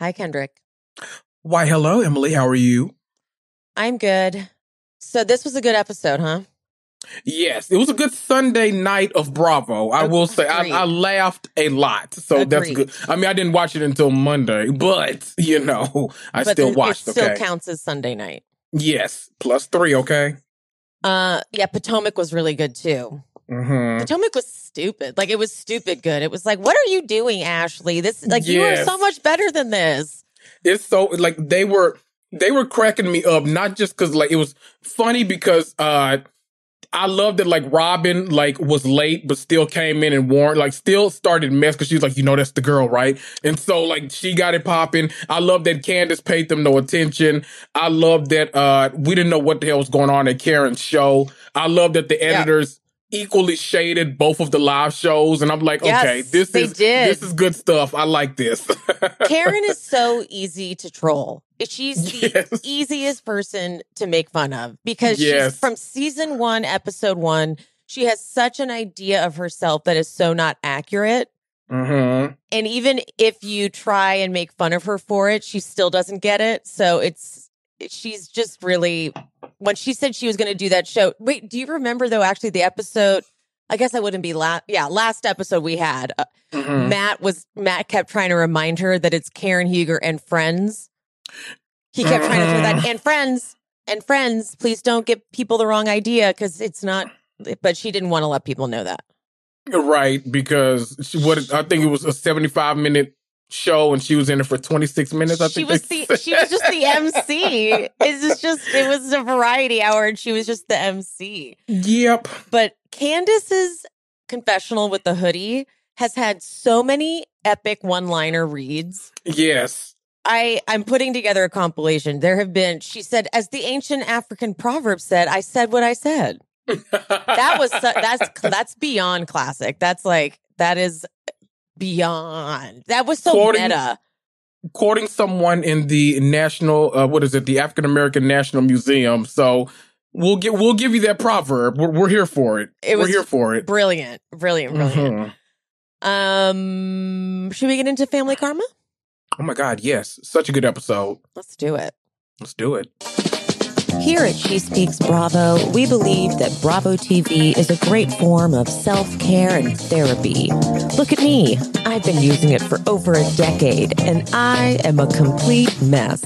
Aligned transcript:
Hi, 0.00 0.12
Kendrick. 0.12 0.60
Why, 1.42 1.66
hello, 1.66 2.00
Emily. 2.00 2.32
How 2.32 2.46
are 2.46 2.54
you? 2.54 2.94
I'm 3.76 3.98
good. 3.98 4.48
So 4.98 5.24
this 5.24 5.44
was 5.44 5.56
a 5.56 5.60
good 5.60 5.74
episode, 5.74 6.20
huh? 6.20 6.40
Yes, 7.24 7.70
it 7.70 7.76
was 7.76 7.90
a 7.90 7.94
good 7.94 8.12
Sunday 8.12 8.70
night 8.70 9.12
of 9.12 9.34
Bravo. 9.34 9.90
I 9.90 10.04
will 10.04 10.26
say 10.26 10.48
I, 10.48 10.68
I 10.68 10.84
laughed 10.84 11.48
a 11.56 11.68
lot, 11.68 12.14
so 12.14 12.40
Agreed. 12.40 12.50
that's 12.50 12.70
good. 12.70 12.90
I 13.08 13.16
mean, 13.16 13.26
I 13.26 13.34
didn't 13.34 13.52
watch 13.52 13.76
it 13.76 13.82
until 13.82 14.10
Monday, 14.10 14.70
but 14.70 15.32
you 15.38 15.58
know, 15.58 16.10
I 16.32 16.44
but 16.44 16.52
still 16.52 16.72
watched. 16.72 17.06
It 17.08 17.10
still 17.12 17.24
okay, 17.26 17.36
counts 17.36 17.68
as 17.68 17.82
Sunday 17.82 18.14
night. 18.14 18.42
yes, 18.72 19.30
plus 19.38 19.66
three. 19.66 19.94
Okay. 19.94 20.36
Uh, 21.02 21.42
yeah, 21.52 21.66
Potomac 21.66 22.16
was 22.16 22.32
really 22.32 22.54
good 22.54 22.74
too. 22.74 23.22
Hmm 23.48 23.98
Potomac 23.98 24.34
was 24.34 24.46
stupid. 24.46 25.16
Like 25.16 25.30
it 25.30 25.38
was 25.38 25.52
stupid 25.52 26.02
good. 26.02 26.22
It 26.22 26.30
was 26.30 26.44
like, 26.44 26.58
what 26.58 26.76
are 26.76 26.90
you 26.90 27.02
doing, 27.02 27.42
Ashley? 27.42 28.00
This 28.00 28.26
like 28.26 28.46
you 28.46 28.60
are 28.62 28.76
so 28.76 28.98
much 28.98 29.22
better 29.22 29.50
than 29.52 29.70
this. 29.70 30.24
It's 30.64 30.84
so 30.84 31.04
like 31.04 31.36
they 31.38 31.64
were 31.64 31.98
they 32.32 32.50
were 32.50 32.66
cracking 32.66 33.10
me 33.10 33.24
up, 33.24 33.44
not 33.44 33.76
just 33.76 33.96
because 33.96 34.14
like 34.14 34.30
it 34.30 34.36
was 34.36 34.54
funny 34.82 35.24
because 35.24 35.74
uh 35.78 36.18
I 36.92 37.06
loved 37.06 37.38
that 37.38 37.46
like 37.46 37.64
Robin 37.72 38.28
like 38.30 38.58
was 38.60 38.86
late 38.86 39.26
but 39.26 39.36
still 39.38 39.66
came 39.66 40.02
in 40.04 40.12
and 40.12 40.30
warned 40.30 40.58
like 40.58 40.72
still 40.72 41.10
started 41.10 41.52
mess 41.52 41.74
because 41.74 41.88
she 41.88 41.94
was 41.94 42.02
like 42.02 42.16
you 42.16 42.22
know 42.22 42.36
that's 42.36 42.52
the 42.52 42.60
girl 42.60 42.88
right 42.88 43.18
and 43.42 43.58
so 43.58 43.82
like 43.82 44.10
she 44.10 44.34
got 44.34 44.54
it 44.54 44.64
popping. 44.64 45.10
I 45.28 45.40
love 45.40 45.64
that 45.64 45.82
Candace 45.82 46.20
paid 46.20 46.48
them 46.48 46.62
no 46.62 46.78
attention. 46.78 47.44
I 47.74 47.88
love 47.88 48.28
that 48.30 48.54
uh 48.54 48.90
we 48.94 49.14
didn't 49.14 49.30
know 49.30 49.38
what 49.38 49.60
the 49.60 49.68
hell 49.68 49.78
was 49.78 49.88
going 49.88 50.10
on 50.10 50.28
at 50.28 50.38
Karen's 50.38 50.80
show. 50.80 51.28
I 51.54 51.66
love 51.68 51.94
that 51.94 52.08
the 52.08 52.20
editors 52.22 52.80
equally 53.14 53.56
shaded 53.56 54.18
both 54.18 54.40
of 54.40 54.50
the 54.50 54.58
live 54.58 54.92
shows 54.92 55.40
and 55.42 55.50
I'm 55.52 55.60
like 55.60 55.82
Yes, 55.84 56.02
okay 56.04 56.22
this 56.22 56.54
is 56.54 56.72
did. 56.74 57.08
this 57.08 57.22
is 57.22 57.32
good 57.32 57.54
stuff. 57.54 57.94
I 57.94 58.04
like 58.04 58.36
this. 58.36 58.66
Karen 59.24 59.62
is 59.66 59.78
so 59.80 60.24
easy 60.28 60.74
to 60.76 60.90
troll. 60.90 61.42
She's 61.68 62.10
the 62.12 62.32
Yes. 62.34 62.60
easiest 62.64 63.24
person 63.24 63.82
to 63.96 64.06
make 64.06 64.30
fun 64.30 64.52
of 64.52 64.76
because 64.84 65.20
Yes. 65.20 65.52
she's 65.52 65.60
from 65.60 65.76
season 65.76 66.38
one, 66.38 66.64
episode 66.64 67.16
one. 67.18 67.56
She 67.86 68.04
has 68.06 68.20
such 68.24 68.60
an 68.60 68.70
idea 68.70 69.24
of 69.24 69.36
herself 69.36 69.84
that 69.84 69.96
is 69.96 70.08
so 70.08 70.32
not 70.32 70.58
accurate. 70.64 71.30
hmm 71.70 72.26
And 72.52 72.66
even 72.66 73.00
if 73.18 73.42
you 73.44 73.68
try 73.68 74.14
and 74.14 74.32
make 74.32 74.52
fun 74.52 74.72
of 74.72 74.84
her 74.84 74.98
for 74.98 75.30
it, 75.30 75.44
she 75.44 75.60
still 75.60 75.90
doesn't 75.90 76.18
get 76.22 76.40
it. 76.40 76.66
So 76.66 76.98
it's, 76.98 77.43
she's 77.88 78.28
just 78.28 78.62
really, 78.62 79.12
when 79.58 79.76
she 79.76 79.92
said 79.94 80.14
she 80.14 80.26
was 80.26 80.36
going 80.36 80.50
to 80.50 80.54
do 80.56 80.68
that 80.70 80.86
show. 80.86 81.14
Wait, 81.18 81.48
do 81.48 81.58
you 81.58 81.66
remember 81.66 82.08
though, 82.08 82.22
actually, 82.22 82.50
the 82.50 82.62
episode? 82.62 83.24
I 83.70 83.76
guess 83.76 83.94
I 83.94 84.00
wouldn't 84.00 84.22
be 84.22 84.34
last. 84.34 84.64
Yeah, 84.68 84.86
last 84.86 85.24
episode 85.24 85.62
we 85.62 85.76
had, 85.76 86.12
uh, 86.18 86.24
Mhm. 86.52 86.88
Matt 86.88 87.20
was, 87.20 87.46
Matt 87.56 87.88
kept 87.88 88.10
trying 88.10 88.28
to 88.28 88.36
remind 88.36 88.78
her 88.78 88.98
that 88.98 89.14
it's 89.14 89.28
Karen 89.28 89.66
Huger 89.66 89.96
and 89.96 90.20
friends. 90.20 90.90
He 91.92 92.04
kept 92.04 92.24
trying 92.24 92.40
to 92.40 92.46
throw 92.46 92.60
that 92.62 92.86
and 92.86 93.00
friends 93.00 93.56
and 93.86 94.04
friends. 94.04 94.54
Please 94.56 94.82
don't 94.82 95.06
give 95.06 95.20
people 95.32 95.58
the 95.58 95.66
wrong 95.66 95.88
idea 95.88 96.28
because 96.28 96.60
it's 96.60 96.84
not, 96.84 97.10
but 97.62 97.76
she 97.76 97.90
didn't 97.90 98.10
want 98.10 98.22
to 98.22 98.26
let 98.26 98.44
people 98.44 98.66
know 98.66 98.84
that. 98.84 99.04
Right, 99.72 100.20
because 100.30 100.96
she 101.02 101.18
what 101.24 101.52
I 101.52 101.62
think 101.62 101.84
it 101.84 101.88
was 101.88 102.04
a 102.04 102.12
seventy-five 102.12 102.76
minute 102.76 103.14
show, 103.50 103.92
and 103.92 104.02
she 104.02 104.14
was 104.16 104.28
in 104.30 104.40
it 104.40 104.46
for 104.46 104.58
twenty-six 104.58 105.12
minutes. 105.12 105.40
I 105.40 105.48
she 105.48 105.54
think 105.64 105.68
was 105.70 105.82
the 105.82 106.04
said. 106.06 106.20
she 106.20 106.34
was 106.34 106.50
just 106.50 106.64
the 106.70 106.84
MC. 106.84 107.88
It's 108.00 108.40
just 108.40 108.68
it 108.74 108.88
was 108.88 109.12
a 109.12 109.22
variety 109.22 109.82
hour, 109.82 110.06
and 110.06 110.18
she 110.18 110.32
was 110.32 110.46
just 110.46 110.68
the 110.68 110.78
MC. 110.78 111.56
Yep. 111.68 112.28
But 112.50 112.76
Candace's 112.90 113.86
confessional 114.28 114.88
with 114.90 115.04
the 115.04 115.14
hoodie 115.14 115.66
has 115.96 116.14
had 116.14 116.42
so 116.42 116.82
many 116.82 117.24
epic 117.44 117.84
one-liner 117.84 118.46
reads. 118.46 119.12
Yes. 119.24 119.94
I 120.24 120.60
I'm 120.66 120.84
putting 120.84 121.12
together 121.12 121.44
a 121.44 121.50
compilation. 121.50 122.20
There 122.20 122.38
have 122.38 122.52
been. 122.52 122.80
She 122.80 123.02
said, 123.02 123.28
as 123.32 123.50
the 123.50 123.60
ancient 123.64 124.08
African 124.08 124.54
proverb 124.54 125.00
said, 125.00 125.28
"I 125.28 125.40
said 125.40 125.70
what 125.72 125.82
I 125.82 125.92
said." 125.92 126.38
That 126.90 127.56
was 127.58 127.70
su- 127.70 127.80
that's 127.80 128.40
that's 128.40 128.74
beyond 128.76 129.28
classic. 129.28 129.78
That's 129.78 130.04
like 130.04 130.40
that 130.56 130.78
is 130.78 131.04
beyond. 131.78 132.84
That 132.88 133.06
was 133.06 133.18
so 133.18 133.32
Quoting- 133.32 133.62
meta. 133.62 133.98
quoting 134.72 135.06
someone 135.08 135.62
in 135.64 135.86
the 135.88 136.20
national. 136.20 136.96
Uh, 136.96 137.06
what 137.06 137.22
is 137.24 137.34
it? 137.34 137.46
The 137.46 137.58
African 137.58 137.84
American 137.84 138.26
National 138.26 138.62
Museum. 138.62 139.26
So 139.26 139.68
we'll 140.12 140.36
get 140.36 140.54
we'll 140.54 140.74
give 140.74 140.94
you 140.94 141.00
that 141.02 141.18
proverb. 141.18 141.76
We're, 141.78 141.90
we're 141.90 142.08
here 142.08 142.26
for 142.26 142.60
it. 142.60 142.70
It 142.82 142.96
we're 142.96 143.02
was 143.02 143.10
here 143.10 143.24
for 143.24 143.54
it. 143.54 143.66
Brilliant, 143.66 144.22
brilliant, 144.32 144.74
brilliant. 144.74 145.32
Mhm. 146.02 146.08
Um, 146.08 147.50
should 147.52 147.68
we 147.68 147.76
get 147.76 147.86
into 147.88 148.06
family 148.06 148.36
karma? 148.36 148.62
Oh 149.38 149.42
my 149.42 149.54
God! 149.54 149.80
Yes, 149.80 150.20
such 150.22 150.48
a 150.48 150.52
good 150.52 150.64
episode. 150.64 151.18
Let's 151.34 151.56
do 151.56 151.74
it. 151.74 151.94
Let's 152.40 152.54
do 152.54 152.74
it. 152.76 152.90
Here 154.04 154.20
at 154.20 154.34
She 154.34 154.58
Speaks 154.58 154.98
Bravo, 154.98 155.70
we 155.70 155.86
believe 155.86 156.36
that 156.38 156.54
Bravo 156.60 156.94
TV 156.94 157.56
is 157.56 157.70
a 157.70 157.76
great 157.86 158.12
form 158.12 158.52
of 158.52 158.68
self 158.68 159.18
care 159.18 159.56
and 159.56 159.80
therapy. 159.80 160.50
Look 160.98 161.10
at 161.10 161.20
me. 161.20 161.56
I've 161.86 162.04
been 162.04 162.20
using 162.20 162.50
it 162.50 162.60
for 162.60 162.78
over 162.86 163.14
a 163.14 163.24
decade, 163.36 163.98
and 164.02 164.28
I 164.34 164.78
am 164.84 165.00
a 165.00 165.06
complete 165.06 165.80
mess. 165.80 166.22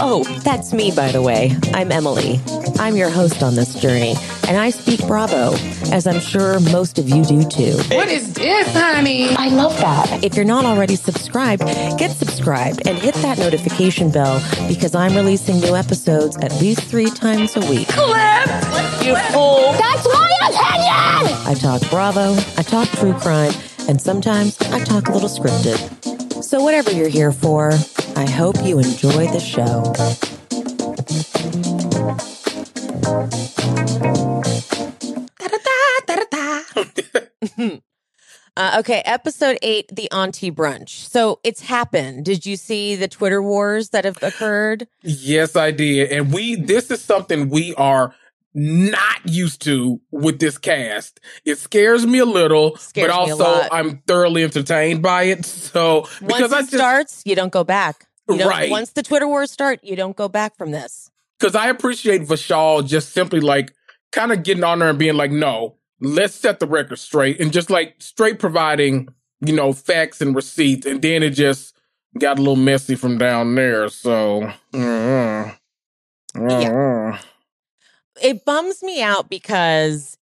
Oh, 0.00 0.24
that's 0.44 0.72
me, 0.72 0.92
by 0.96 1.12
the 1.12 1.20
way. 1.20 1.54
I'm 1.74 1.92
Emily. 1.92 2.40
I'm 2.78 2.96
your 2.96 3.10
host 3.10 3.42
on 3.42 3.54
this 3.54 3.74
journey, 3.74 4.14
and 4.48 4.56
I 4.56 4.70
speak 4.70 5.06
Bravo, 5.06 5.52
as 5.92 6.06
I'm 6.06 6.20
sure 6.20 6.58
most 6.60 6.98
of 6.98 7.08
you 7.08 7.22
do 7.24 7.44
too. 7.44 7.76
What 7.94 8.08
is 8.08 8.32
this, 8.32 8.72
honey? 8.72 9.28
I 9.36 9.48
love 9.48 9.76
that. 9.80 10.24
If 10.24 10.36
you're 10.36 10.46
not 10.46 10.64
already 10.64 10.96
subscribed, 10.96 11.62
get 11.98 12.12
subscribed 12.12 12.86
and 12.86 12.96
hit 12.96 13.14
that 13.16 13.38
notification 13.38 14.10
bell 14.10 14.42
because 14.68 14.94
I'm 14.94 15.14
releasing 15.14 15.60
new 15.60 15.76
episodes 15.76 16.38
at 16.38 16.52
least 16.60 16.84
three 16.84 17.09
times 17.14 17.56
a 17.56 17.60
week. 17.60 17.88
You 19.04 19.16
fool. 19.32 19.72
That's 19.72 20.06
my 20.06 20.30
opinion! 20.42 21.46
I 21.46 21.56
talk 21.58 21.88
Bravo, 21.90 22.34
I 22.56 22.62
talk 22.62 22.88
true 22.88 23.14
crime, 23.14 23.52
and 23.88 24.00
sometimes 24.00 24.60
I 24.62 24.84
talk 24.84 25.08
a 25.08 25.12
little 25.12 25.28
scripted. 25.28 25.78
So, 26.42 26.62
whatever 26.62 26.92
you're 26.92 27.08
here 27.08 27.32
for, 27.32 27.72
I 28.16 28.28
hope 28.28 28.56
you 28.64 28.78
enjoy 28.78 29.26
the 29.28 29.40
show. 29.40 29.92
Uh, 38.60 38.76
okay, 38.80 39.00
episode 39.06 39.56
eight, 39.62 39.88
the 39.90 40.10
auntie 40.10 40.50
brunch. 40.50 40.90
So 41.08 41.40
it's 41.42 41.62
happened. 41.62 42.26
Did 42.26 42.44
you 42.44 42.56
see 42.56 42.94
the 42.94 43.08
Twitter 43.08 43.42
wars 43.42 43.88
that 43.88 44.04
have 44.04 44.22
occurred? 44.22 44.86
Yes, 45.02 45.56
I 45.56 45.70
did. 45.70 46.12
And 46.12 46.30
we, 46.30 46.56
this 46.56 46.90
is 46.90 47.00
something 47.00 47.48
we 47.48 47.74
are 47.76 48.14
not 48.52 49.20
used 49.24 49.62
to 49.62 49.98
with 50.10 50.40
this 50.40 50.58
cast. 50.58 51.20
It 51.46 51.56
scares 51.56 52.04
me 52.04 52.18
a 52.18 52.26
little, 52.26 52.76
Scares 52.76 53.08
but 53.08 53.14
also. 53.14 53.66
I'm 53.72 54.02
thoroughly 54.06 54.44
entertained 54.44 55.00
by 55.02 55.22
it. 55.22 55.46
So, 55.46 56.00
Once 56.00 56.18
because 56.20 56.52
it 56.52 56.56
I 56.56 56.60
just, 56.60 56.74
starts, 56.74 57.22
you 57.24 57.34
don't 57.34 57.52
go 57.52 57.64
back. 57.64 58.08
You 58.28 58.36
don't, 58.36 58.48
Right. 58.48 58.70
Once 58.70 58.90
the 58.92 59.02
Twitter 59.02 59.26
wars 59.26 59.50
start, 59.50 59.80
you 59.82 59.96
don't 59.96 60.16
go 60.16 60.28
back 60.28 60.54
from 60.58 60.70
this. 60.70 61.10
because 61.38 61.54
I 61.54 61.68
appreciate 61.68 62.22
Vishal 62.28 62.86
just 62.86 63.14
simply 63.14 63.40
like 63.40 63.72
kind 64.12 64.32
of 64.32 64.42
getting 64.42 64.64
on 64.64 64.80
there 64.80 64.90
and 64.90 64.98
being 64.98 65.14
like, 65.16 65.30
no, 65.30 65.76
let's 66.00 66.34
set 66.34 66.60
the 66.60 66.66
record 66.66 66.98
straight 66.98 67.40
and 67.40 67.52
just 67.52 67.70
like 67.70 67.96
straight 67.98 68.38
providing, 68.38 69.08
you 69.40 69.52
know, 69.54 69.72
facts 69.72 70.20
and 70.20 70.34
receipts. 70.34 70.86
And 70.86 71.00
then 71.02 71.22
it 71.22 71.30
just 71.30 71.76
got 72.18 72.38
a 72.38 72.42
little 72.42 72.56
messy 72.56 72.94
from 72.96 73.18
down 73.18 73.54
there. 73.54 73.88
So, 73.88 74.50
uh, 74.74 75.52
uh, 76.34 77.18
it 78.22 78.44
bums 78.44 78.82
me 78.82 79.02
out 79.02 79.28
because 79.30 80.16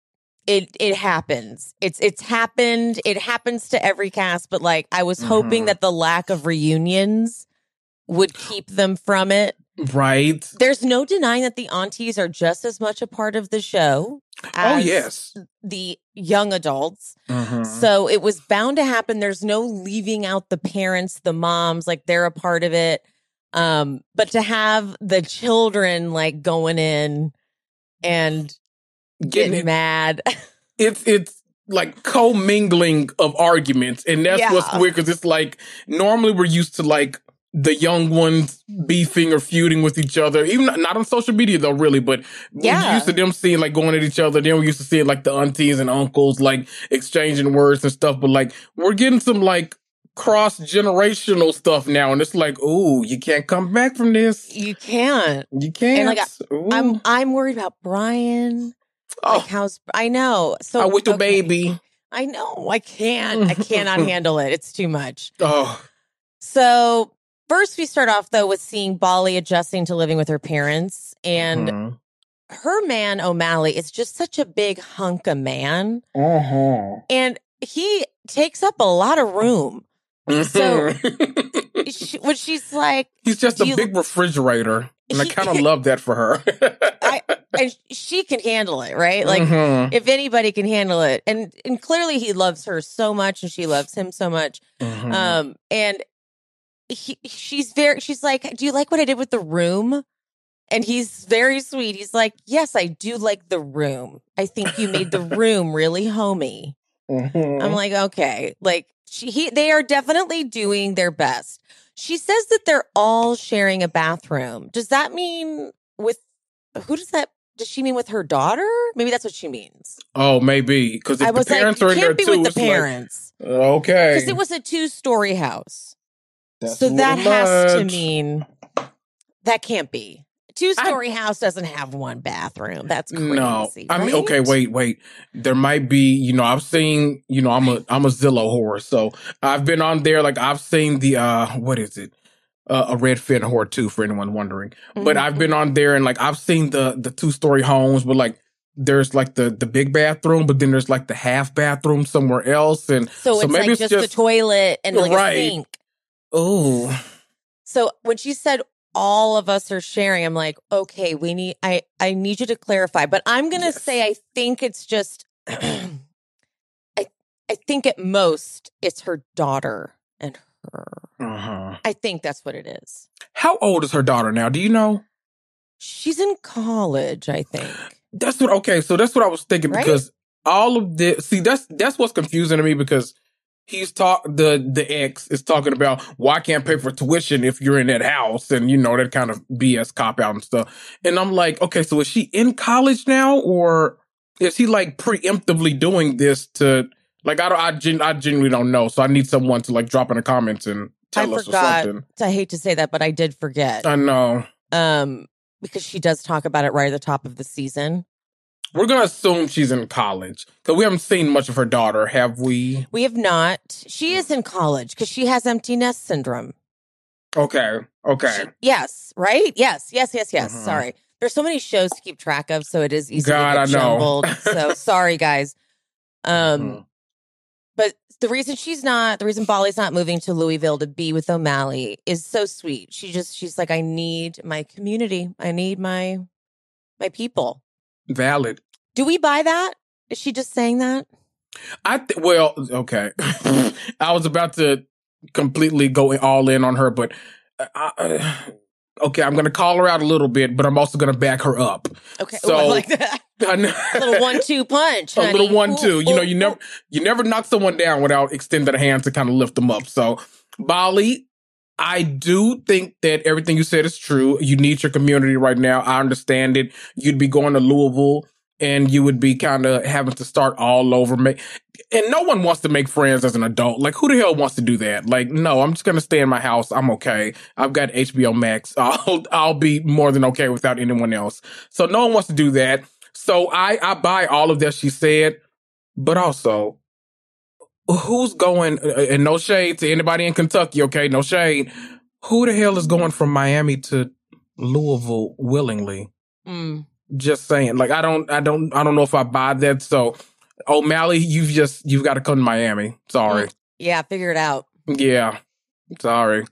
it 0.47 0.77
it 0.79 0.95
happens. 0.97 1.75
It's 1.81 1.99
it's 2.01 2.23
happened. 2.23 3.01
It 3.05 3.19
happens 3.19 3.69
to 3.71 3.85
every 3.85 4.11
cast, 4.11 4.51
but 4.51 4.63
like 4.63 4.87
I 4.93 5.03
was 5.03 5.23
hoping 5.23 5.65
Mhm. 5.65 5.67
that 5.67 5.81
the 5.81 5.93
lack 5.93 6.31
of 6.31 6.47
reunions 6.47 7.47
would 8.07 8.35
keep 8.35 8.69
them 8.69 8.97
from 8.97 9.33
it. 9.33 9.57
Right. 9.93 10.49
There's 10.59 10.83
no 10.83 11.05
denying 11.05 11.43
that 11.43 11.57
the 11.57 11.69
aunties 11.69 12.19
are 12.19 12.29
just 12.29 12.65
as 12.65 12.81
much 12.81 13.03
a 13.03 13.07
part 13.07 13.37
of 13.37 13.51
the 13.51 13.61
show 13.61 14.21
Oh 14.55 14.77
yes. 14.77 15.35
the 15.63 15.99
young 16.15 16.53
adults. 16.53 17.17
Mhm. 17.29 17.67
So 17.67 18.09
it 18.09 18.23
was 18.23 18.41
bound 18.41 18.77
to 18.77 18.85
happen. 18.85 19.21
There's 19.21 19.45
no 19.45 19.61
leaving 19.63 20.27
out 20.27 20.49
the 20.49 20.59
parents, 20.59 21.21
the 21.21 21.33
moms, 21.33 21.87
like 21.87 22.07
they're 22.07 22.27
a 22.27 22.31
part 22.31 22.65
of 22.65 22.73
it. 22.73 23.03
Um, 23.53 24.01
but 24.15 24.31
to 24.33 24.43
have 24.43 24.97
the 25.01 25.23
children 25.23 26.13
like 26.13 26.43
going 26.43 26.79
in 26.79 27.33
and 28.03 28.55
Getting 29.23 29.31
getting 29.31 29.61
it 29.61 29.65
mad. 29.65 30.23
it's 30.79 31.03
it's 31.07 31.43
like 31.69 32.03
commingling 32.03 33.09
of 33.19 33.35
arguments, 33.37 34.05
and 34.05 34.25
that's 34.27 34.53
what's 34.53 34.73
weird 34.77 34.95
because 34.95 35.09
it's 35.09 35.25
like 35.25 35.57
normally 35.87 36.33
we're 36.33 36.45
used 36.45 36.77
to 36.77 36.83
like 36.83 37.21
the 37.59 37.75
young 37.75 38.11
ones 38.11 38.63
beefing 38.85 39.33
or 39.33 39.41
feuding 39.41 39.81
with 39.83 39.97
each 39.97 40.19
other, 40.19 40.45
even 40.45 40.67
not, 40.67 40.79
not 40.79 40.97
on 40.97 41.07
social 41.07 41.33
media 41.35 41.57
though, 41.57 41.71
really, 41.71 42.01
but 42.01 42.21
Yeah. 42.53 42.93
used 42.95 43.07
to 43.07 43.13
them 43.15 43.33
seeing 43.33 43.59
like 43.61 43.73
going 43.73 43.95
at 43.95 44.03
each 44.03 44.19
other. 44.19 44.43
Then 44.43 44.61
we 44.61 44.67
used 44.67 44.77
to 44.79 44.85
see 44.85 45.03
like 45.03 45.25
the 45.25 45.33
aunties 45.33 45.81
and 45.81 45.89
uncles 45.89 46.39
like 46.39 46.69
exchanging 46.91 47.55
words 47.55 47.83
and 47.83 47.91
stuff, 47.91 48.21
but 48.21 48.29
like 48.29 48.53
we're 48.77 48.93
getting 48.93 49.21
some 49.21 49.41
like 49.41 49.75
cross 50.15 50.61
generational 50.61 51.55
stuff 51.55 51.87
now, 51.87 52.13
and 52.13 52.21
it's 52.21 52.35
like, 52.35 52.61
ooh, 52.63 53.05
you 53.07 53.19
can't 53.19 53.47
come 53.47 53.73
back 53.73 53.97
from 53.97 54.13
this. 54.13 54.55
you 54.55 54.75
can't. 54.75 55.47
You 55.51 55.73
can't. 55.73 56.07
like, 56.07 56.19
Ooh. 56.53 56.69
I'm 56.71 57.01
I'm 57.07 57.33
worried 57.33 57.57
about 57.57 57.75
Brian. 57.83 58.75
oh, 59.23 59.39
Like 59.39 59.47
how's 59.47 59.81
I 59.95 60.09
know. 60.09 60.59
So 60.61 60.81
I 60.83 60.87
with 60.87 61.05
the 61.05 61.15
okay. 61.15 61.41
baby. 61.41 61.81
I 62.13 62.27
know. 62.27 62.69
I 62.71 62.81
can't. 62.81 63.51
I 63.51 63.55
cannot 63.55 64.01
handle 64.13 64.39
it. 64.41 64.53
It's 64.53 64.73
too 64.73 64.89
much. 64.89 65.33
Oh, 65.41 65.83
So 66.41 67.13
first 67.49 67.79
we 67.79 67.87
start 67.87 68.09
off 68.09 68.31
though 68.31 68.47
with 68.47 68.61
seeing 68.61 68.97
Bali 68.97 69.37
adjusting 69.37 69.85
to 69.87 69.95
living 69.95 70.17
with 70.17 70.29
her 70.29 70.39
parents 70.39 71.15
and 71.25 71.69
Mhm. 71.69 71.99
her 72.51 72.87
man 72.87 73.21
O'Malley 73.21 73.77
is 73.77 73.91
just 73.91 74.17
such 74.17 74.39
a 74.39 74.45
big 74.45 74.79
hunk 74.81 75.27
of 75.27 75.39
man 75.39 76.03
Uh-huh. 76.15 76.97
and 77.11 77.39
he 77.61 78.05
takes 78.29 78.63
up 78.63 78.75
a 78.81 78.85
lot 78.85 79.19
of 79.19 79.33
room. 79.33 79.85
So- 80.29 80.93
She, 81.89 82.19
when 82.19 82.35
she's 82.35 82.73
like, 82.73 83.09
He's 83.23 83.37
just 83.39 83.61
a 83.61 83.67
you- 83.67 83.77
big 83.77 83.95
refrigerator. 83.97 84.91
And 85.09 85.21
I 85.23 85.27
kind 85.27 85.49
of 85.49 85.61
love 85.61 85.85
that 85.85 86.01
for 86.01 86.17
her. 86.17 86.43
I, 87.01 87.23
and 87.57 87.77
she 87.93 88.25
can 88.25 88.41
handle 88.41 88.83
it, 88.83 88.97
right? 88.97 89.25
Like, 89.25 89.43
Mhm. 89.45 89.93
if 89.93 90.09
anybody 90.09 90.51
can 90.51 90.67
handle 90.67 91.01
it, 91.03 91.23
and 91.29 91.53
and 91.65 91.81
clearly 91.81 92.19
he 92.19 92.33
loves 92.33 92.65
her 92.65 92.81
so 92.81 93.15
much, 93.15 93.45
and 93.45 93.53
she 93.53 93.67
loves 93.69 93.95
him 93.95 94.11
so 94.11 94.29
much. 94.29 94.61
Mhm. 94.81 95.15
Um, 95.15 95.55
and 95.71 95.99
he, 96.89 97.19
she's 97.25 97.73
very, 97.73 98.01
she's 98.01 98.23
like, 98.23 98.57
"Do 98.57 98.65
you 98.65 98.73
like 98.73 98.91
what 98.91 99.01
I 99.01 99.05
did 99.05 99.19
with 99.19 99.31
the 99.31 99.39
room?" 99.41 100.03
And 100.69 100.85
he's 100.85 101.25
very 101.25 101.61
sweet. 101.61 101.97
He's 101.97 102.13
like, 102.15 102.35
"Yes, 102.47 102.75
I 102.75 102.87
do 102.87 103.17
like 103.19 103.49
the 103.49 103.61
room. 103.61 104.21
I 104.37 104.47
think 104.47 104.79
you 104.79 104.89
made 104.89 105.11
the 105.11 105.21
room 105.37 105.75
really 105.75 106.07
homey." 106.07 106.77
Mhm. 107.11 107.63
I'm 107.63 107.73
like, 107.73 107.93
okay, 107.93 108.55
like 108.61 108.87
she, 109.09 109.31
he, 109.31 109.51
they 109.51 109.71
are 109.71 109.83
definitely 109.83 110.43
doing 110.45 110.95
their 110.97 111.11
best. 111.13 111.61
She 111.95 112.19
says 112.19 112.47
that 112.49 112.61
they're 112.67 112.85
all 112.97 113.37
sharing 113.37 113.83
a 113.83 113.89
bathroom. 113.89 114.69
Does 114.73 114.89
that 114.89 115.13
mean 115.13 115.71
with 115.99 116.19
who 116.87 116.97
does 116.97 117.09
that? 117.09 117.31
Does 117.57 117.69
she 117.69 117.83
mean 117.83 117.95
with 117.95 118.09
her 118.09 118.23
daughter? 118.23 118.69
Maybe 118.97 119.11
that's 119.11 119.25
what 119.25 119.33
she 119.33 119.49
means. 119.49 119.99
oh, 120.15 120.41
maybe 120.41 120.93
because 120.93 121.23
I 121.23 121.31
the 121.31 121.39
was 121.39 121.49
like, 121.49 121.61
parents 121.61 121.81
you 121.81 121.87
are 121.87 121.93
in 121.93 121.97
there 121.97 122.07
can't 122.09 122.19
be 122.19 122.25
too, 122.25 122.31
with 122.33 122.43
the 122.43 122.49
it's 122.49 122.57
like, 122.57 122.67
parents 122.67 123.33
okay, 123.43 124.15
because 124.15 124.29
it 124.29 124.37
was 124.37 124.51
a 124.51 124.61
two-story 124.61 125.35
house. 125.35 125.96
That's 126.61 126.79
so 126.79 126.89
that 126.97 127.19
has 127.19 127.75
to 127.75 127.85
mean 127.85 128.47
that 129.45 129.63
can't 129.63 129.91
be. 129.91 130.23
Two 130.55 130.73
story 130.73 131.11
house 131.11 131.39
doesn't 131.39 131.67
have 131.67 131.93
one 131.93 132.21
bathroom. 132.21 132.87
That's 132.89 133.13
crazy. 133.13 133.35
No, 133.35 133.71
I 133.91 133.99
mean, 133.99 134.07
right? 134.07 134.15
okay, 134.15 134.41
wait, 134.41 134.73
wait. 134.73 135.01
There 135.35 135.55
might 135.55 135.87
be, 135.87 136.15
you 136.15 136.33
know, 136.33 136.45
I've 136.45 136.63
seen, 136.63 137.23
you 137.29 137.43
know, 137.43 137.51
I'm 137.51 137.69
a, 137.69 137.85
I'm 137.91 138.07
a 138.07 138.09
Zillow 138.09 138.49
whore, 138.51 138.81
so 138.81 139.11
I've 139.43 139.67
been 139.67 139.83
on 139.83 140.03
there. 140.03 140.23
Like 140.23 140.39
I've 140.39 140.59
seen 140.61 140.99
the, 141.01 141.17
uh, 141.17 141.47
what 141.59 141.79
is 141.79 141.99
it? 141.99 142.15
Uh, 142.69 142.87
a 142.89 142.97
Redfin 142.97 143.43
whore 143.43 143.71
too, 143.71 143.91
for 143.91 144.03
anyone 144.03 144.33
wondering. 144.33 144.73
But 144.95 145.17
Mhm. 145.17 145.21
I've 145.21 145.39
been 145.39 145.53
on 145.53 145.75
there 145.75 145.95
and 145.95 146.05
like 146.07 146.21
I've 146.21 146.39
seen 146.39 146.71
the 146.71 146.97
the 146.99 147.11
two 147.13 147.31
story 147.33 147.61
homes, 147.63 148.03
but 148.03 148.17
like 148.17 148.41
there's 148.77 149.15
like 149.15 149.35
the 149.35 149.51
the 149.51 149.67
big 149.67 149.93
bathroom, 149.93 150.47
but 150.47 150.59
then 150.59 150.71
there's 150.73 150.89
like 150.89 151.07
the 151.07 151.15
half 151.15 151.55
bathroom 151.55 152.05
somewhere 152.07 152.43
else, 152.49 152.89
and 152.89 153.09
so, 153.11 153.35
so 153.35 153.41
it's 153.43 153.53
maybe 153.53 153.59
like 153.63 153.71
it's 153.73 153.79
just, 153.81 153.93
just- 153.93 154.11
the 154.11 154.17
toilet 154.17 154.81
and 154.83 154.97
like 154.97 155.13
Right. 155.13 155.37
a 155.37 155.51
sink. 155.51 155.67
Oh, 156.33 157.05
So 157.65 157.91
when 158.03 158.17
she 158.17 158.33
said 158.35 158.61
all 158.95 159.37
of 159.37 159.49
us 159.49 159.71
are 159.71 159.81
sharing, 159.81 160.25
I'm 160.25 160.35
like, 160.35 160.59
okay, 160.73 161.15
we 161.15 161.35
need 161.35 161.57
I 161.63 161.83
I 162.01 162.15
need 162.15 162.41
you 162.41 162.47
to 162.47 162.57
clarify. 162.57 163.07
But 163.07 163.23
I'm 163.27 163.51
gonna 163.51 163.67
Yes. 163.67 163.83
say 163.83 164.03
I 164.03 164.15
think 164.35 164.63
it's 164.63 164.87
just 164.87 165.25
I 165.49 167.07
I 167.49 167.55
think 167.67 167.87
at 167.87 167.99
most 167.99 168.71
it's 168.83 169.03
her 169.03 169.23
daughter 169.35 169.95
and 170.21 170.39
her. 170.73 170.87
uh 171.21 171.37
huh. 171.37 171.77
I 171.85 171.93
think 171.93 172.23
that's 172.23 172.45
what 172.45 172.55
it 172.55 172.67
is. 172.67 173.09
How 173.35 173.59
old 173.59 173.85
is 173.85 173.93
her 173.93 174.03
daughter 174.03 174.33
now? 174.33 174.49
Do 174.49 174.59
you 174.61 174.69
know? 174.69 175.05
She's 175.79 176.19
in 176.19 176.37
college, 176.43 177.29
I 177.29 177.43
think. 177.43 177.69
That's 178.13 178.41
what. 178.41 178.51
Okay, 178.51 178.81
so 178.81 178.97
that's 178.97 179.15
what 179.15 179.25
I 179.25 179.29
was 179.29 179.43
thinking 179.45 179.71
Right? 179.71 179.85
because 179.85 180.11
all 180.47 180.77
of 180.79 180.97
this. 180.97 181.27
See, 181.27 181.41
that's 181.41 181.67
that's 181.69 181.99
what's 181.99 182.13
confusing 182.15 182.57
to 182.57 182.63
me 182.63 182.73
because 182.75 183.15
he's 183.67 183.93
talk 183.93 184.23
the 184.25 184.65
the 184.73 184.87
ex 184.91 185.29
is 185.29 185.43
talking 185.43 185.73
about 185.73 186.01
why 186.17 186.41
can't 186.41 186.65
pay 186.65 186.79
for 186.79 186.91
tuition 186.91 187.45
if 187.45 187.61
you're 187.61 187.79
in 187.79 187.89
that 187.89 188.03
house 188.03 188.51
and 188.51 188.71
you 188.71 188.77
know 188.77 188.97
that 188.97 189.13
kind 189.13 189.31
of 189.31 189.41
BS 189.49 189.95
cop 189.95 190.21
out 190.21 190.35
and 190.35 190.45
stuff. 190.45 190.99
And 191.05 191.19
I'm 191.19 191.33
like, 191.33 191.61
okay, 191.61 191.83
so 191.83 192.01
is 192.01 192.07
she 192.07 192.23
in 192.33 192.55
college 192.55 193.07
now 193.07 193.39
or 193.41 193.99
is 194.41 194.57
he 194.57 194.67
like 194.67 194.99
preemptively 194.99 195.79
doing 195.79 196.17
this 196.17 196.47
to 196.47 196.89
like 197.25 197.41
I 197.41 197.49
don't 197.49 197.61
I, 197.61 197.73
gen, 197.73 198.01
I 198.01 198.13
genuinely 198.15 198.51
don't 198.51 198.71
know. 198.71 198.89
So 198.89 199.03
I 199.03 199.09
need 199.09 199.29
someone 199.29 199.63
to 199.63 199.73
like 199.73 199.89
drop 199.89 200.11
in 200.11 200.17
the 200.17 200.23
comments 200.23 200.67
and 200.67 200.91
tell 201.11 201.35
I 201.35 201.37
us 201.37 201.47
forgot. 201.47 201.87
or 201.87 201.93
something. 201.93 202.05
I 202.21 202.31
hate 202.31 202.51
to 202.51 202.59
say 202.59 202.75
that, 202.75 202.91
but 202.91 203.03
I 203.03 203.11
did 203.11 203.35
forget. 203.37 203.87
I 203.87 203.97
know. 203.97 204.47
Um, 204.73 205.27
because 205.61 205.85
she 205.85 205.99
does 205.99 206.23
talk 206.23 206.45
about 206.45 206.65
it 206.65 206.73
right 206.73 206.87
at 206.87 206.91
the 206.91 207.05
top 207.05 207.25
of 207.25 207.37
the 207.37 207.45
season. 207.45 208.05
We're 208.77 208.87
gonna 208.87 209.05
assume 209.05 209.49
she's 209.49 209.73
in 209.73 209.87
college 209.89 210.47
because 210.63 210.77
we 210.77 210.85
haven't 210.85 210.99
seen 211.01 211.29
much 211.31 211.49
of 211.49 211.57
her 211.57 211.65
daughter, 211.65 212.07
have 212.07 212.39
we? 212.39 212.87
We 212.93 213.03
have 213.05 213.17
not. 213.17 213.61
She 213.87 214.15
is 214.15 214.31
in 214.31 214.43
college 214.43 214.91
because 214.91 215.09
she 215.09 215.27
has 215.27 215.47
empty 215.47 215.77
nest 215.77 216.05
syndrome. 216.07 216.53
Okay, 217.37 217.81
okay. 218.07 218.37
She- 218.45 218.49
yes, 218.63 219.13
right? 219.17 219.53
Yes, 219.57 219.91
yes, 219.93 220.15
yes, 220.15 220.33
yes. 220.33 220.55
Mhm. 220.55 220.65
Sorry. 220.65 220.95
There's 221.21 221.33
so 221.33 221.43
many 221.43 221.59
shows 221.59 221.91
to 221.91 222.01
keep 222.03 222.19
track 222.19 222.51
of, 222.51 222.65
so 222.67 222.83
it 222.83 222.93
is 222.93 223.11
easy 223.11 223.31
God, 223.31 223.55
to 223.55 223.59
get 223.61 223.71
know. 223.79 224.23
jumbled. 224.23 224.27
so 224.43 224.75
sorry, 224.75 225.17
guys. 225.17 225.55
Um, 226.25 226.61
Mhm. 226.61 226.87
but 227.77 227.95
the 228.21 228.29
reason 228.29 228.57
she's 228.57 228.83
not, 228.85 229.19
the 229.19 229.25
reason 229.27 229.45
Bali's 229.45 229.77
not 229.77 229.93
moving 229.93 230.21
to 230.21 230.35
Louisville 230.35 230.79
to 230.79 230.87
be 230.87 231.13
with 231.13 231.29
O'Malley 231.31 231.99
is 232.07 232.25
so 232.25 232.45
sweet. 232.47 232.93
She 232.93 233.13
just, 233.13 233.35
she's 233.37 233.57
like, 233.59 233.71
I 233.71 233.81
need 233.81 234.43
my 234.45 234.63
community. 234.63 235.31
I 235.39 235.53
need 235.53 235.79
my, 235.79 236.19
my 237.01 237.09
people. 237.11 237.63
Valid. 238.09 238.61
Do 238.97 239.05
we 239.05 239.19
buy 239.19 239.43
that? 239.43 239.75
Is 240.09 240.19
she 240.19 240.33
just 240.33 240.53
saying 240.53 240.79
that? 240.79 241.07
I 241.85 241.99
th- 241.99 242.19
well, 242.19 242.55
okay. 242.57 243.13
I 244.01 244.13
was 244.13 244.27
about 244.27 244.55
to 244.55 244.85
completely 245.33 245.89
go 245.89 246.17
all 246.19 246.49
in 246.49 246.65
on 246.65 246.77
her, 246.77 246.91
but 246.91 247.13
uh, 247.59 247.91
uh, 247.99 248.35
okay, 249.03 249.23
I'm 249.23 249.35
gonna 249.35 249.51
call 249.51 249.77
her 249.77 249.87
out 249.87 250.01
a 250.03 250.07
little 250.07 250.29
bit, 250.29 250.57
but 250.57 250.65
I'm 250.67 250.79
also 250.79 250.97
gonna 250.99 251.13
back 251.13 251.43
her 251.43 251.59
up. 251.59 251.89
Okay. 252.21 252.39
So- 252.39 252.55
Ooh, 252.55 252.59
I 252.59 252.65
like 252.65 252.87
that. 252.89 253.21
A 253.43 253.55
little 253.99 254.19
one-two 254.19 254.65
punch. 254.65 255.15
a 255.19 255.21
honey. 255.21 255.33
little 255.39 255.55
one 255.55 255.73
Ooh, 255.73 255.77
two. 255.77 256.01
You 256.01 256.17
know, 256.17 256.23
you 256.23 256.35
never 256.35 256.57
you 256.89 257.03
never 257.03 257.23
knock 257.23 257.45
someone 257.45 257.77
down 257.77 258.01
without 258.01 258.33
extending 258.33 258.75
a 258.75 258.79
hand 258.79 259.05
to 259.05 259.11
kind 259.11 259.29
of 259.29 259.35
lift 259.35 259.57
them 259.57 259.71
up. 259.71 259.87
So, 259.87 260.19
Bali, 260.59 261.27
I 261.79 262.03
do 262.03 262.63
think 262.63 262.95
that 263.03 263.27
everything 263.27 263.59
you 263.59 263.63
said 263.63 263.85
is 263.85 263.99
true. 263.99 264.39
You 264.41 264.57
need 264.57 264.83
your 264.83 264.91
community 264.91 265.37
right 265.37 265.59
now. 265.59 265.81
I 265.81 266.01
understand 266.01 266.57
it. 266.57 266.73
You'd 266.95 267.19
be 267.19 267.29
going 267.29 267.53
to 267.53 267.61
Louisville 267.61 268.25
and 268.61 268.91
you 268.91 269.03
would 269.03 269.21
be 269.21 269.35
kind 269.35 269.67
of 269.67 269.85
having 269.85 270.15
to 270.15 270.25
start 270.25 270.57
all 270.59 270.95
over. 270.95 271.17
Ma- 271.17 271.33
And 271.93 272.11
no 272.11 272.23
one 272.23 272.43
wants 272.43 272.63
to 272.63 272.69
make 272.69 272.89
friends 272.89 273.25
as 273.25 273.35
an 273.37 273.43
adult. 273.43 273.81
Like, 273.81 273.95
who 273.95 274.09
the 274.09 274.17
hell 274.17 274.35
wants 274.35 274.55
to 274.57 274.61
do 274.63 274.77
that? 274.79 275.07
Like, 275.07 275.29
no, 275.31 275.61
I'm 275.61 275.73
just 275.73 275.85
to 275.85 276.01
stay 276.01 276.21
in 276.21 276.29
my 276.29 276.41
house. 276.41 276.73
I'm 276.73 276.91
okay. 276.93 277.35
I've 277.57 277.73
got 277.73 277.91
HBO 277.91 278.35
Max. 278.35 278.75
I'll, 278.79 279.23
I'll 279.31 279.55
be 279.55 279.81
more 279.81 280.11
than 280.13 280.25
okay 280.27 280.49
without 280.49 280.79
anyone 280.79 281.13
else. 281.13 281.41
So 281.71 281.87
no 281.87 282.05
one 282.05 282.13
wants 282.15 282.29
to 282.29 282.35
do 282.35 282.51
that. 282.53 282.85
So 283.15 283.51
I, 283.53 283.79
I 283.83 283.95
buy 283.95 284.27
all 284.27 284.51
of 284.51 284.59
that 284.61 284.75
she 284.75 284.91
said, 284.91 285.37
but 285.97 286.17
also 286.17 286.79
who's 287.89 288.35
going? 288.35 288.79
uh, 288.81 289.07
And 289.11 289.25
no 289.25 289.39
shade 289.39 289.79
to 289.79 289.91
anybody 289.91 290.27
in 290.27 290.35
Kentucky, 290.35 290.83
okay? 290.83 291.09
No 291.09 291.23
shade. 291.23 291.73
Who 292.25 292.47
the 292.47 292.53
hell 292.53 292.79
is 292.79 292.87
going 292.87 293.13
from 293.13 293.31
Miami 293.33 293.77
to 293.79 294.11
Louisville 294.59 295.35
willingly? 295.39 296.09
Mm. 296.47 296.87
Just 297.17 297.47
saying. 297.47 297.77
Like 297.77 297.91
I 297.91 298.01
don't, 298.03 298.31
I 298.31 298.41
don't, 298.41 298.75
I 298.75 298.83
don't 298.83 298.95
know 298.95 299.03
if 299.03 299.15
I 299.15 299.23
buy 299.23 299.55
that. 299.55 299.83
So 299.83 300.17
O'Malley, 300.67 301.19
you've 301.19 301.51
just 301.51 301.85
you've 301.89 302.05
got 302.05 302.15
to 302.15 302.21
come 302.21 302.37
to 302.39 302.43
Miami. 302.43 302.97
Sorry. 303.09 303.47
Mm, 303.47 303.55
yeah, 303.79 304.03
figure 304.03 304.31
it 304.31 304.37
out. 304.37 304.67
Yeah. 304.89 305.39
Sorry. 306.01 306.45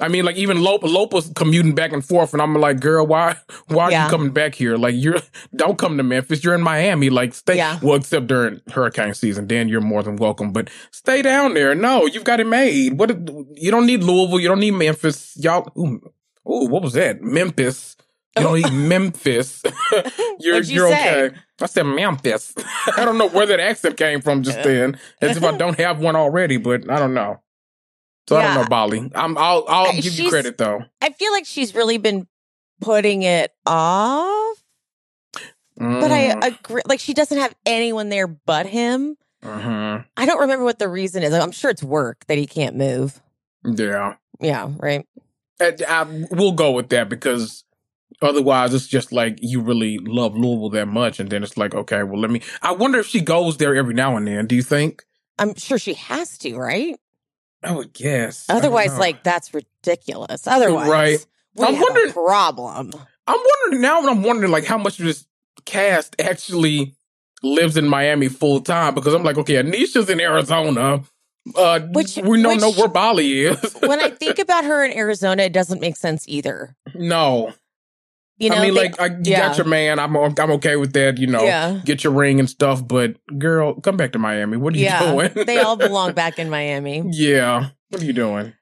I 0.00 0.06
mean, 0.06 0.24
like 0.24 0.36
even 0.36 0.62
Lope, 0.62 0.84
Lope 0.84 1.12
was 1.12 1.32
commuting 1.34 1.74
back 1.74 1.92
and 1.92 2.04
forth, 2.04 2.32
and 2.32 2.40
I'm 2.40 2.54
like, 2.54 2.78
girl, 2.78 3.04
why, 3.04 3.36
why 3.66 3.84
are 3.86 3.90
Yeah. 3.90 4.04
you 4.04 4.10
coming 4.10 4.30
back 4.30 4.54
here? 4.54 4.76
Like, 4.76 4.94
you're 4.96 5.18
don't 5.56 5.76
come 5.76 5.96
to 5.96 6.04
Memphis. 6.04 6.44
You're 6.44 6.54
in 6.54 6.62
Miami. 6.62 7.10
Like, 7.10 7.34
stay. 7.34 7.56
Yeah. 7.56 7.80
Well, 7.82 7.96
except 7.96 8.28
during 8.28 8.60
hurricane 8.70 9.14
season, 9.14 9.48
then 9.48 9.68
you're 9.68 9.80
more 9.80 10.04
than 10.04 10.14
welcome. 10.16 10.52
But 10.52 10.70
stay 10.92 11.20
down 11.22 11.54
there. 11.54 11.74
No, 11.74 12.06
you've 12.06 12.22
got 12.24 12.38
it 12.38 12.46
made. 12.46 12.96
What? 12.98 13.10
You 13.56 13.70
don't 13.72 13.86
need 13.86 14.04
Louisville. 14.04 14.38
You 14.38 14.48
don't 14.48 14.60
need 14.60 14.72
Memphis. 14.72 15.36
Y'all. 15.36 15.72
Ooh, 15.76 16.00
ooh 16.48 16.68
what 16.68 16.82
was 16.82 16.92
that? 16.92 17.20
Memphis. 17.20 17.96
You 18.38 18.44
don't 18.44 18.58
eat 18.58 18.72
Memphis. 18.72 19.62
you're 20.40 20.54
What'd 20.54 20.68
you 20.68 20.74
you're 20.76 20.86
say? 20.88 21.26
okay. 21.28 21.36
I 21.60 21.66
said 21.66 21.82
Memphis. 21.84 22.54
I 22.96 23.04
don't 23.04 23.18
know 23.18 23.28
where 23.28 23.46
that 23.46 23.60
accent 23.60 23.96
came 23.96 24.20
from 24.20 24.42
just 24.42 24.62
then. 24.62 24.98
As 25.20 25.36
if 25.36 25.44
I 25.44 25.56
don't 25.56 25.78
have 25.78 26.00
one 26.00 26.16
already, 26.16 26.56
but 26.56 26.90
I 26.90 26.98
don't 26.98 27.14
know. 27.14 27.40
So 28.28 28.36
I 28.36 28.42
don't 28.42 28.54
know, 28.54 28.64
Bali. 28.64 29.10
I'm, 29.14 29.36
I'll 29.38 29.64
I'll 29.68 29.86
Uh, 29.88 29.92
give 29.92 30.18
you 30.18 30.28
credit 30.30 30.58
though. 30.58 30.84
I 31.00 31.10
feel 31.10 31.32
like 31.32 31.46
she's 31.46 31.74
really 31.74 31.98
been 31.98 32.26
putting 32.80 33.22
it 33.22 33.52
off, 33.66 34.62
but 35.76 36.10
I 36.12 36.34
Mm, 36.34 36.46
agree. 36.46 36.82
Like 36.86 37.00
she 37.00 37.14
doesn't 37.14 37.38
have 37.38 37.54
anyone 37.64 38.08
there 38.10 38.26
but 38.26 38.66
him. 38.66 39.16
mhm. 39.42 40.04
I 40.16 40.26
don't 40.26 40.40
remember 40.40 40.64
what 40.64 40.78
the 40.78 40.88
reason 40.88 41.22
is. 41.22 41.32
I'm 41.32 41.52
sure 41.52 41.70
it's 41.70 41.82
work 41.82 42.24
that 42.26 42.36
he 42.38 42.46
can't 42.46 42.76
move. 42.76 43.20
Yeah, 43.64 44.14
Yeah, 44.40 44.70
right. 44.76 45.06
I, 45.60 45.74
I- 45.88 46.24
we'll 46.30 46.52
go 46.52 46.72
with 46.72 46.90
that 46.90 47.08
because 47.08 47.64
otherwise 48.22 48.74
it's 48.74 48.86
just 48.86 49.12
like 49.12 49.38
you 49.40 49.60
really 49.60 49.98
love 49.98 50.36
Louisville 50.36 50.70
that 50.70 50.86
much, 50.86 51.20
and 51.20 51.30
then 51.30 51.42
it's 51.42 51.56
like 51.56 51.74
okay, 51.74 52.02
well 52.02 52.20
let 52.20 52.30
me. 52.30 52.42
I 52.62 52.72
wonder 52.72 52.98
if 52.98 53.06
she 53.06 53.20
goes 53.20 53.56
there 53.58 53.74
every 53.76 53.94
now 53.94 54.16
and 54.16 54.26
then. 54.26 54.46
Do 54.46 54.54
you 54.54 54.62
think? 54.62 55.04
I'm 55.38 55.54
sure 55.54 55.78
she 55.78 55.94
has 55.94 56.36
to, 56.38 56.56
right? 56.56 56.96
I 57.62 57.72
would 57.72 57.92
guess. 57.92 58.46
Otherwise, 58.48 58.96
like 58.98 59.22
that's 59.24 59.52
ridiculous. 59.54 60.46
Otherwise, 60.46 60.88
Right. 60.88 61.26
we 61.56 61.66
I'm 61.66 61.74
have 61.74 61.82
wondering- 61.82 62.10
a 62.10 62.12
problem. 62.12 62.92
I'm 63.26 63.38
wondering 63.62 63.82
now. 63.82 64.00
I'm 64.08 64.22
wondering 64.22 64.50
like 64.52 64.64
how 64.64 64.78
much 64.78 64.98
of 65.00 65.06
this 65.06 65.26
cast 65.64 66.16
actually 66.20 66.94
lives 67.42 67.76
in 67.76 67.86
Miami 67.88 68.28
full 68.28 68.60
time 68.60 68.94
because 68.94 69.12
I'm 69.14 69.22
like, 69.22 69.38
okay, 69.38 69.54
Anisha's 69.56 70.08
in 70.08 70.20
Arizona. 70.20 71.02
Uh, 71.56 71.80
Which- 71.92 72.16
we 72.16 72.42
don't 72.42 72.60
know 72.60 72.72
where 72.72 72.88
Bali 72.88 73.42
is. 73.46 73.74
when 73.80 74.00
I 74.00 74.10
think 74.22 74.38
about 74.38 74.64
her 74.64 74.84
in 74.84 74.96
Arizona, 74.96 75.44
it 75.44 75.52
doesn't 75.52 75.80
make 75.80 75.96
sense 75.96 76.24
either. 76.28 76.74
no, 76.94 77.52
You 78.38 78.50
know, 78.50 78.56
I 78.56 78.62
mean, 78.62 78.74
they- 78.74 78.80
like, 78.82 79.00
I, 79.00 79.06
you 79.06 79.18
yeah. 79.24 79.48
got 79.48 79.58
your 79.58 79.66
man. 79.66 79.98
I'm 79.98 80.16
I'm 80.16 80.50
okay 80.52 80.76
with 80.76 80.92
that. 80.92 81.18
You 81.18 81.26
know, 81.26 81.42
Yeah. 81.42 81.80
get 81.84 82.04
your 82.04 82.12
ring 82.12 82.38
and 82.38 82.48
stuff. 82.48 82.86
But 82.86 83.16
girl, 83.38 83.74
come 83.80 83.96
back 83.96 84.12
to 84.12 84.18
Miami. 84.18 84.56
What 84.56 84.74
are 84.74 84.78
you 84.78 84.84
yeah, 84.84 85.10
doing? 85.12 85.32
they 85.46 85.58
all 85.58 85.76
belong 85.76 86.12
back 86.12 86.38
in 86.38 86.48
Miami. 86.50 87.02
yeah. 87.10 87.70
What 87.90 88.02
are 88.02 88.04
you 88.04 88.12
doing? 88.12 88.52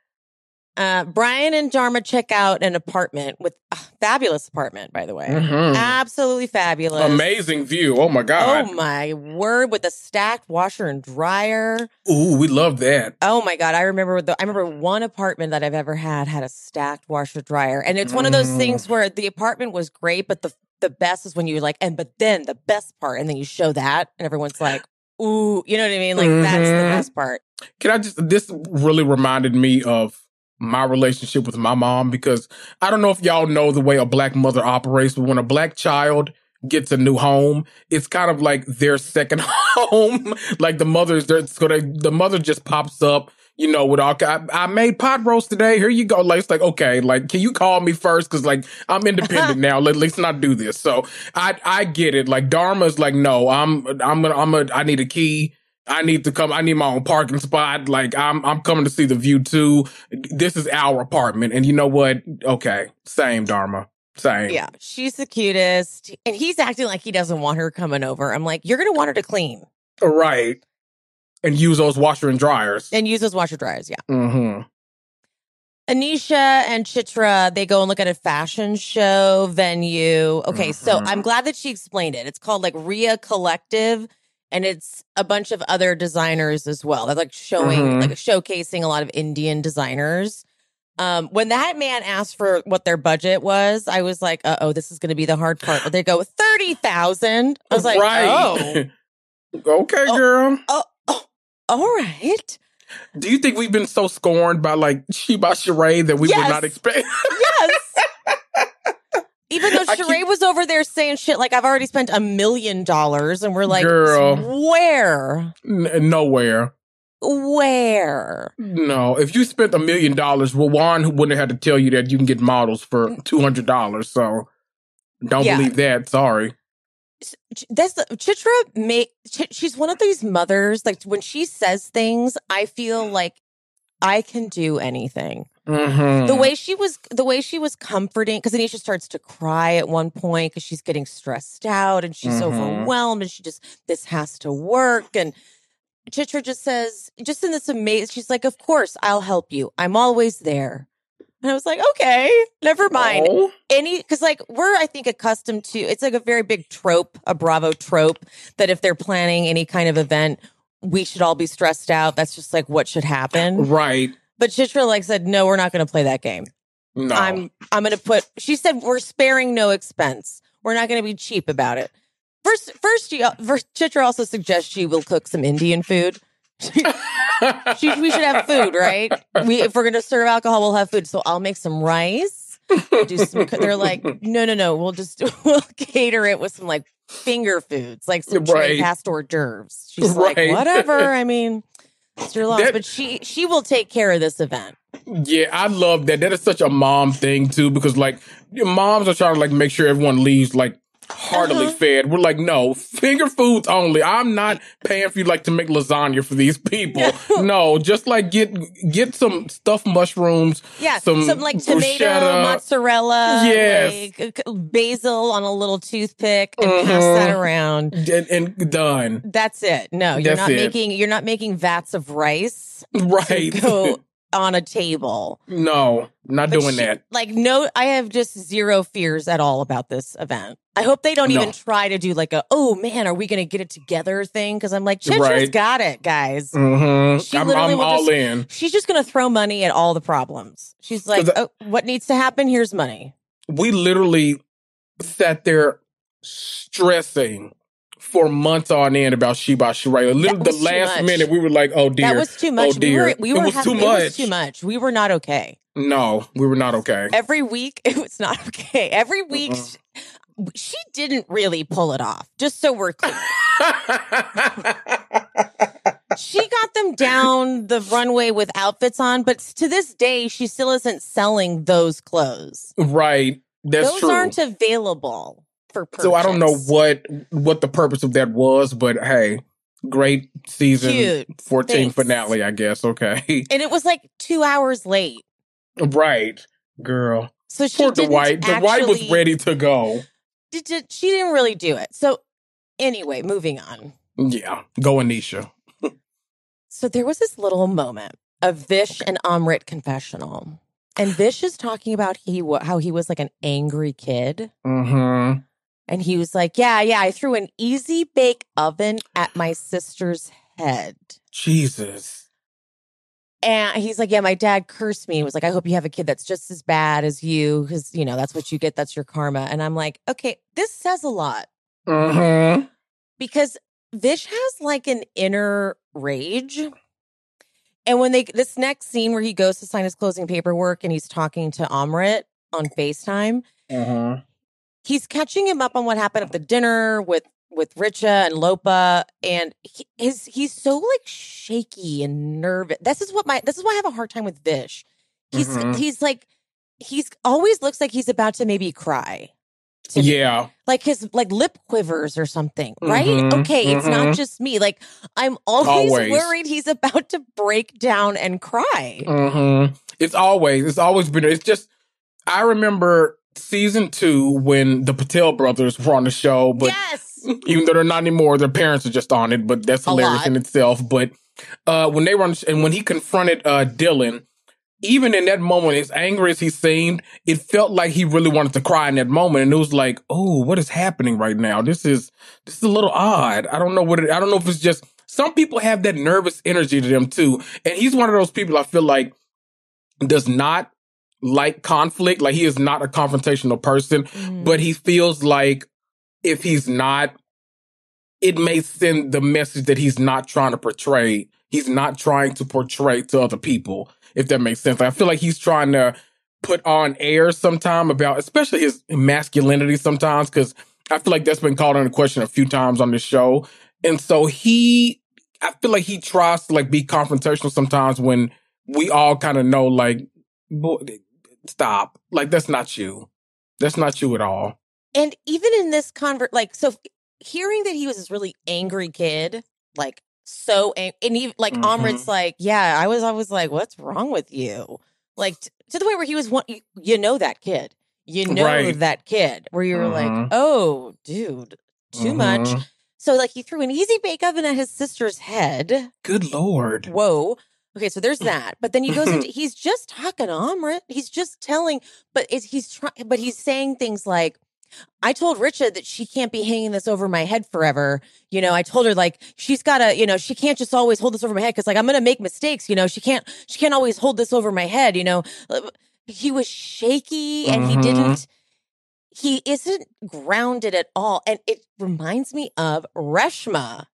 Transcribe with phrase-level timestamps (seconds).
[0.76, 5.26] Uh, Brian and Dharma check out an apartment with a fabulous apartment, by the way.
[5.28, 5.75] Mhm.
[5.75, 7.02] Absolutely fabulous.
[7.11, 7.97] Amazing view.
[7.99, 8.66] Oh my god.
[8.68, 9.71] Oh my word!
[9.73, 11.88] With a stacked washer and dryer.
[12.11, 13.16] Ooh, we love that.
[13.23, 13.75] Oh my god!
[13.75, 14.33] I remember the.
[14.38, 18.12] I remember one apartment that I've ever had had a stacked washer dryer, and it's
[18.12, 18.56] one of those Mm.
[18.59, 21.97] things where the apartment was great, but the the best is when you're like, and
[21.97, 24.83] but then the best part, and then you show that, and everyone's like,
[25.23, 26.16] ooh, you know what I mean?
[26.18, 26.90] Like that's the Mhm.
[26.90, 27.40] best part.
[27.80, 30.21] Can I just, this really reminded me of
[30.58, 32.48] my relationship with my mom because
[32.80, 35.42] I don't know if y'all know the way a black mother operates, but when a
[35.42, 36.32] black child
[36.68, 40.34] gets a new home, it's kind of like their second home.
[40.58, 43.30] like the mother's there, so they, the mother just pops up.
[43.58, 45.78] You know, with all, I, I made pot roast today.
[45.78, 46.20] Here you go.
[46.20, 48.28] Like, it's like, okay, like, can you call me first?
[48.28, 49.78] Cause like, I'm independent now.
[49.78, 50.78] Let, let's not do this.
[50.78, 52.28] So I, I get it.
[52.28, 55.54] Like, Dharma's like, no, I'm, I'm gonna, I'm gonna, I need a key.
[55.86, 56.52] I need to come.
[56.52, 57.88] I need my own parking spot.
[57.88, 59.84] Like I'm, I'm coming to see the view too.
[60.10, 62.22] This is our apartment, and you know what?
[62.44, 64.50] Okay, same Dharma, same.
[64.50, 68.34] Yeah, she's the cutest, and he's acting like he doesn't want her coming over.
[68.34, 69.62] I'm like, you're gonna want her to clean
[70.02, 70.62] right.
[71.44, 72.88] And use those washer and dryers.
[72.92, 73.88] and use those washer dryers.
[73.88, 73.96] Yeah.
[74.10, 74.62] Mm-hmm.
[75.88, 80.42] Anisha and Chitra, they go and look at a fashion show venue.
[80.46, 81.06] Okay, so Mhm.
[81.06, 82.26] I'm glad that she explained it.
[82.26, 84.08] It's called like Ria Collective,
[84.52, 87.06] and it's a bunch of other designers as well.
[87.06, 88.00] They're like showing, Mhm.
[88.00, 90.44] like showcasing a lot of Indian designers.
[90.98, 94.72] Um, when that man asked for what their budget was, I was like, "Uh oh,
[94.72, 97.58] this is going to be the hard part." But they go thirty thousand.
[97.70, 98.88] I was like, right.
[99.54, 100.16] "Oh, okay, Oh.
[100.16, 100.58] girl.
[100.68, 101.24] oh, oh,
[101.68, 102.58] all right."
[103.18, 106.36] Do you think we've been so scorned by like She by Sheree that we would
[106.48, 107.04] not expect?
[107.60, 107.85] Yes.
[109.50, 112.84] Even though I keep- was over there saying shit like I've already spent a million
[112.84, 114.36] dollars, and we're like, Girl.
[114.70, 116.74] where, N- nowhere.
[117.20, 118.52] where?
[118.58, 119.16] No.
[119.18, 122.10] If you spent a million dollars, well, Juan wouldn't have had to tell you that
[122.10, 123.24] you can get models for mm.
[123.24, 124.10] two hundred dollars.
[124.10, 124.48] So
[125.24, 125.56] don't Yeah.
[125.56, 126.08] believe that.
[126.08, 126.54] Sorry.
[127.70, 128.76] That's the Chitra.
[128.76, 130.84] Make Ch- she's one of these mothers.
[130.84, 133.12] Like when she says things, I feel mm.
[133.12, 133.34] like
[134.02, 135.46] I can do anything.
[135.66, 136.26] Mm-hmm.
[136.26, 139.88] The way she was, the way she was comforting, because Anisha starts to cry at
[139.88, 142.42] one point because she's getting stressed out and she's Mhm.
[142.42, 145.32] overwhelmed and she just this has to work and
[146.10, 149.72] Chitra just says, just in this amazing, she's like, "Of course, I'll help you.
[149.76, 150.86] I'm always there."
[151.42, 152.30] And I was like, "Okay,
[152.62, 155.80] never mind." Oh, Any, because like we're, I think, accustomed to.
[155.80, 158.24] It's like a very big trope, a Bravo trope,
[158.56, 160.38] that if they're planning any kind of event,
[160.90, 162.16] we should all be stressed out.
[162.16, 163.68] That's just like what should happen.
[163.68, 164.10] right.
[164.38, 166.44] But Chitra like said, "No, we're not going to play that game."
[166.94, 167.14] No.
[167.14, 168.28] I'm I'm going to put.
[168.38, 170.42] She said we're sparing no expense.
[170.62, 171.90] We're not going to be cheap about it.
[172.44, 176.18] First, first, she, uh, first, Chitra also suggests she will cook some Indian food.
[177.76, 179.12] She, we should have food, right?
[179.44, 181.06] We if we're going to serve alcohol, we'll have food.
[181.06, 182.58] So I'll make some rice.
[182.90, 183.44] Do some.
[183.44, 184.74] They're like, no, no, no.
[184.74, 188.80] We'll just we'll cater it with some like finger foods, like some Right.
[188.80, 189.90] past hors d'oeuvres.
[189.92, 190.36] She's Right.
[190.36, 190.98] like, whatever.
[191.14, 191.62] I mean,
[192.18, 194.76] It's your loss, That- but she she will take care of this event.
[195.06, 196.20] Yeah, I love that.
[196.20, 198.18] That is such a mom thing too, because like
[198.52, 200.78] your moms are trying to like make sure everyone leaves like
[201.10, 201.75] heartily Uh-huh.
[201.76, 202.10] fed.
[202.10, 204.02] We're like, no, finger foods only.
[204.02, 207.02] I'm not paying for you like to make lasagna for these people.
[207.42, 208.54] no, just like get
[208.90, 210.62] get some stuffed mushrooms.
[210.80, 212.42] Yeah, some, some, like tomato, bruschetta.
[212.42, 214.12] mozzarella, Yes.
[214.18, 217.14] like, basil on a little toothpick, and pass Mhm.
[217.18, 217.94] that around.
[217.94, 219.22] and, and done.
[219.25, 219.88] That's it.
[219.92, 220.56] No, you're That's not it.
[220.56, 223.52] making you're not making vats of rice Right.
[223.60, 223.98] go
[224.33, 225.40] on a table.
[225.47, 227.02] no, not But doing she- that.
[227.11, 230.59] Like no, I have just zero fears at all about this event.
[230.78, 231.40] I hope they don't No.
[231.40, 234.25] even try to do like a oh man, are we going to get it together
[234.25, 234.59] thing?
[234.59, 235.52] Because I'm like, Chitra's Right.
[235.52, 236.50] got it, guys.
[236.52, 238.47] hmm She I'm, literally I'm all just- in.
[238.50, 240.75] She's just going to throw money at all the problems.
[240.83, 242.49] She's like, oh, what needs to happen?
[242.49, 243.14] Here's money.
[243.49, 244.40] we literally
[245.00, 245.80] sat there
[246.23, 247.54] stressing
[248.06, 250.22] for months on end about She by Sheree.
[250.22, 252.76] That the last minute, we were like, "Oh dear, That was too oh, much.
[252.76, 254.02] Oh dear, We were, we were it was having, too much.
[254.02, 254.64] was too much.
[254.64, 255.58] We were not okay.
[255.75, 257.08] No, we were not okay.
[257.12, 258.88] Every week, it was not okay.
[258.90, 260.50] Every week, Mm-mm.
[260.54, 262.28] she, she didn't really pull it off.
[262.38, 263.12] Just so we're clear.
[266.16, 270.70] she got them down the runway with outfits on, but to this day, she still
[270.70, 272.72] isn't selling those clothes.
[272.78, 274.10] right, that's those true.
[274.10, 275.45] aren't available
[275.76, 276.04] for purchase.
[276.04, 279.40] so I don't know what what the purpose of that was, but hey,
[279.88, 281.40] great season Cute.
[281.42, 281.95] fourteen Thanks.
[281.95, 282.85] finale, I guess.
[282.85, 285.23] Okay, And it was like two hours late.
[285.78, 286.40] right,
[286.83, 287.30] girl.
[287.49, 288.40] So she Poor Dwight.
[288.40, 290.00] Dwight was ready to go.
[290.52, 291.88] Did, did- she didn't really do it.
[291.92, 292.21] So
[292.78, 293.92] anyway, moving on.
[294.18, 295.50] Yeah, go Anisha.
[296.68, 300.61] So there was this little moment of Vish and Amrit confessional.
[300.99, 304.50] And Vish is talking about he how he was like an angry kid.
[304.66, 305.40] Mm-hmm.
[305.88, 310.30] And he was like, Yeah, yeah, I threw an easy bake oven at my sister's
[310.58, 310.96] head.
[311.30, 312.28] Jesus.
[313.42, 315.16] And he's like, Yeah, my dad cursed me.
[315.16, 317.62] He was like, I hope you have a kid that's just as bad as you,
[317.62, 319.46] because you know, that's what you get, that's your karma.
[319.50, 321.46] And I'm like, okay, this says a lot.
[321.86, 322.64] Mm-hmm.
[323.16, 323.56] because
[323.94, 326.60] Vish has like an inner rage.
[327.86, 330.92] And when they this next scene where he goes to sign his closing paperwork and
[330.92, 334.20] he's talking to Amrit on FaceTime, Mm-hmm.
[334.86, 339.04] He's catching him up on what happened at the dinner with with Richa and Lopa,
[339.22, 342.76] and he, his he's so like shaky and nervous.
[342.80, 344.84] This is what my this is why I have a hard time with Vish.
[345.30, 345.76] He's Mhm.
[345.76, 346.26] he's like
[346.78, 349.30] he's always looks like he's about to maybe cry.
[349.90, 350.49] to me Yeah.
[350.66, 353.06] like his like lip quivers or something, right?
[353.06, 354.16] Mhm, Okay, it's not mhm.
[354.16, 354.58] just me.
[354.58, 354.82] Like
[355.16, 356.10] I'm always, Always.
[356.10, 359.02] worried he's about to break down and cry.
[359.06, 359.75] Mm-hmm.
[360.00, 361.68] It's always, it's always been, it's just,
[362.26, 367.20] I remember season two when the Patel brothers were on the show, but yes.
[367.46, 370.36] even though they're not anymore, their parents are just on it, but that's hilarious in
[370.36, 370.86] itself.
[370.86, 371.10] But,
[371.66, 374.25] uh, when they were on, the sh- and when he confronted, uh, Dylan,
[374.82, 378.52] even in that moment, as angry as he seemed, it felt like he really wanted
[378.54, 379.44] to cry in that moment.
[379.44, 381.62] And it was like, oh, what is happening right now?
[381.62, 382.10] This is,
[382.44, 383.46] this is a little odd.
[383.46, 385.94] I don't know what it, I don't know if it's just, some people have that
[385.94, 387.40] nervous energy to them too.
[387.64, 389.14] And he's one of those people I feel like
[390.00, 390.70] does not
[391.26, 392.21] like conflict.
[392.23, 394.45] Like he is not a confrontational person, Mm.
[394.45, 395.67] but he feels like
[396.23, 397.15] if he's not,
[398.21, 401.28] it may send the message that he's not trying to portray.
[401.50, 404.80] He's not trying to portray to other people, if that makes sense.
[404.80, 405.95] I feel like he's trying to
[406.43, 410.54] put on airs sometime about, especially his masculinity sometimes, because
[410.91, 413.47] I feel like that's been called into question a few times on this show.
[413.84, 415.00] And so he,
[415.43, 418.30] I feel like he tries to like be confrontational sometimes when
[418.67, 420.06] we all kind of know, like,
[420.50, 420.78] boy,
[421.50, 421.99] stop.
[422.11, 423.09] Like, that's not you.
[423.61, 424.61] That's not you at all.
[424.95, 426.75] And even in this convert, like, so
[427.21, 429.45] hearing that he was this really angry kid,
[429.76, 431.65] like, so, ang- and even like Mhm.
[431.65, 434.78] Amrit's like, yeah, I was, I was like, what's wrong with you?
[435.17, 437.75] Like, t- to the point where he was one, you, you know, that kid,
[438.06, 438.78] you know, Right.
[438.80, 440.28] that kid, where you were like, Mhm.
[440.32, 441.56] oh, dude,
[441.93, 442.41] too much.
[442.49, 442.65] Mhm.
[442.99, 445.91] So, like, he threw an easy bake oven at his sister's head.
[446.02, 446.87] Good Lord.
[446.87, 447.37] Whoa.
[447.76, 448.56] Okay, so there's that.
[448.60, 450.80] But then he goes into he's just talking Amrit.
[450.89, 451.80] He's just telling,
[452.15, 454.39] but it's, he's trying, but he's saying things like,
[455.02, 458.00] I told Richa that she can't be hanging this over my head forever.
[458.30, 460.99] You know, I told her like she's got to, you know, she can't just always
[460.99, 462.69] hold this over my head because like I'm gonna make mistakes.
[462.69, 464.97] You know, she can't, she can't always hold this over my head.
[464.97, 465.60] You know, Uh,
[466.06, 467.82] he was shaky and he Mhm.
[467.82, 468.26] didn't.
[469.17, 473.86] He isn't grounded at all, and it reminds me of Reshma,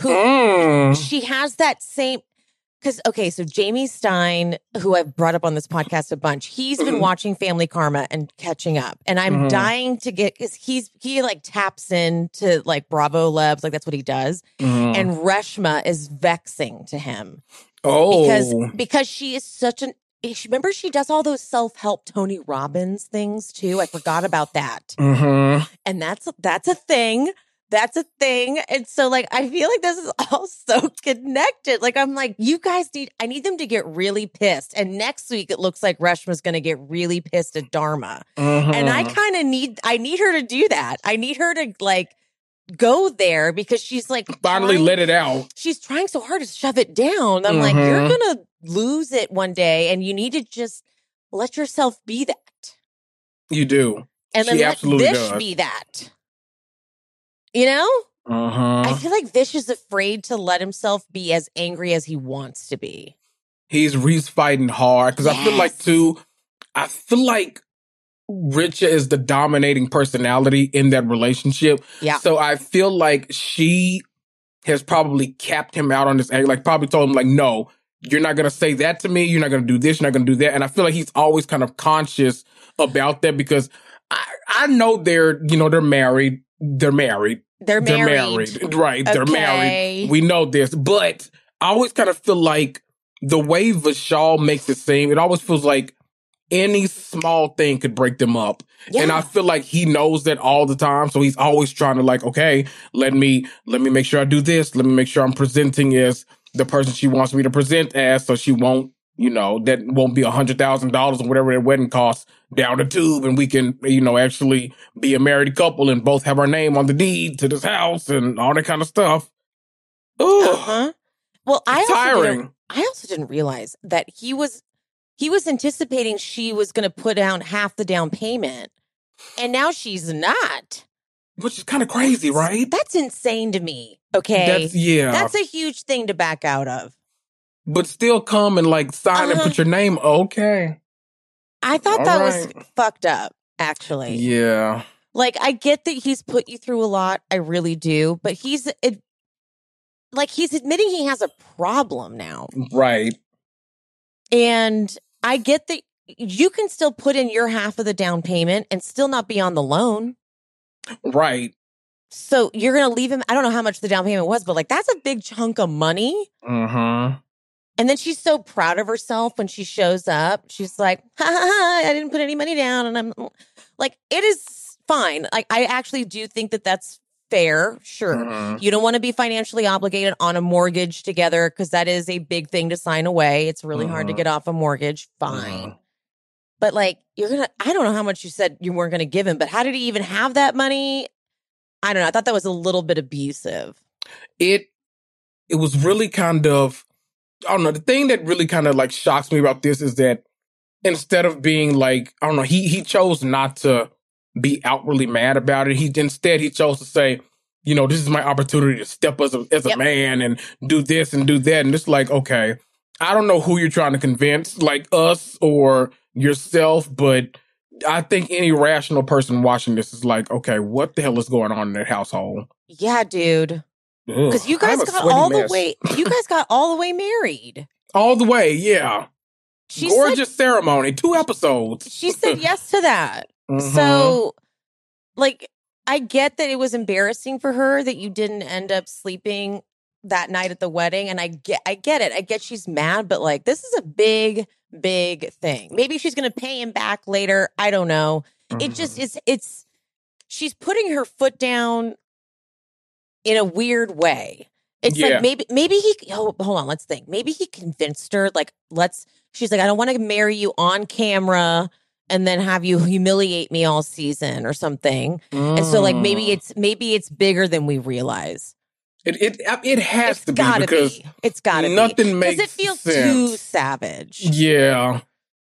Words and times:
who 0.00 0.10
Mm. 0.10 1.08
she 1.08 1.22
has 1.22 1.56
that 1.56 1.82
same 1.82 2.20
Because 2.80 3.00
okay, 3.06 3.28
so 3.30 3.42
Jamie 3.44 3.86
Stein, 3.88 4.56
who 4.80 4.94
I've 4.94 5.16
brought 5.16 5.34
up 5.34 5.44
on 5.44 5.54
this 5.54 5.66
podcast 5.66 6.12
a 6.12 6.16
bunch, 6.16 6.46
he's 6.46 6.78
been 6.78 6.96
Mhm. 6.96 7.00
watching 7.00 7.34
Family 7.34 7.66
Karma 7.66 8.06
and 8.10 8.32
catching 8.36 8.78
up, 8.78 8.98
and 9.06 9.18
I'm 9.18 9.34
Mhm. 9.44 9.48
dying 9.48 9.96
to 9.98 10.12
get 10.12 10.34
because 10.38 10.54
he's 10.54 10.90
he 11.00 11.20
like 11.22 11.40
taps 11.42 11.90
into 11.90 12.62
like 12.64 12.88
Bravo 12.88 13.30
Lebs, 13.30 13.62
like 13.64 13.72
that's 13.72 13.86
what 13.86 13.94
he 13.94 14.02
does, 14.02 14.42
Mhm. 14.60 14.96
and 14.96 15.10
Reshma 15.18 15.84
is 15.84 16.06
vexing 16.08 16.84
to 16.86 16.98
him 16.98 17.42
oh, 17.84 18.22
because 18.22 18.54
because 18.76 19.08
she 19.08 19.34
is 19.34 19.44
such 19.44 19.82
an. 19.82 19.92
she- 20.24 20.48
Remember, 20.48 20.72
she 20.72 20.90
does 20.90 21.10
all 21.10 21.22
those 21.22 21.40
self 21.40 21.76
help 21.76 22.04
Tony 22.04 22.38
Robbins 22.46 23.04
things 23.04 23.52
too. 23.52 23.80
I 23.80 23.86
forgot 23.86 24.24
about 24.24 24.52
that, 24.54 24.94
hmm 24.98 25.58
and 25.84 26.00
that's 26.00 26.28
that's 26.38 26.68
a 26.68 26.74
thing. 26.76 27.32
That's 27.70 27.96
a 27.98 28.04
thing. 28.18 28.58
And 28.70 28.86
so 28.86 29.08
like 29.08 29.26
I 29.30 29.48
feel 29.48 29.68
like 29.68 29.82
this 29.82 29.98
is 29.98 30.10
all 30.30 30.46
so 30.68 30.88
connected. 31.02 31.82
Like 31.82 31.96
I'm 31.96 32.14
like, 32.14 32.34
you 32.38 32.58
guys 32.58 32.88
need 32.94 33.10
I 33.20 33.26
need 33.26 33.44
them 33.44 33.58
to 33.58 33.66
get 33.66 33.84
really 33.86 34.26
pissed. 34.26 34.72
And 34.76 34.96
next 34.96 35.28
week 35.30 35.50
it 35.50 35.58
looks 35.58 35.82
like 35.82 35.98
Reshma's 35.98 36.40
gonna 36.40 36.60
get 36.60 36.78
really 36.80 37.20
pissed 37.20 37.56
at 37.56 37.70
Dharma. 37.70 38.22
And 38.36 38.88
I 38.88 39.04
kind 39.04 39.36
of 39.36 39.44
need 39.46 39.80
I 39.84 39.98
need 39.98 40.18
her 40.20 40.32
to 40.40 40.42
do 40.46 40.68
that. 40.70 40.96
I 41.04 41.16
need 41.16 41.36
her 41.36 41.52
to 41.54 41.74
like 41.80 42.14
go 42.76 43.08
there 43.10 43.52
because 43.52 43.82
she's 43.82 44.08
like 44.10 44.26
finally 44.42 44.76
trying- 44.76 44.84
let 44.86 44.98
it 44.98 45.10
out. 45.10 45.52
she's 45.56 45.78
trying 45.78 46.08
so 46.08 46.20
hard 46.20 46.40
to 46.42 46.46
shove 46.46 46.78
it 46.78 46.94
down. 46.94 47.44
I'm 47.46 47.58
like, 47.60 47.74
you're 47.74 48.00
Mhm. 48.00 48.08
gonna 48.18 48.40
lose 48.62 49.12
it 49.12 49.30
one 49.30 49.52
day 49.54 49.90
and 49.92 50.02
you 50.04 50.12
need 50.14 50.32
to 50.32 50.42
just 50.42 50.82
let 51.32 51.56
yourself 51.56 51.98
be 52.06 52.24
that. 52.24 52.74
You 53.50 53.64
do. 53.64 54.06
And 54.34 54.46
then 54.46 54.56
She 54.56 54.62
let 54.62 54.72
absolutely 54.72 55.06
Vish 55.06 55.16
does. 55.30 55.38
be 55.38 55.54
that. 55.54 56.10
You 57.52 57.66
know? 57.66 57.88
Uh 58.28 58.82
I 58.86 58.94
feel 58.94 59.10
like 59.10 59.32
Vish 59.32 59.54
is 59.54 59.68
afraid 59.68 60.24
to 60.24 60.36
let 60.36 60.60
himself 60.60 61.04
be 61.10 61.32
as 61.32 61.48
angry 61.56 61.94
as 61.94 62.04
he 62.04 62.16
wants 62.16 62.68
to 62.68 62.76
be. 62.76 63.16
He's 63.68 63.94
he's 63.94 64.28
fighting 64.28 64.68
hard 64.68 65.14
because 65.14 65.26
I 65.26 65.44
feel 65.44 65.54
like 65.54 65.78
too. 65.78 66.18
I 66.74 66.86
feel 66.88 67.24
like 67.24 67.62
Richa 68.30 68.86
is 68.86 69.08
the 69.08 69.16
dominating 69.16 69.88
personality 69.88 70.64
in 70.64 70.90
that 70.90 71.06
relationship. 71.06 71.80
Yeah. 72.00 72.18
So 72.18 72.38
I 72.38 72.56
feel 72.56 72.90
like 72.90 73.26
she 73.30 74.02
has 74.64 74.82
probably 74.82 75.28
capped 75.28 75.74
him 75.74 75.90
out 75.90 76.06
on 76.06 76.18
this 76.18 76.30
anger. 76.30 76.46
Like 76.46 76.64
probably 76.64 76.88
told 76.88 77.08
him 77.08 77.14
like, 77.14 77.26
no, 77.26 77.70
you're 78.00 78.20
not 78.20 78.36
gonna 78.36 78.50
say 78.50 78.74
that 78.74 79.00
to 79.00 79.08
me. 79.08 79.24
You're 79.24 79.40
not 79.40 79.50
gonna 79.50 79.66
do 79.66 79.78
this. 79.78 80.00
You're 80.00 80.06
not 80.06 80.12
gonna 80.12 80.26
do 80.26 80.36
that. 80.36 80.54
And 80.54 80.62
I 80.62 80.68
feel 80.68 80.84
like 80.84 80.94
he's 80.94 81.10
always 81.14 81.46
kind 81.46 81.62
of 81.62 81.76
conscious 81.76 82.44
about 82.78 83.22
that 83.22 83.36
because 83.36 83.70
I 84.10 84.24
I 84.48 84.66
know 84.66 84.98
they're 84.98 85.42
you 85.46 85.56
know 85.56 85.68
they're 85.68 85.80
married. 85.80 86.42
They're 86.60 86.92
married. 86.92 87.42
They're 87.60 87.80
They're 87.80 88.06
married. 88.06 88.60
married. 88.60 88.74
Right. 88.74 89.04
They're 89.04 89.26
married. 89.26 90.10
We 90.10 90.20
know 90.20 90.44
this, 90.44 90.74
but 90.74 91.28
I 91.60 91.68
always 91.68 91.92
kind 91.92 92.08
of 92.08 92.18
feel 92.18 92.36
like 92.36 92.82
the 93.20 93.38
way 93.38 93.72
Vishal 93.72 94.38
makes 94.44 94.68
it 94.68 94.76
seem, 94.76 95.10
it 95.10 95.18
always 95.18 95.40
feels 95.40 95.64
like 95.64 95.94
any 96.50 96.86
small 96.86 97.48
thing 97.48 97.78
could 97.78 97.94
break 97.94 98.18
them 98.18 98.36
up. 98.36 98.62
Yeah. 98.90 99.02
And 99.02 99.12
I 99.12 99.20
feel 99.22 99.42
like 99.42 99.64
he 99.64 99.84
knows 99.84 100.24
that 100.24 100.38
all 100.38 100.66
the 100.66 100.76
time. 100.76 101.10
So 101.10 101.20
he's 101.20 101.36
always 101.36 101.72
trying 101.72 101.96
to 101.96 102.02
like, 102.02 102.24
okay, 102.24 102.66
let 102.94 103.12
me, 103.12 103.46
let 103.66 103.80
me 103.80 103.90
make 103.90 104.06
sure 104.06 104.20
I 104.20 104.24
do 104.24 104.40
this. 104.40 104.74
Let 104.74 104.86
me 104.86 104.92
make 104.94 105.08
sure 105.08 105.24
I'm 105.24 105.32
presenting 105.32 105.96
as 105.96 106.24
the 106.54 106.64
person 106.64 106.92
she 106.92 107.08
wants 107.08 107.34
me 107.34 107.42
to 107.42 107.50
present 107.50 107.94
as. 107.94 108.24
So 108.24 108.36
she 108.36 108.52
won't, 108.52 108.92
you 109.18 109.28
know, 109.28 109.58
that 109.64 109.84
won't 109.84 110.14
be 110.14 110.22
a 110.22 110.30
hundred 110.30 110.58
thousand 110.58 110.92
dollars 110.92 111.20
or 111.20 111.26
whatever 111.26 111.50
their 111.50 111.60
wedding 111.60 111.90
costs 111.90 112.24
down 112.54 112.78
the 112.78 112.84
tube. 112.84 113.24
And 113.24 113.36
we 113.36 113.48
can, 113.48 113.76
you 113.82 114.00
know, 114.00 114.16
actually 114.16 114.72
be 114.98 115.12
a 115.14 115.18
married 115.18 115.56
couple 115.56 115.90
and 115.90 116.04
both 116.04 116.22
have 116.22 116.38
our 116.38 116.46
name 116.46 116.78
on 116.78 116.86
the 116.86 116.94
deed 116.94 117.38
to 117.40 117.48
this 117.48 117.64
house 117.64 118.08
and 118.08 118.38
all 118.38 118.54
that 118.54 118.64
kind 118.64 118.80
of 118.80 118.86
stuff. 118.88 119.28
Ugh. 120.20 120.26
uh-huh. 120.26 120.92
Well, 121.44 121.62
I 121.66 121.80
also 121.80 121.94
didn't, 121.94 122.04
tiring. 122.04 122.54
I 122.70 122.78
also 122.80 123.08
didn't 123.08 123.26
realize 123.26 123.74
that 123.82 124.08
he 124.14 124.32
was 124.32 124.62
he 125.16 125.28
was 125.28 125.48
anticipating 125.48 126.16
she 126.16 126.52
was 126.52 126.70
going 126.70 126.84
to 126.84 126.90
put 126.90 127.16
down 127.16 127.40
half 127.40 127.74
the 127.74 127.84
down 127.84 128.10
payment, 128.10 128.70
and 129.36 129.50
now 129.50 129.72
she's 129.72 130.12
not. 130.12 130.84
Which 131.36 131.58
is 131.58 131.64
kind 131.64 131.82
of 131.82 131.88
crazy, 131.88 132.30
right? 132.30 132.70
That's 132.70 132.94
insane 132.94 133.52
to 133.52 133.60
me. 133.60 134.00
Okay, 134.14 134.62
That's, 134.62 134.74
yeah. 134.74 135.12
that's 135.12 135.34
a 135.34 135.44
huge 135.44 135.82
thing 135.82 136.06
to 136.06 136.14
back 136.14 136.44
out 136.44 136.66
of. 136.66 136.97
But 137.68 137.86
still 137.86 138.20
come 138.20 138.58
and 138.58 138.66
like 138.66 138.92
sign 138.92 139.30
and 139.30 139.38
Uh-huh. 139.38 139.48
put 139.48 139.58
your 139.58 139.66
name. 139.66 139.98
Okay. 139.98 140.80
I 141.62 141.78
thought 141.78 142.00
All 142.00 142.04
that 142.06 142.20
was 142.20 142.48
fucked 142.74 143.06
up. 143.06 143.32
Actually, 143.60 144.14
Yeah. 144.16 144.82
Like 145.14 145.36
I 145.40 145.52
get 145.52 145.84
that 145.84 145.90
he's 145.92 146.22
put 146.22 146.48
you 146.48 146.58
through 146.58 146.84
a 146.84 146.86
lot, 146.86 147.22
I 147.30 147.36
really 147.36 147.74
do, 147.76 148.20
but 148.22 148.34
he's 148.34 148.68
it, 148.82 149.00
like 150.12 150.30
he's 150.30 150.54
admitting 150.54 150.88
he 150.90 151.06
has 151.06 151.22
a 151.22 151.28
problem 151.56 152.16
now. 152.16 152.48
Right. 152.72 153.14
And 154.30 154.96
I 155.22 155.38
get 155.38 155.66
that 155.66 155.82
you 156.06 156.50
can 156.50 156.68
still 156.68 156.92
put 156.92 157.16
in 157.16 157.30
your 157.30 157.48
half 157.48 157.78
of 157.78 157.84
the 157.84 157.94
down 157.94 158.22
payment 158.22 158.66
and 158.70 158.82
still 158.82 159.08
not 159.08 159.26
be 159.28 159.40
on 159.40 159.54
the 159.54 159.62
loan. 159.62 160.14
Right. 161.04 161.52
So 162.10 162.50
you're 162.54 162.74
going 162.74 162.88
to 162.88 162.94
leave 162.94 163.10
him 163.10 163.22
I 163.28 163.34
don't 163.34 163.42
know 163.42 163.50
how 163.50 163.62
much 163.62 163.80
the 163.80 163.88
down 163.88 164.04
payment 164.04 164.26
was, 164.28 164.44
but 164.44 164.54
like 164.54 164.68
that's 164.68 164.88
a 164.88 164.96
big 165.02 165.22
chunk 165.22 165.58
of 165.58 165.68
money. 165.68 166.28
Uh-huh. 166.46 167.16
And 167.78 167.88
then 167.88 167.96
she's 167.96 168.18
so 168.18 168.38
proud 168.38 168.78
of 168.78 168.88
herself 168.88 169.34
when 169.38 169.46
she 169.46 169.62
shows 169.64 170.08
up. 170.08 170.44
She's 170.48 170.78
like, 170.78 171.00
ha, 171.16 171.24
ha, 171.24 171.30
ha, 171.32 171.88
I 171.88 171.92
didn't 171.94 172.10
put 172.10 172.20
any 172.20 172.34
money 172.34 172.56
down. 172.56 172.86
And 172.86 172.98
I'm 172.98 173.14
like, 173.78 173.96
it 174.10 174.24
is 174.24 174.44
fine. 174.88 175.26
Like, 175.32 175.46
I 175.48 175.64
actually 175.64 176.04
do 176.04 176.26
think 176.26 176.50
that 176.50 176.64
that's 176.64 176.98
fair. 177.30 177.78
Sure. 177.84 178.16
Mhm. 178.16 178.60
You 178.60 178.70
don't 178.72 178.82
want 178.82 178.94
to 178.94 179.00
be 179.00 179.12
financially 179.12 179.66
obligated 179.66 180.14
on 180.18 180.34
a 180.34 180.40
mortgage 180.40 181.02
together 181.04 181.50
because 181.50 181.70
that 181.70 181.86
is 181.86 182.08
a 182.08 182.18
big 182.18 182.48
thing 182.48 182.70
to 182.70 182.76
sign 182.76 183.06
away. 183.06 183.48
It's 183.48 183.62
really 183.62 183.86
hard 183.86 184.08
to 184.08 184.12
Mhm. 184.12 184.16
get 184.16 184.26
off 184.26 184.46
a 184.48 184.52
mortgage. 184.52 185.08
Fine. 185.20 185.70
Mhm. 185.70 185.78
But 186.58 186.74
like, 186.74 186.98
you're 187.16 187.28
going 187.28 187.42
to, 187.42 187.50
I 187.60 187.72
don't 187.72 187.84
know 187.84 187.92
how 187.92 188.02
much 188.02 188.24
you 188.24 188.30
said 188.30 188.56
you 188.60 188.72
weren't 188.72 188.90
going 188.90 188.98
to 189.00 189.06
give 189.06 189.26
him, 189.26 189.38
but 189.38 189.48
how 189.48 189.62
did 189.62 189.74
he 189.76 189.82
even 189.82 190.02
have 190.02 190.34
that 190.34 190.56
money? 190.56 191.06
I 191.82 191.92
don't 191.92 192.02
know. 192.02 192.08
I 192.08 192.10
thought 192.10 192.24
that 192.24 192.34
was 192.34 192.44
a 192.46 192.50
little 192.50 192.82
bit 192.82 192.98
abusive. 192.98 193.80
It 194.40 194.70
it 195.48 195.56
was 195.56 195.76
really 195.84 196.08
kind 196.08 196.46
of 196.46 196.84
I 197.46 197.52
don't 197.52 197.62
know, 197.62 197.70
the 197.72 197.80
thing 197.80 198.08
that 198.08 198.24
really 198.24 198.46
kind 198.46 198.66
of 198.66 198.74
like 198.74 198.90
shocks 198.92 199.30
me 199.30 199.38
about 199.38 199.62
this 199.62 199.80
is 199.80 199.94
that 199.96 200.24
instead 200.84 201.24
of 201.24 201.42
being 201.42 201.74
like, 201.74 202.14
I 202.22 202.26
don't 202.26 202.36
know, 202.36 202.42
he 202.42 202.68
he 202.68 202.82
chose 202.82 203.22
not 203.22 203.56
to 203.58 203.90
be 204.40 204.60
outwardly 204.64 205.06
mad 205.06 205.36
about 205.36 205.68
it. 205.68 205.76
He 205.76 205.90
instead 205.96 206.40
he 206.40 206.50
chose 206.50 206.78
to 206.78 206.84
say, 206.84 207.20
you 207.64 207.74
know, 207.74 207.86
this 207.86 208.00
is 208.00 208.08
my 208.08 208.22
opportunity 208.22 208.78
to 208.78 208.84
step 208.84 209.20
as 209.20 209.34
a 209.34 209.46
as 209.52 209.66
a 209.66 209.70
Yep. 209.70 209.78
man 209.78 210.22
and 210.22 210.40
do 210.66 210.82
this 210.82 211.12
and 211.12 211.26
do 211.26 211.38
that. 211.40 211.64
And 211.66 211.74
it's 211.74 211.88
like, 211.88 212.10
okay, 212.10 212.56
I 213.00 213.14
don't 213.14 213.26
know 213.26 213.40
who 213.40 213.58
you're 213.58 213.68
trying 213.68 213.92
to 213.92 213.98
convince, 213.98 214.58
like 214.58 214.86
us 214.92 215.38
or 215.40 215.90
yourself, 216.14 216.88
but 216.94 217.36
I 217.86 218.02
think 218.02 218.30
any 218.30 218.50
rational 218.50 219.04
person 219.04 219.42
watching 219.42 219.76
this 219.76 219.92
is 219.94 220.04
like, 220.04 220.28
okay, 220.32 220.58
what 220.58 220.96
the 220.96 221.02
hell 221.02 221.18
is 221.18 221.28
going 221.28 221.52
on 221.52 221.68
in 221.68 221.72
that 221.74 221.86
household? 221.86 222.46
Yeah, 222.66 223.04
dude. 223.04 223.62
Because 224.08 224.48
you 224.48 224.58
guys 224.58 224.82
got 224.82 225.04
all 225.04 225.28
the 225.28 225.46
way, 225.50 225.74
you 225.96 226.04
guys 226.04 226.26
got 226.28 226.46
all 226.48 226.74
the 226.74 226.80
way 226.80 226.92
married. 226.92 227.68
all 227.94 228.16
the 228.16 228.24
way, 228.24 228.52
yeah. 228.54 229.06
She 229.70 229.88
Gorgeous 229.90 230.34
ceremony, 230.34 230.92
two 230.92 231.14
episodes. 231.14 231.92
she 231.92 232.10
said 232.12 232.38
yes 232.40 232.70
to 232.70 232.80
that. 232.80 233.30
Mhm. 233.50 233.60
So, 233.74 234.34
like, 235.16 235.48
I 235.86 235.98
get 235.98 236.38
that 236.38 236.48
it 236.50 236.58
was 236.58 236.72
embarrassing 236.74 237.38
for 237.38 237.52
her 237.52 237.82
that 237.82 237.96
you 237.96 238.08
didn't 238.10 238.42
end 238.42 238.72
up 238.72 238.88
sleeping 238.88 239.62
that 240.04 240.30
night 240.30 240.50
at 240.50 240.60
the 240.60 240.68
wedding, 240.70 241.08
and 241.10 241.20
I 241.20 241.28
get, 241.28 241.60
I 241.66 241.74
get 241.74 242.00
it. 242.00 242.12
I 242.12 242.22
get 242.22 242.40
she's 242.40 242.66
mad, 242.66 243.08
but 243.08 243.20
like, 243.20 243.44
this 243.44 243.62
is 243.62 243.74
a 243.78 243.82
big, 243.82 244.46
big 244.80 245.30
thing. 245.34 245.70
Maybe 245.74 245.98
she's 245.98 246.14
gonna 246.14 246.30
pay 246.30 246.62
him 246.62 246.70
back 246.72 247.02
later. 247.06 247.50
I 247.58 247.70
don't 247.70 247.88
know. 247.88 248.24
It 248.50 248.54
Mhm. 248.70 248.74
just 248.74 248.98
is. 248.98 249.18
It's 249.26 249.66
she's 250.28 250.54
putting 250.54 250.92
her 250.92 251.04
foot 251.04 251.38
down 251.38 251.94
in 253.30 253.36
a 253.36 253.44
weird 253.44 253.96
way. 253.96 254.48
It's 254.82 254.96
Yeah. 254.96 255.08
like 255.08 255.22
maybe 255.22 255.44
maybe 255.50 255.74
he 255.76 255.94
oh, 256.12 256.34
hold 256.40 256.58
on, 256.58 256.66
let's 256.66 256.84
think. 256.84 257.08
Maybe 257.08 257.32
he 257.32 257.46
convinced 257.46 258.12
her 258.12 258.30
like 258.34 258.52
let's 258.70 259.06
she's 259.32 259.50
like 259.50 259.60
I 259.60 259.66
don't 259.66 259.76
want 259.78 259.90
to 259.90 259.98
marry 259.98 260.36
you 260.36 260.54
on 260.56 260.86
camera 260.86 261.68
and 262.10 262.26
then 262.26 262.40
have 262.40 262.64
you 262.64 262.78
humiliate 262.78 263.50
me 263.50 263.64
all 263.64 263.82
season 263.82 264.46
or 264.46 264.52
something. 264.52 265.20
And 265.32 265.64
so 265.66 265.80
like 265.80 265.96
maybe 265.96 266.22
Mm. 266.26 266.28
it's 266.34 266.52
maybe 266.56 266.94
it's 266.94 267.10
bigger 267.10 267.46
than 267.48 267.66
we 267.66 267.78
realize. 267.78 268.54
it 269.04 269.20
it 269.20 269.40
it 269.64 269.78
has 269.80 270.16
it's 270.18 270.24
to 270.26 270.32
be 270.32 270.36
gotta 270.36 270.60
because 270.60 270.98
be. 270.98 271.04
It's 271.22 271.40
gotta 271.40 271.68
nothing 271.68 272.06
be. 272.06 272.12
makes 272.14 272.42
it 272.42 272.48
feels 272.50 272.80
sense. 272.80 273.12
too 273.12 273.36
savage. 273.36 274.20
yeah, 274.22 275.00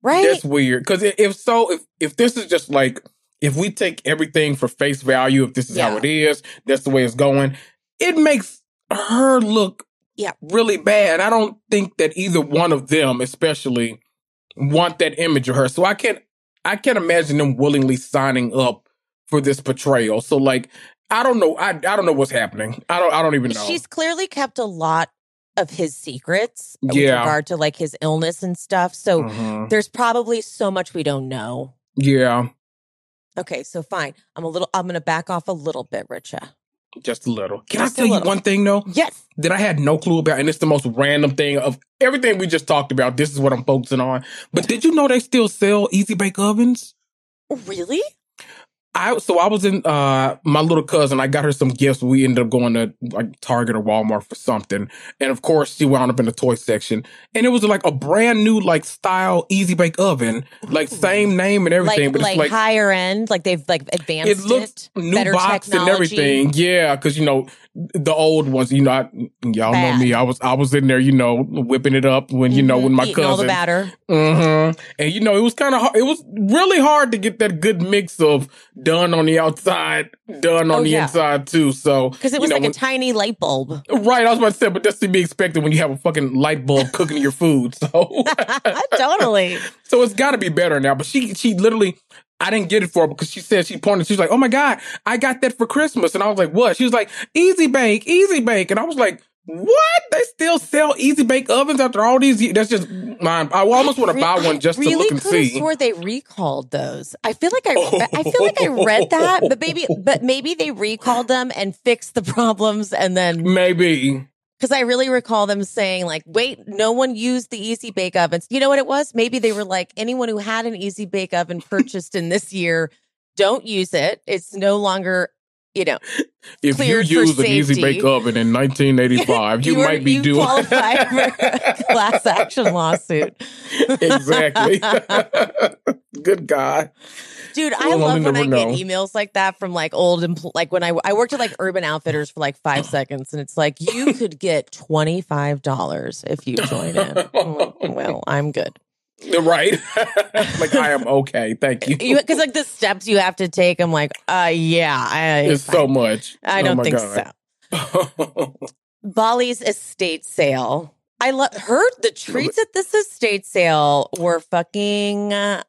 Right? 0.02 0.26
that's 0.26 0.44
weird. 0.44 0.82
Because 0.84 1.02
if 1.02 1.34
so, 1.34 1.72
if 1.72 1.80
if 1.98 2.16
this 2.16 2.36
is 2.36 2.46
just 2.46 2.68
like 2.70 3.00
if 3.40 3.56
we 3.56 3.70
take 3.70 4.00
everything 4.04 4.56
for 4.56 4.68
face 4.68 5.02
value, 5.02 5.44
if 5.44 5.54
this 5.54 5.70
is 5.70 5.76
how 5.78 5.96
it 5.96 6.04
is, 6.04 6.42
that's 6.66 6.82
the 6.82 6.90
way 6.90 7.04
it's 7.04 7.14
going. 7.14 7.56
It 8.00 8.16
makes 8.16 8.62
her 8.90 9.40
look 9.40 9.86
Yeah. 10.16 10.32
really 10.42 10.76
bad. 10.76 11.20
I 11.20 11.30
don't 11.30 11.56
think 11.70 11.96
that 11.98 12.16
either 12.16 12.40
one 12.40 12.72
of 12.72 12.88
them, 12.88 13.20
especially, 13.20 14.00
want 14.56 14.98
that 15.00 15.18
image 15.18 15.48
of 15.48 15.56
her. 15.56 15.68
So 15.68 15.84
I 15.84 15.94
can't 15.94 16.18
I 16.66 16.76
can't 16.76 16.96
imagine 16.96 17.36
them 17.38 17.56
willingly 17.56 17.96
signing 17.96 18.58
up 18.58 18.88
for 19.26 19.40
this 19.40 19.60
portrayal. 19.60 20.20
So 20.20 20.36
like 20.36 20.70
I 21.10 21.22
don't 21.22 21.38
know. 21.38 21.56
I 21.56 21.70
I 21.70 21.72
don't 21.96 22.06
know 22.06 22.12
what's 22.12 22.30
happening. 22.30 22.82
I 22.88 22.98
don't 23.00 23.12
I 23.12 23.20
don't 23.22 23.34
even 23.34 23.50
know. 23.52 23.64
She's 23.66 23.86
clearly 23.86 24.26
kept 24.28 24.58
a 24.58 24.64
lot 24.64 25.10
of 25.56 25.70
his 25.70 25.96
secrets 25.96 26.76
with 26.82 26.96
Yeah. 26.96 27.18
regard 27.20 27.46
to 27.48 27.56
like 27.56 27.76
his 27.76 27.96
illness 28.00 28.42
and 28.42 28.56
stuff. 28.56 28.94
So 28.94 29.22
Mhm. 29.24 29.68
there's 29.70 29.88
probably 29.88 30.40
so 30.40 30.70
much 30.70 30.94
we 30.94 31.02
don't 31.02 31.28
know. 31.28 31.74
Yeah, 31.96 32.48
Okay, 33.36 33.62
so 33.62 33.82
fine. 33.82 34.14
I'm 34.36 34.44
a 34.44 34.48
little 34.48 34.68
I'm 34.74 34.86
gonna 34.86 35.00
back 35.00 35.30
off 35.30 35.48
a 35.48 35.52
little 35.52 35.84
bit, 35.84 36.08
Richa. 36.08 36.50
just 37.02 37.26
a 37.26 37.30
little. 37.32 37.60
Can 37.68 37.80
Just 37.80 37.98
I 37.98 38.06
tell 38.06 38.06
you 38.20 38.24
one 38.24 38.40
thing 38.40 38.62
though? 38.64 38.84
Yes. 38.86 39.24
that 39.38 39.50
I 39.50 39.58
had 39.58 39.80
no 39.80 39.98
clue 39.98 40.18
about, 40.20 40.38
and 40.38 40.48
it's 40.48 40.58
the 40.58 40.66
most 40.66 40.86
random 40.86 41.32
thing 41.34 41.58
of 41.58 41.78
everything 42.00 42.38
we 42.38 42.46
just 42.46 42.66
talked 42.68 42.92
about. 42.92 43.16
This 43.16 43.32
is 43.32 43.40
what 43.40 43.52
I'm 43.52 43.64
focusing 43.64 44.00
on. 44.00 44.24
But 44.52 44.68
did 44.68 44.84
you 44.84 44.92
know 44.94 45.08
they 45.08 45.18
still 45.20 45.48
sell 45.48 45.88
easy 45.90 46.14
bake 46.14 46.38
ovens? 46.38 46.94
Really? 47.66 48.00
I 48.94 49.18
so 49.18 49.38
I 49.38 49.48
was 49.48 49.64
in 49.64 49.82
uh 49.84 50.36
my 50.44 50.60
little 50.60 50.84
cousin. 50.84 51.18
I 51.18 51.26
got 51.26 51.44
her 51.44 51.52
some 51.52 51.70
gifts. 51.70 52.02
We 52.02 52.24
ended 52.24 52.44
up 52.44 52.50
going 52.50 52.74
to 52.74 52.92
like 53.00 53.40
Target 53.40 53.74
or 53.74 53.82
Walmart 53.82 54.24
for 54.24 54.36
something, 54.36 54.88
and 55.20 55.30
of 55.30 55.42
course 55.42 55.74
she 55.74 55.84
wound 55.84 56.10
up 56.10 56.20
in 56.20 56.26
the 56.26 56.32
toy 56.32 56.54
section. 56.54 57.04
And 57.34 57.44
it 57.44 57.48
was 57.48 57.64
like 57.64 57.84
a 57.84 57.90
brand 57.90 58.44
new 58.44 58.60
like 58.60 58.84
style 58.84 59.46
easy 59.48 59.74
bake 59.74 59.98
oven, 59.98 60.44
like 60.68 60.88
same 60.88 61.36
name 61.36 61.66
and 61.66 61.74
everything, 61.74 62.06
like 62.06 62.12
but 62.12 62.22
like, 62.22 62.32
it's 62.32 62.38
like 62.38 62.50
higher 62.50 62.92
end, 62.92 63.30
like 63.30 63.42
they've 63.42 63.64
like 63.68 63.82
advanced 63.92 64.30
it 64.30 64.38
looks 64.46 64.90
it, 64.94 65.02
new 65.02 65.32
box 65.32 65.66
technology. 65.66 65.78
and 65.78 65.88
everything. 65.88 66.50
Yeah, 66.54 66.94
because 66.94 67.18
you 67.18 67.24
know 67.24 67.46
the 67.74 68.14
old 68.14 68.48
ones. 68.48 68.72
You 68.72 68.82
know, 68.82 68.90
I, 68.92 69.08
y'all 69.42 69.72
Bad. 69.72 69.98
know 69.98 70.04
me. 70.04 70.12
I 70.14 70.22
was 70.22 70.40
I 70.40 70.52
was 70.54 70.72
in 70.74 70.86
there, 70.86 70.98
you 70.98 71.12
know, 71.12 71.42
whipping 71.42 71.94
it 71.94 72.04
up 72.04 72.30
when 72.32 72.52
you 72.52 72.62
know 72.62 72.78
when 72.78 72.92
my 72.92 73.02
eating 73.04 73.14
cousin. 73.16 73.30
all 73.30 73.36
the 73.36 73.46
batter. 73.46 73.90
hmm 74.08 74.78
And 74.98 75.12
you 75.12 75.20
know, 75.20 75.36
it 75.36 75.40
was 75.40 75.54
kind 75.54 75.74
of 75.74 75.80
hard. 75.80 75.96
It 75.96 76.02
was 76.02 76.22
really 76.28 76.80
hard 76.80 77.10
to 77.12 77.18
get 77.18 77.38
that 77.40 77.60
good 77.60 77.82
mix 77.82 78.20
of 78.20 78.48
done 78.80 79.12
on 79.14 79.26
the 79.26 79.38
outside, 79.38 80.10
done 80.40 80.70
on 80.70 80.80
Oh, 80.80 80.82
the 80.84 80.90
yeah. 80.90 81.02
inside 81.04 81.46
too. 81.48 81.72
So 81.72 82.10
Because 82.10 82.32
it 82.32 82.40
was 82.40 82.50
know, 82.50 82.56
like 82.56 82.62
when- 82.62 82.70
a 82.70 82.74
tiny 82.74 83.12
light 83.12 83.38
bulb. 83.40 83.70
right. 83.90 84.26
I 84.26 84.30
was 84.30 84.38
about 84.38 84.52
to 84.52 84.58
say, 84.58 84.68
but 84.68 84.82
that's 84.84 84.98
to 85.00 85.08
be 85.08 85.20
expected 85.20 85.62
when 85.62 85.72
you 85.72 85.78
have 85.78 85.90
a 85.90 85.96
fucking 85.96 86.34
light 86.34 86.66
bulb 86.66 86.92
cooking 86.92 87.16
your 87.18 87.32
food. 87.32 87.74
So, 87.74 87.88
totally. 88.96 89.58
so 89.84 90.02
it's 90.02 90.14
got 90.14 90.30
to 90.32 90.38
be 90.38 90.48
better 90.48 90.78
now. 90.80 90.94
But 90.94 91.06
she, 91.06 91.34
she 91.34 91.54
literally. 91.54 91.96
I 92.40 92.50
didn't 92.50 92.68
get 92.68 92.82
it 92.82 92.90
for 92.90 93.02
her 93.02 93.08
because 93.08 93.30
she 93.30 93.40
said 93.40 93.66
she 93.66 93.78
pointed. 93.78 94.06
She's 94.06 94.18
like, 94.18 94.30
"Oh 94.30 94.36
my 94.36 94.48
god, 94.48 94.80
I 95.06 95.16
got 95.16 95.40
that 95.42 95.56
for 95.56 95.66
Christmas," 95.66 96.14
and 96.14 96.22
I 96.22 96.28
was 96.28 96.38
like, 96.38 96.50
"What?" 96.50 96.76
She 96.76 96.84
was 96.84 96.92
like, 96.92 97.10
"Easy 97.32 97.66
Bake, 97.68 98.06
Easy 98.06 98.40
Bake," 98.40 98.70
and 98.70 98.80
I 98.80 98.84
was 98.84 98.96
like, 98.96 99.22
"What? 99.46 100.02
They 100.10 100.22
still 100.22 100.58
sell 100.58 100.94
Easy 100.98 101.22
Bake 101.22 101.48
ovens 101.48 101.80
after 101.80 102.02
all 102.02 102.18
these 102.18 102.42
years? 102.42 102.54
That's 102.54 102.70
just 102.70 102.90
mine. 102.90 103.48
I 103.52 103.60
almost 103.60 103.98
want 103.98 104.12
to 104.12 104.20
buy 104.20 104.40
one 104.40 104.60
just 104.60 104.78
to 104.78 104.84
really 104.84 104.96
look 104.96 105.10
and 105.12 105.22
see." 105.22 105.56
swore 105.56 105.76
they 105.76 105.92
recalled 105.92 106.70
those. 106.70 107.14
I 107.22 107.32
feel 107.34 107.50
like 107.52 107.66
I, 107.66 108.08
I 108.12 108.22
feel 108.24 108.42
like 108.44 108.60
I 108.60 108.66
read 108.84 109.10
that, 109.10 109.40
but 109.48 109.60
maybe, 109.60 109.86
but 109.98 110.22
maybe 110.22 110.54
they 110.54 110.70
recalled 110.70 111.28
them 111.28 111.52
and 111.56 111.74
fixed 111.76 112.14
the 112.14 112.22
problems, 112.22 112.92
and 112.92 113.16
then 113.16 113.42
Maybe. 113.54 114.26
Because 114.64 114.74
I 114.74 114.80
really 114.80 115.10
recall 115.10 115.46
them 115.46 115.62
saying 115.62 116.06
like, 116.06 116.22
"Wait, 116.24 116.66
no 116.66 116.90
one 116.92 117.14
used 117.14 117.50
the 117.50 117.58
Easy 117.58 117.90
Bake 117.90 118.16
ovens." 118.16 118.46
You 118.48 118.60
know 118.60 118.70
what 118.70 118.78
it 118.78 118.86
was? 118.86 119.14
Maybe 119.14 119.38
they 119.38 119.52
were 119.52 119.62
like, 119.62 119.92
anyone 119.94 120.30
who 120.30 120.38
had 120.38 120.64
an 120.64 120.74
Easy 120.74 121.04
Bake 121.04 121.34
oven 121.34 121.60
purchased 121.60 122.14
in 122.14 122.30
this 122.30 122.50
year, 122.50 122.90
don't 123.36 123.66
use 123.66 123.92
it. 123.92 124.22
It's 124.26 124.54
no 124.54 124.78
longer, 124.78 125.28
you 125.74 125.84
know, 125.84 125.98
If 126.62 126.78
you 126.78 127.00
use 127.00 127.38
an 127.38 127.46
Easy. 127.46 127.80
Bake 127.80 128.04
oven 128.04 128.36
in 128.36 128.52
1985, 128.52 129.66
you, 129.66 129.80
are- 129.80 129.88
might 129.88 130.04
be 130.04 130.12
you 130.12 130.22
doing 130.22 130.46
for 130.64 130.74
a 130.74 131.84
class 131.90 132.24
action 132.26 132.72
lawsuit. 132.72 133.34
exactly. 134.00 134.80
Good 136.22 136.46
God. 136.46 136.90
Dude, 137.54 137.72
I 137.72 137.94
love 137.94 138.24
when 138.24 138.36
I 138.36 138.42
never 138.46 138.72
get 138.74 138.78
emails 138.80 139.14
like 139.14 139.34
that 139.34 139.58
from 139.60 139.72
like 139.72 139.94
old 139.94 140.22
empl- 140.24 140.50
like 140.56 140.72
when 140.72 140.82
I 140.82 140.92
I 141.04 141.12
worked 141.12 141.32
at 141.32 141.38
like 141.38 141.54
Urban 141.60 141.84
Outfitters 141.84 142.30
for 142.30 142.40
like 142.40 142.56
five 142.58 142.84
seconds, 142.84 143.32
and 143.32 143.40
it's 143.40 143.56
like 143.56 143.80
you 143.80 144.12
could 144.12 144.40
get 144.40 144.72
twenty 144.72 145.20
five 145.20 145.62
dollars 145.62 146.24
if 146.26 146.48
you 146.48 146.56
join 146.56 146.96
in. 146.96 147.94
Well, 147.94 148.24
I'm 148.26 148.50
good. 148.50 148.76
Right. 149.40 149.72
like 150.60 150.74
I 150.74 150.90
am 150.90 151.06
okay. 151.06 151.54
Thank 151.54 151.88
you. 151.88 151.96
Because 152.16 152.38
like 152.38 152.52
the 152.52 152.64
steps 152.64 153.06
you 153.08 153.18
have 153.18 153.36
to 153.36 153.48
take, 153.48 153.80
I'm 153.80 153.92
like, 153.92 154.12
uh, 154.28 154.50
yeah, 154.52 154.96
I, 155.10 155.40
it's 155.50 155.62
so 155.64 155.86
much. 155.86 156.36
I 156.44 156.60
Oh 156.60 156.64
don't 156.64 156.76
my 156.78 156.82
think 156.82 156.96
God. 156.96 157.32
so. 157.72 158.56
Bali's 159.02 159.62
estate 159.62 160.24
sale. 160.24 160.94
I 161.20 161.30
love 161.30 161.54
her. 161.54 161.82
The 162.02 162.10
treats 162.10 162.58
at 162.58 162.72
this 162.74 162.92
estate 162.92 163.46
sale 163.46 164.10
were 164.18 164.40
fucking 164.40 165.32
uh, 165.32 165.62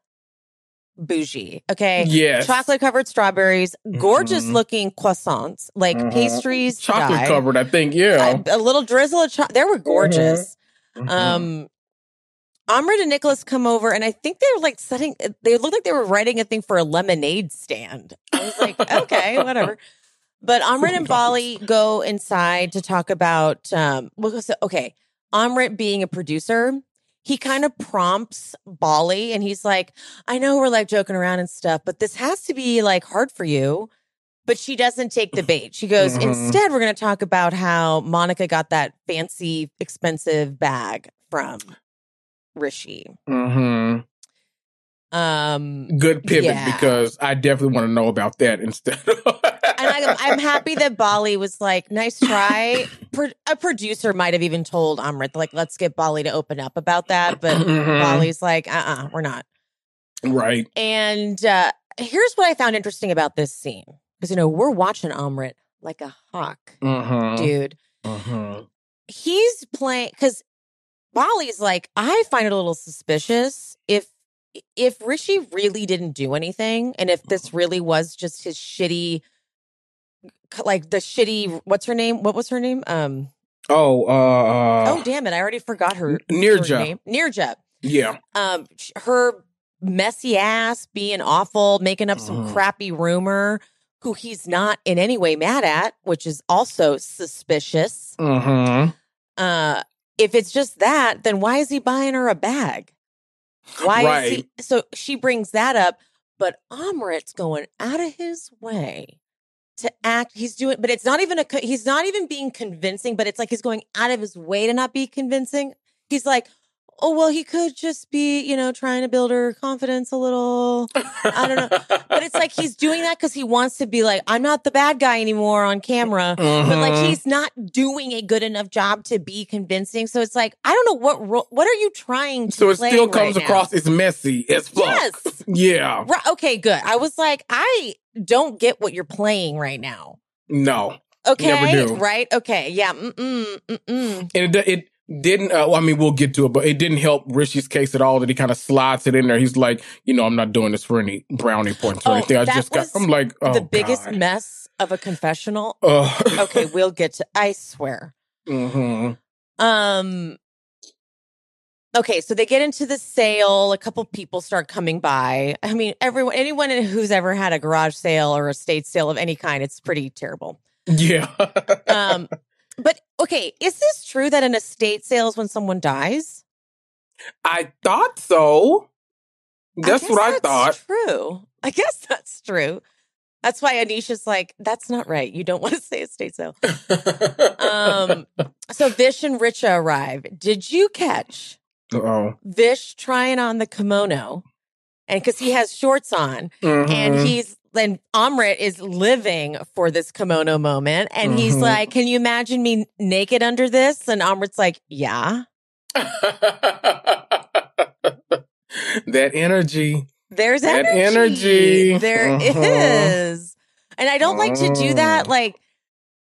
bougie. 0.98 1.64
Okay. 1.72 2.06
yes. 2.08 2.48
chocolate 2.48 2.80
covered 2.80 3.08
strawberries, 3.08 3.76
gorgeous 4.00 4.46
Mhm. 4.46 4.54
looking 4.54 4.92
croissants, 4.92 5.70
like 5.76 5.98
Mhm. 5.98 6.12
pastries, 6.14 6.80
Chocolate 6.80 7.28
covered, 7.28 7.58
I 7.58 7.64
think. 7.64 7.94
Yeah. 7.94 8.42
a, 8.48 8.56
a 8.56 8.58
little 8.58 8.82
drizzle 8.82 9.22
of 9.22 9.32
chocolate. 9.32 9.54
They 9.54 9.64
were 9.64 9.78
gorgeous. 9.78 10.58
Mhm. 10.98 11.10
Um, 11.10 11.68
Amrit 12.68 13.00
and 13.02 13.10
Nicholas 13.10 13.44
come 13.44 13.68
over, 13.68 13.94
and 13.94 14.04
I 14.04 14.12
think 14.12 14.40
they 14.40 14.48
were 14.56 14.62
like 14.62 14.80
setting. 14.80 15.16
They 15.44 15.58
looked 15.58 15.74
like 15.74 15.84
they 15.84 15.92
were 15.92 16.06
writing 16.06 16.40
a 16.40 16.44
thing 16.44 16.62
for 16.62 16.78
a 16.78 16.84
lemonade 16.84 17.52
stand. 17.52 18.14
I 18.34 18.40
was 18.40 18.58
like, 18.60 18.80
okay, 18.92 19.38
whatever. 19.44 19.78
But 20.42 20.62
Amrit 20.64 20.96
and 20.96 21.08
Bali 21.08 21.58
go 21.66 22.02
inside 22.02 22.72
to 22.74 22.82
talk 22.82 23.10
about. 23.10 23.72
Um, 23.72 24.10
well, 24.16 24.42
so- 24.42 24.56
okay, 24.64 24.96
Amrit 25.34 25.78
being 25.78 26.02
a 26.02 26.08
producer, 26.08 26.74
he 27.24 27.38
kind 27.38 27.66
of 27.66 27.78
prompts 27.78 28.56
Bali, 28.66 29.34
and 29.34 29.44
he's 29.44 29.64
like, 29.64 29.94
"I 30.28 30.40
know 30.40 30.58
we're 30.58 30.70
like 30.70 30.88
joking 30.88 31.16
around 31.16 31.40
and 31.40 31.50
stuff, 31.50 31.82
but 31.86 32.00
this 32.00 32.16
has 32.16 32.42
to 32.46 32.54
be 32.56 32.82
like 32.82 33.04
hard 33.04 33.32
for 33.32 33.46
you." 33.46 33.90
But 34.48 34.60
she 34.60 34.76
doesn't 34.76 35.12
take 35.12 35.32
the 35.34 35.42
bait. 35.44 35.74
She 35.76 35.88
goes, 35.88 36.16
Mhm. 36.18 36.22
"Instead, 36.22 36.72
we're 36.72 36.80
going 36.80 36.94
to 36.94 37.00
talk 37.00 37.22
about 37.22 37.54
how 37.54 38.02
Monica 38.02 38.46
got 38.48 38.70
that 38.72 38.94
fancy, 39.08 39.72
expensive 39.80 40.60
bag 40.60 41.10
from 41.32 41.60
Rishi." 42.56 43.06
hmm 43.28 44.00
Um, 45.12 45.98
Good 45.98 46.24
pivot 46.24 46.44
Yeah. 46.46 46.66
because 46.66 47.18
I 47.22 47.36
definitely 47.36 47.76
want 47.76 47.88
to 47.88 47.94
know 47.94 48.08
about 48.08 48.38
that 48.40 48.60
instead. 48.60 49.00
Of 49.08 49.40
and 49.78 49.90
I, 49.92 50.16
I'm 50.20 50.38
happy 50.40 50.76
that 50.76 50.98
Bali 50.98 51.38
was 51.38 51.62
like, 51.62 51.92
nice 51.92 52.20
try. 52.20 52.88
Pro- 53.14 53.30
a 53.50 53.56
producer 53.56 54.12
might 54.14 54.34
have 54.34 54.44
even 54.44 54.64
told 54.64 55.00
Amrit, 55.00 55.36
like, 55.36 55.54
let's 55.54 55.78
get 55.78 55.96
Bali 55.96 56.24
to 56.24 56.32
open 56.32 56.60
up 56.60 56.76
about 56.76 57.08
that. 57.08 57.40
But 57.40 57.58
Mhm. 57.58 58.00
Bali's 58.00 58.42
like, 58.42 58.68
uh 58.68 58.72
uh-uh, 58.72 59.04
uh, 59.04 59.10
we 59.14 59.20
are 59.20 59.22
not. 59.22 59.46
right. 60.24 60.68
And 60.76 61.44
uh, 61.46 61.72
here's 61.98 62.34
what 62.36 62.48
I 62.48 62.54
found 62.56 62.76
interesting 62.76 63.12
about 63.12 63.36
this 63.36 63.54
scene. 63.54 63.86
Because, 64.20 64.30
you 64.32 64.36
know, 64.36 64.48
we're 64.48 64.72
watching 64.72 65.12
Amrit 65.12 65.54
like 65.82 66.02
a 66.02 66.16
hawk, 66.32 66.60
hmm 66.82 67.36
dude. 67.36 67.78
hmm 68.06 68.62
He's 69.08 69.66
playing, 69.74 70.10
because 70.12 70.42
Bali's 71.16 71.60
like, 71.60 71.90
I 71.96 72.24
find 72.30 72.46
it 72.46 72.52
a 72.52 72.56
little 72.56 72.76
suspicious 72.76 73.76
if. 73.88 74.06
If 74.78 74.96
Rishi 75.06 75.40
really 75.52 75.86
didn't 75.86 76.14
do 76.14 76.34
anything, 76.34 76.96
and 76.98 77.10
if 77.10 77.22
this 77.24 77.54
really 77.54 77.82
was 77.82 78.16
just 78.16 78.46
his 78.46 78.56
shitty, 78.56 79.20
like 80.64 80.90
the 80.92 80.98
shitty, 80.98 81.60
what's 81.66 81.86
her 81.88 81.94
name? 81.94 82.24
What 82.24 82.36
was 82.36 82.48
her 82.48 82.60
name? 82.62 82.82
Um, 82.88 83.28
Oh, 83.68 84.06
uh, 84.06 84.84
oh 84.94 85.02
damn 85.04 85.28
it, 85.28 85.34
I 85.34 85.42
already 85.42 85.60
forgot 85.60 85.98
her. 85.98 86.12
her 86.12 86.20
Nirja. 86.30 86.78
name. 86.80 87.00
Nirja. 87.06 87.56
Yeah. 87.82 88.18
um 88.34 88.66
her 89.04 89.44
messy 89.82 90.38
ass 90.38 90.88
being 90.94 91.20
awful 91.20 91.80
making 91.80 92.10
up 92.10 92.20
some 92.22 92.38
Mhm. 92.38 92.54
crappy 92.54 92.92
rumor 92.94 93.60
who 94.04 94.14
he's 94.14 94.48
not 94.48 94.80
in 94.86 94.98
any 94.98 95.18
way 95.18 95.36
mad 95.36 95.64
at 95.66 95.96
which 96.04 96.26
is 96.26 96.42
also 96.48 96.96
suspicious 96.98 98.16
hmm 98.18 98.86
uh 99.38 99.84
if 100.18 100.36
it's 100.36 100.52
just 100.52 100.80
that 100.80 101.24
then 101.24 101.40
why 101.40 101.58
is 101.58 101.70
he 101.70 101.80
buying 101.80 102.14
her 102.14 102.28
a 102.28 102.36
bag? 102.36 102.94
Why 103.84 104.24
is 104.24 104.32
he 104.32 104.50
so 104.60 104.84
she 104.94 105.16
brings 105.16 105.52
that 105.52 105.76
up 105.76 106.00
but 106.38 106.60
Amrit's 106.72 107.34
going 107.34 107.66
out 107.80 108.00
of 108.00 108.14
his 108.16 108.52
way 108.60 109.20
to 109.78 109.92
act 110.04 110.32
he's 110.36 110.56
doing 110.56 110.78
but 110.80 110.90
it's 110.90 111.06
not 111.06 111.20
even 111.20 111.40
a 111.40 111.46
he's 111.62 111.86
not 111.86 112.06
even 112.06 112.28
being 112.28 112.52
convincing 112.52 113.16
but 113.16 113.28
it's 113.28 113.40
like 113.40 113.50
he's 113.50 113.62
going 113.62 113.84
out 113.96 114.12
of 114.12 114.22
his 114.22 114.38
way 114.38 114.68
to 114.68 114.74
not 114.74 114.94
be 114.94 115.08
convincing. 115.08 115.74
He's 116.10 116.26
like 116.26 116.48
oh 117.02 117.14
well 117.16 117.30
he 117.30 117.44
could 117.44 117.76
just 117.76 118.10
be 118.12 118.42
you 118.42 118.56
know 118.56 118.72
trying 118.72 119.02
to 119.02 119.08
build 119.10 119.32
her 119.32 119.54
confidence 119.54 120.12
a 120.12 120.16
little 120.18 120.88
I 120.96 121.48
don't 121.48 121.58
know. 121.58 121.78
but 122.10 122.24
it's 122.24 122.34
like 122.36 122.52
he's 122.52 122.76
doing 122.76 123.02
that 123.02 123.18
because 123.18 123.34
he 123.34 123.44
wants 123.44 123.78
to 123.78 123.88
be 123.88 124.04
like 124.04 124.22
i'm 124.28 124.42
not 124.42 124.64
the 124.64 124.72
bad 124.72 125.00
guy 125.00 125.20
anymore 125.22 125.64
on 125.66 125.82
camera 125.82 126.36
but 126.38 126.78
like 126.78 126.94
Mhm. 126.94 127.08
he's 127.10 127.26
not 127.26 127.52
doing 127.72 128.14
a 128.14 128.22
good 128.22 128.44
enough 128.44 128.70
job 128.70 129.04
to 129.06 129.20
be 129.20 129.44
convincing 129.46 130.08
so 130.08 130.22
it's 130.22 130.36
like 130.36 130.56
i 130.64 130.72
don't 130.74 130.86
know 130.86 131.06
what 131.06 131.28
ro- 131.28 131.48
what 131.50 131.68
are 131.68 131.74
you 131.82 131.90
trying 131.92 132.48
to 132.50 132.58
So 132.58 132.70
it 132.70 132.76
still 132.78 133.06
right 133.08 133.14
comes 133.14 133.36
now? 133.36 133.44
across 133.44 133.74
as 133.74 133.90
messy 133.90 134.50
as 134.50 134.68
fuck. 134.70 134.86
Yes. 134.86 135.44
Yeah. 135.48 136.06
Right, 136.08 136.26
okay 136.32 136.58
good 136.58 136.80
i 136.86 136.96
was 136.96 137.18
like 137.18 137.44
i 137.50 137.94
don't 138.24 138.60
get 138.60 138.80
what 138.82 138.94
you're 138.94 139.04
playing 139.04 139.58
right 139.58 139.80
now 139.80 140.20
No. 140.50 140.98
okay 141.28 141.48
Never 141.48 141.88
do. 141.88 141.96
right 141.96 142.28
okay 142.34 142.70
yeah 142.70 142.94
mm-mm, 142.94 143.60
mm-mm. 143.68 144.32
And 144.34 144.56
it, 144.56 144.68
it 144.68 144.90
didn't, 145.22 145.52
uh, 145.52 145.66
well, 145.68 145.76
I 145.76 145.80
mean, 145.82 145.98
we'll 145.98 146.12
get 146.12 146.34
to 146.36 146.46
it, 146.46 146.50
but 146.50 146.66
it 146.66 146.80
didn't 146.80 146.98
help 146.98 147.24
Rishi's 147.28 147.68
case 147.68 147.94
at 147.96 148.02
all 148.02 148.20
that 148.20 148.30
he 148.30 148.36
kind 148.36 148.52
of 148.52 148.58
slides 148.58 149.06
it 149.08 149.16
in 149.16 149.28
there. 149.28 149.38
He's 149.38 149.56
like, 149.56 149.84
you 150.04 150.14
know, 150.14 150.26
I'm 150.26 150.36
not 150.36 150.52
doing 150.52 150.72
this 150.72 150.84
for 150.84 151.00
any 151.00 151.26
brownie 151.30 151.74
points 151.74 152.06
or 152.06 152.12
Oh, 152.12 152.14
anything. 152.16 152.38
I 152.38 152.46
just 152.46 152.72
got, 152.72 152.88
I'm 152.96 153.08
like, 153.08 153.34
oh, 153.42 153.54
the 153.54 153.62
biggest 153.62 154.06
God. 154.06 154.16
mess 154.16 154.68
of 154.80 154.92
a 154.92 154.98
confessional 154.98 155.78
Uh, 155.82 156.20
okay 156.40 156.66
we'll 156.66 156.92
get 156.92 157.14
to 157.14 157.26
i 157.34 157.54
swear 157.54 158.14
hmm 158.48 159.12
Um 159.58 160.38
Okay, 161.96 162.20
so 162.20 162.34
they 162.34 162.46
get 162.46 162.62
into 162.62 162.86
the 162.86 162.98
sale. 162.98 163.72
A 163.72 163.78
couple 163.78 164.04
people 164.04 164.42
start 164.42 164.68
coming 164.68 165.00
by. 165.00 165.56
I 165.64 165.74
mean, 165.74 165.94
everyone, 166.02 166.36
anyone 166.36 166.70
who's 166.70 167.10
ever 167.10 167.34
had 167.34 167.54
a 167.54 167.60
garage 167.60 167.96
sale 167.96 168.36
or 168.36 168.50
a 168.50 168.54
state 168.54 168.86
sale 168.86 169.10
of 169.10 169.16
any 169.18 169.38
kind, 169.38 169.64
it's 169.64 169.80
pretty 169.80 170.10
terrible. 170.10 170.60
Yeah. 170.88 171.34
Um, 171.88 172.28
but 172.78 173.00
okay, 173.20 173.54
is 173.60 173.80
this 173.80 174.06
true 174.06 174.30
that 174.30 174.44
an 174.44 174.56
estate 174.56 175.06
sale 175.06 175.28
is 175.30 175.38
when 175.38 175.48
someone 175.48 175.80
dies? 175.80 176.44
I 177.44 177.72
thought 177.84 178.20
so. 178.20 178.90
That's 179.78 180.02
guess 180.02 180.10
what 180.10 180.22
I 180.22 180.32
that's 180.32 180.42
thought. 180.42 180.84
True. 180.86 181.48
I 181.64 181.70
guess 181.72 181.98
that's 182.08 182.42
true. 182.42 182.82
That's 183.44 183.62
why 183.62 183.76
Anisha's 183.76 184.26
like, 184.26 184.56
that's 184.60 184.90
not 184.90 185.08
right. 185.08 185.32
You 185.32 185.44
don't 185.44 185.62
want 185.62 185.76
to 185.76 185.82
say 185.82 186.02
estate 186.02 186.36
sale. 186.36 186.56
Um, 187.60 188.26
so 188.72 188.90
Vish 188.90 189.24
and 189.24 189.40
Richa 189.40 189.78
arrive. 189.78 190.26
Did 190.38 190.72
you 190.72 190.90
catch 190.90 191.60
oh. 191.94 192.34
Vish 192.44 192.96
trying 192.96 193.40
on 193.40 193.58
the 193.60 193.66
kimono? 193.68 194.44
And 195.08 195.22
because 195.22 195.38
he 195.38 195.52
has 195.52 195.72
shorts 195.76 196.12
on, 196.12 196.50
Mm-hmm. 196.64 196.92
and 196.92 197.28
he's 197.28 197.58
then 197.76 198.00
Amrit 198.16 198.58
is 198.58 198.82
living 198.82 199.58
for 199.76 199.92
this 199.92 200.12
kimono 200.12 200.58
moment, 200.58 201.10
and 201.14 201.38
he's 201.38 201.58
Mhm. 201.58 201.62
like, 201.62 201.92
"Can 201.92 202.08
you 202.08 202.16
imagine 202.16 202.64
me 202.64 202.86
naked 202.98 203.44
under 203.44 203.70
this?" 203.70 204.08
And 204.08 204.22
Amrit's 204.22 204.58
like, 204.58 204.82
"Yeah." 204.88 205.44
that 209.08 209.32
energy. 209.34 210.08
There's 210.30 210.62
That 210.62 210.86
energy. 210.88 211.92
energy. 211.94 211.98
There 211.98 212.30
Uh-huh. 212.30 212.60
is. 212.64 213.56
And 213.98 214.10
I 214.10 214.18
don't 214.18 214.38
like 214.38 214.56
to 214.56 214.74
do 214.74 214.94
that 214.96 215.26
Mm. 215.26 215.30
like 215.30 215.56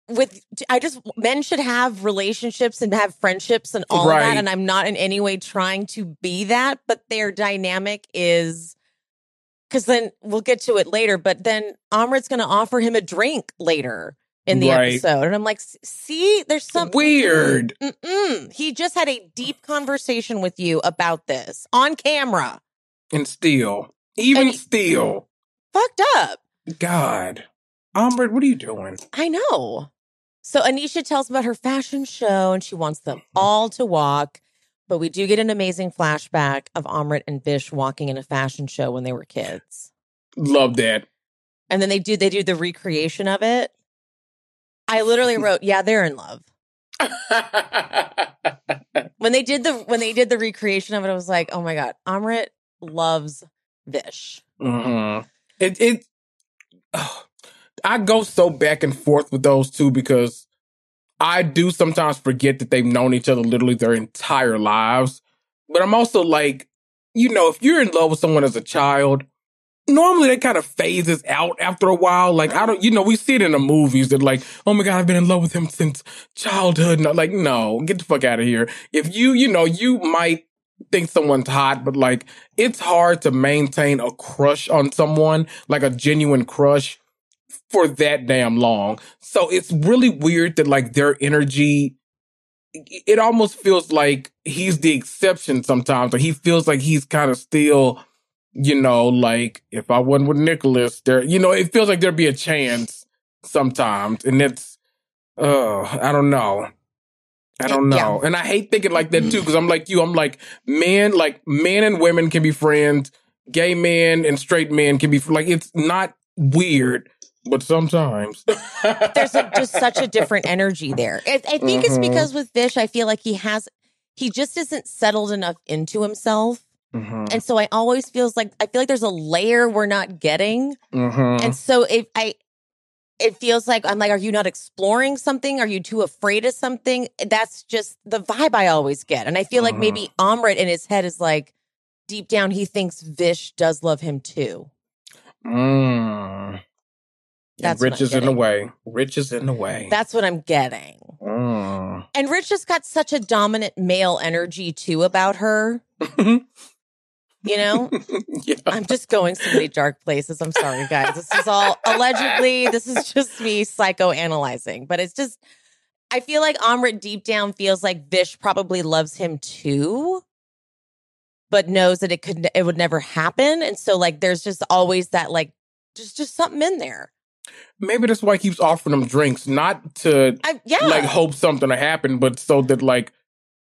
with 0.09 0.45
I 0.69 0.79
just 0.79 1.01
men 1.17 1.41
should 1.43 1.59
have 1.61 2.05
relationships 2.05 2.83
and 2.83 2.93
have 2.93 3.15
friendships 3.15 3.75
and 3.75 3.85
all 3.89 4.11
of 4.11 4.19
that 4.21 4.37
and 4.37 4.49
I'm 4.51 4.67
not 4.67 4.87
in 4.87 4.97
any 4.97 5.19
way 5.19 5.39
trying 5.39 5.87
to 5.89 6.05
be 6.21 6.45
that, 6.45 6.81
but 6.87 7.03
their 7.09 7.33
dynamic 7.33 8.07
is 8.13 8.77
cuz 9.71 9.85
then 9.87 10.11
we'll 10.23 10.41
get 10.41 10.61
to 10.63 10.77
it 10.77 10.87
later, 10.87 11.19
but 11.19 11.45
then 11.45 11.73
Amrit's 11.93 12.29
going 12.29 12.41
to 12.41 12.47
offer 12.47 12.81
him 12.81 12.95
a 12.95 13.01
drink 13.01 13.53
later 13.59 14.17
in 14.47 14.61
the 14.61 14.69
Right. 14.71 14.89
episode 14.95 15.23
and 15.25 15.35
I'm 15.35 15.45
like, 15.45 15.61
"See, 15.61 16.45
there's 16.49 16.71
something 16.71 16.97
Weird. 16.97 17.75
Mm-mm. 17.83 18.53
He 18.53 18.73
just 18.73 18.95
had 18.95 19.09
a 19.09 19.31
deep 19.35 19.63
conversation 19.63 20.41
with 20.41 20.61
you 20.61 20.81
about 20.85 21.27
this 21.27 21.67
on 21.73 21.97
camera. 21.97 22.61
And 23.13 23.27
still. 23.27 23.95
Even 24.17 24.49
And- 24.49 24.57
still. 24.57 25.29
Fucked 25.73 26.03
up. 26.17 26.41
God. 26.79 27.45
Amrit, 27.97 28.31
what 28.33 28.43
are 28.43 28.47
you 28.47 28.55
doing? 28.55 28.99
I 29.13 29.29
know. 29.29 29.91
So 30.43 30.61
Anisha 30.61 31.03
tells 31.03 31.31
about 31.31 31.45
her 31.45 31.55
fashion 31.55 32.05
show 32.05 32.53
and 32.53 32.63
she 32.63 32.75
wants 32.75 33.01
them 33.01 33.23
all 33.35 33.69
to 33.71 33.85
walk. 33.87 34.41
But 34.89 34.99
we 34.99 35.09
do 35.09 35.27
get 35.27 35.39
an 35.39 35.51
amazing 35.51 35.93
flashback 35.93 36.67
of 36.75 36.85
Amrit 36.85 37.23
and 37.27 37.43
Vish 37.43 37.73
walking 37.73 38.09
in 38.09 38.19
a 38.19 38.23
fashion 38.23 38.67
show 38.67 38.91
when 38.91 39.05
they 39.05 39.13
were 39.13 39.25
kids. 39.25 39.93
Love 40.37 40.77
that. 40.77 41.07
And 41.71 41.81
then 41.81 41.89
they 41.89 41.99
do 41.99 42.17
they 42.17 42.29
do 42.29 42.43
the 42.43 42.55
recreation 42.55 43.27
of 43.29 43.43
it. 43.43 43.73
I 44.87 45.03
literally 45.03 45.39
wrote, 45.39 45.63
yeah, 45.63 45.83
they're 45.83 46.05
in 46.05 46.17
love. 46.17 46.43
When 49.19 49.33
they 49.33 49.43
did 49.43 49.65
the 49.65 49.73
when 49.73 50.01
they 50.01 50.13
did 50.13 50.29
the 50.29 50.39
recreation 50.39 50.95
of 50.95 51.05
it, 51.05 51.09
I 51.09 51.15
was 51.15 51.29
like, 51.29 51.49
oh 51.53 51.63
my 51.63 51.75
God, 51.75 51.95
Amrit 52.07 52.49
loves 52.81 53.43
Vish. 53.87 54.43
hmm 54.61 55.21
It 55.59 55.81
it 55.81 56.05
ugh. 56.93 57.25
I 57.85 57.99
go 57.99 58.23
so 58.23 58.51
back 58.51 58.83
and 58.83 58.97
forth 58.97 59.33
with 59.33 59.43
those 59.43 59.71
two 59.71 59.91
because 59.91 60.47
I 61.25 61.43
do 61.43 61.71
sometimes 61.71 62.19
forget 62.19 62.59
that 62.59 62.71
they've 62.71 62.85
known 62.85 63.15
each 63.15 63.31
other 63.31 63.41
literally 63.41 63.75
their 63.75 63.95
entire 63.95 64.59
lives. 64.59 65.23
But 65.71 65.81
I'm 65.81 65.95
also 65.95 66.23
like, 66.23 66.69
you 67.15 67.31
know, 67.31 67.49
if 67.49 67.63
you're 67.63 67.81
in 67.81 67.89
love 67.93 68.11
with 68.11 68.19
someone 68.19 68.45
as 68.45 68.57
a 68.57 68.61
child, 68.61 69.25
normally 69.89 70.29
that 70.29 70.43
kind 70.43 70.59
of 70.59 70.67
phases 70.67 71.25
out 71.27 71.57
after 71.61 71.89
a 71.89 71.95
while. 71.95 72.35
Like 72.35 72.53
I 72.53 72.67
don't, 72.67 72.83
you 72.85 72.91
know, 72.91 73.01
we 73.01 73.17
see 73.17 73.37
it 73.37 73.43
in 73.43 73.53
the 73.53 73.59
movies 73.59 74.11
that 74.11 74.23
like, 74.23 74.43
oh 74.67 74.75
my 74.75 74.85
god, 74.85 74.99
I've 74.99 75.07
been 75.07 75.17
in 75.17 75.27
love 75.27 75.41
with 75.41 75.55
him 75.55 75.67
since 75.67 76.05
childhood. 76.35 77.01
No, 77.01 77.13
like, 77.13 77.31
no, 77.31 77.81
get 77.81 77.97
the 77.97 78.05
fuck 78.05 78.25
out 78.25 78.39
of 78.39 78.45
here. 78.45 78.69
If 78.93 79.17
you, 79.17 79.33
you 79.33 79.49
know, 79.49 79.65
you 79.65 80.01
might 80.01 80.45
think 80.93 81.09
someone's 81.09 81.49
hot, 81.49 81.87
but 81.87 81.97
like, 81.97 82.27
it's 82.59 82.81
hard 82.81 83.23
to 83.23 83.31
maintain 83.31 83.99
a 83.99 84.11
crush 84.11 84.69
on 84.69 84.93
someone, 84.93 85.47
like 85.69 85.83
a 85.83 85.89
genuine 85.89 86.45
crush, 86.45 87.01
for 87.71 87.87
that 87.89 88.27
damn 88.27 88.57
long. 88.59 88.99
So 89.21 89.49
it's 89.51 89.73
really 89.73 90.09
weird 90.11 90.57
that 90.57 90.67
like 90.67 90.93
their 90.95 91.17
energy. 91.21 91.97
It 92.73 93.19
almost 93.19 93.57
feels 93.57 93.93
like 93.93 94.33
he's 94.45 94.81
the 94.81 94.93
exception 94.93 95.63
sometimes, 95.63 96.13
or 96.15 96.19
he 96.19 96.33
feels 96.33 96.67
like 96.67 96.81
he's 96.81 97.05
kind 97.05 97.31
of 97.31 97.37
still 97.37 98.01
you 98.57 98.81
know, 98.81 99.09
like 99.09 99.63
if 99.71 99.91
I 99.91 99.99
wasn't 99.99 100.29
with 100.29 100.39
Nicholas, 100.39 101.01
there, 101.01 101.23
you 101.23 101.39
know, 101.39 101.51
it 101.53 101.73
feels 101.73 101.89
like 101.89 102.01
there'd 102.01 102.17
be 102.17 102.29
a 102.29 102.33
chance 102.33 103.05
sometimes, 103.45 104.25
and 104.25 104.41
it's, 104.41 104.79
uh, 105.39 105.83
I 105.83 106.13
don't 106.13 106.31
know, 106.31 106.69
I 107.61 107.69
don't 107.69 107.89
Yeah. 107.91 108.17
know, 108.17 108.21
and 108.23 108.37
I 108.37 108.41
hate 108.45 108.71
thinking 108.71 108.93
like 108.93 109.11
that 109.11 109.31
too, 109.31 109.41
because 109.41 109.55
I'm 109.55 109.69
like 109.69 109.89
you, 109.89 110.03
I'm 110.03 110.13
like 110.13 110.39
men, 110.67 111.13
like 111.13 111.41
men 111.47 111.85
and 111.85 112.01
women 112.01 112.31
can 112.31 112.43
be 112.43 112.51
friends, 112.53 113.11
gay 113.51 113.75
men 113.75 114.25
and 114.25 114.39
straight 114.39 114.71
men 114.71 114.99
can 114.99 115.11
be 115.11 115.19
like 115.21 115.47
it's 115.49 115.71
not 115.75 116.15
weird, 116.37 117.09
but 117.47 117.63
sometimes 117.63 118.45
There's 119.15 119.35
a, 119.35 119.51
just 119.55 119.73
such 119.73 120.01
a 120.01 120.07
different 120.07 120.47
energy 120.47 120.93
there. 120.93 121.21
I, 121.27 121.41
I 121.49 121.59
think 121.59 121.85
it's 121.85 121.99
Mhm. 121.99 122.01
because 122.03 122.35
with 122.35 122.51
Vish, 122.53 122.77
I 122.77 122.87
feel 122.87 123.07
like 123.07 123.21
he 123.21 123.35
has 123.35 123.69
he 124.17 124.31
just 124.31 124.57
isn't 124.57 124.87
settled 124.87 125.33
enough 125.33 125.57
into 125.67 126.03
himself. 126.03 126.65
Mhm, 126.95 127.33
And 127.33 127.43
so 127.43 127.59
I 127.59 127.69
always 127.73 128.09
feels 128.11 128.37
like 128.37 128.53
I 128.61 128.67
feel 128.67 128.81
like 128.81 128.89
there's 128.89 129.03
a 129.03 129.09
layer 129.09 129.69
we're 129.69 129.87
not 129.87 130.21
getting. 130.21 130.77
mhm. 130.93 131.41
And 131.43 131.55
so 131.55 131.83
if 131.85 132.07
I 132.15 132.35
it 133.21 133.37
feels 133.37 133.69
like 133.69 133.87
I'm 133.87 133.99
like, 133.99 134.11
are 134.11 134.17
you 134.19 134.33
not 134.33 134.47
exploring 134.47 135.17
something? 135.17 135.61
Are 135.61 135.67
you 135.67 135.81
too 135.81 136.03
afraid 136.03 136.45
of 136.45 136.53
something? 136.55 137.09
That's 137.25 137.63
just 137.63 137.97
the 138.05 138.21
vibe 138.21 138.55
I 138.55 138.67
always 138.69 139.05
get. 139.05 139.27
And 139.29 139.39
I 139.39 139.45
feel 139.45 139.63
like 139.63 139.77
maybe 139.77 140.11
Amrit 140.19 140.57
in 140.57 140.67
his 140.69 140.87
head 140.87 141.05
is 141.05 141.21
like 141.21 141.55
deep 142.09 142.27
down 142.29 142.51
he 142.51 142.65
thinks 142.65 143.01
Vish 143.01 143.53
does 143.53 143.83
love 143.85 144.01
him 144.01 144.19
too. 144.21 144.69
Mm. 145.47 146.61
That's 147.65 147.83
And 147.83 147.91
Rich 147.91 148.01
is 148.03 148.15
in 148.15 148.27
the 148.27 148.33
way. 148.33 148.71
Rich 148.85 149.19
is 149.19 149.33
in 149.33 149.47
the 149.47 149.53
way. 149.53 149.89
That's 149.91 150.13
what 150.13 150.23
I'm 150.23 150.41
getting. 150.41 150.99
Mm. 151.21 152.07
And 152.15 152.31
Rich 152.31 152.51
has 152.51 152.65
got 152.65 152.85
such 152.85 153.13
a 153.13 153.19
dominant 153.19 153.79
male 153.79 154.21
energy 154.23 154.71
too 154.71 155.03
about 155.03 155.37
her. 155.37 155.83
You 157.47 157.59
know, 157.59 157.91
yeah. 158.45 158.55
I'm 158.67 158.87
just 158.87 159.11
going 159.11 159.35
so 159.35 159.53
many 159.53 159.69
dark 159.69 160.03
places. 160.03 160.41
I'm 160.41 160.51
sorry, 160.51 160.87
guys. 160.89 161.15
This 161.15 161.31
is 161.35 161.47
all 161.47 161.79
allegedly, 161.87 162.69
this 162.69 162.87
is 162.87 163.13
just 163.13 163.39
me 163.39 163.67
psychoanalyzing, 163.67 164.89
but 164.89 164.99
it's 164.99 165.13
just, 165.13 165.39
I 166.11 166.21
feel 166.21 166.41
like 166.41 166.57
Amrit 166.57 167.01
deep 167.01 167.23
down 167.23 167.53
feels 167.53 167.83
like 167.83 168.09
Vish 168.09 168.39
probably 168.39 168.81
loves 168.81 169.15
him 169.17 169.37
too, 169.37 170.23
but 171.51 171.69
knows 171.69 171.99
that 171.99 172.13
it 172.13 172.23
could, 172.23 172.49
it 172.55 172.65
would 172.65 172.79
never 172.79 172.99
happen. 172.99 173.63
And 173.63 173.79
so, 173.79 173.99
like, 173.99 174.21
there's 174.21 174.43
just 174.43 174.63
always 174.71 175.11
that, 175.11 175.31
like, 175.31 175.53
just, 175.95 176.17
just 176.17 176.35
something 176.35 176.63
in 176.63 176.79
there. 176.79 177.13
Maybe 177.81 178.07
that's 178.07 178.23
why 178.23 178.35
he 178.37 178.39
keeps 178.39 178.61
offering 178.61 178.99
them 178.99 179.09
drinks, 179.09 179.47
not 179.47 179.95
to 179.97 180.39
I, 180.45 180.61
yeah. 180.65 180.87
like 180.87 181.05
hope 181.05 181.35
something 181.35 181.69
will 181.69 181.77
happen, 181.77 182.19
but 182.19 182.39
so 182.39 182.63
that 182.63 182.83
like 182.83 183.13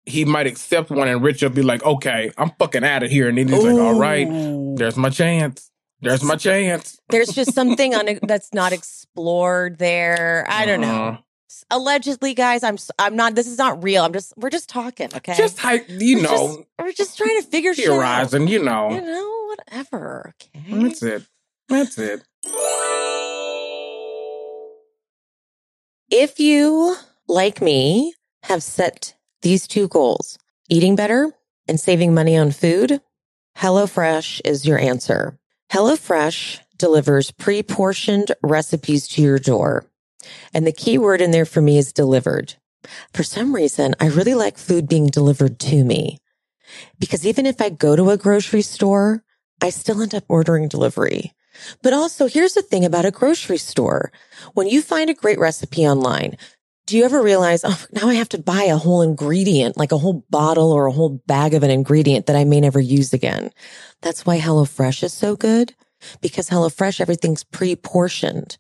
he 0.07 0.25
might 0.25 0.47
accept 0.47 0.91
one 0.91 1.09
and 1.09 1.23
Rich 1.23 1.43
will 1.43 1.51
be 1.51 1.63
like, 1.63 1.83
okay, 1.85 2.31
I'm 2.37 2.51
fucking 2.59 2.85
out 2.85 3.03
of 3.03 3.11
here. 3.11 3.29
And 3.29 3.39
then 3.39 3.49
he's 3.49 3.63
like, 3.65 3.75
all 3.79 3.99
right, 3.99 4.29
there's 4.77 4.97
my 4.97 5.11
chance. 5.11 5.71
There's 6.01 6.23
my 6.25 6.35
chance. 6.37 6.99
There's 7.11 7.29
just 7.29 7.55
something 7.55 7.95
on 7.95 8.19
that's 8.23 8.53
not 8.53 8.73
explored 8.73 9.79
there. 9.79 10.45
I 10.49 10.67
don't 10.67 10.81
know. 10.81 11.05
Uh, 11.05 11.17
Allegedly, 11.71 12.33
guys, 12.35 12.63
I'm 12.65 12.79
I'm 12.99 13.15
not. 13.15 13.35
This 13.35 13.47
is 13.47 13.59
not 13.59 13.83
real. 13.85 14.05
I'm 14.05 14.13
just 14.15 14.33
we're 14.39 14.49
just 14.51 14.69
talking. 14.71 15.11
Okay, 15.15 15.35
Just 15.37 15.59
hype, 15.59 15.85
you 15.89 16.17
We're 16.17 16.23
know, 16.23 16.29
just- 16.31 16.59
we're 16.81 16.93
just 16.93 17.19
trying 17.19 17.41
to 17.41 17.47
figure 17.47 17.75
shit 17.75 17.89
out. 17.89 17.93
theorizing, 17.93 18.49
you 18.49 18.63
know. 18.63 18.91
You 18.91 19.01
know. 19.03 19.07
know, 19.07 19.47
whatever. 19.49 20.33
Okay. 20.43 20.83
That's 20.83 21.03
it. 21.03 21.23
That's 21.69 21.99
it. 21.99 22.23
If 26.15 26.39
you, 26.39 26.97
like 27.27 27.63
me, 27.63 28.13
have 28.43 28.63
set 28.63 29.15
these 29.41 29.67
two 29.67 29.89
goals 29.89 30.37
eating 30.69 30.95
better 30.95 31.33
and 31.67 31.81
saving 31.81 32.13
money 32.13 32.37
on 32.37 32.51
food, 32.51 33.01
HelloFresh 33.57 34.43
is 34.45 34.67
your 34.67 34.79
answer. 34.79 35.39
HelloFresh 35.73 36.61
delivers 36.77 37.31
pre 37.31 37.63
portioned 37.63 38.31
recipes 38.43 39.09
to 39.09 39.23
your 39.23 39.39
door. 39.39 39.87
And 40.53 40.67
the 40.67 40.73
key 40.73 40.99
word 40.99 41.23
in 41.23 41.31
there 41.31 41.47
for 41.47 41.63
me 41.63 41.79
is 41.79 41.95
delivered. 41.95 42.57
For 43.15 43.23
some 43.23 43.55
reason, 43.55 43.95
I 43.99 44.09
really 44.09 44.35
like 44.35 44.59
food 44.59 44.87
being 44.87 45.07
delivered 45.07 45.59
to 45.61 45.83
me 45.83 46.19
because 46.99 47.27
even 47.27 47.47
if 47.47 47.59
I 47.63 47.71
go 47.71 47.97
to 47.97 48.11
a 48.11 48.19
grocery 48.19 48.61
store, 48.61 49.25
I 49.63 49.71
still 49.71 50.03
end 50.03 50.15
up 50.15 50.25
ordering 50.29 50.69
delivery. 50.69 51.33
But 51.83 51.93
also, 51.93 52.27
here's 52.27 52.55
the 52.55 52.63
thing 52.63 52.85
about 52.85 53.05
a 53.05 53.11
grocery 53.11 53.59
store. 53.59 54.13
When 54.55 54.69
you 54.69 54.83
find 54.83 55.11
a 55.11 55.15
great 55.15 55.39
recipe 55.39 55.87
online, 55.87 56.37
do 56.87 56.97
you 56.97 57.05
ever 57.05 57.23
realize, 57.23 57.63
oh, 57.65 57.85
now 57.93 58.09
I 58.09 58.15
have 58.15 58.29
to 58.31 58.39
buy 58.39 58.65
a 58.65 58.77
whole 58.77 59.03
ingredient, 59.03 59.77
like 59.77 59.93
a 59.93 59.99
whole 59.99 60.25
bottle 60.31 60.73
or 60.73 60.87
a 60.87 60.93
whole 60.93 61.23
bag 61.27 61.55
of 61.55 61.63
an 61.63 61.71
ingredient 61.71 62.27
that 62.27 62.37
I 62.37 62.45
may 62.45 62.61
never 62.61 62.81
use 62.81 63.13
again? 63.13 63.51
That's 64.01 64.27
why 64.27 64.39
HelloFresh 64.39 65.03
is 65.03 65.13
so 65.13 65.37
good 65.37 65.75
because 66.21 66.51
HelloFresh, 66.51 67.01
everything's 67.01 67.45
pre-portioned. 67.45 68.57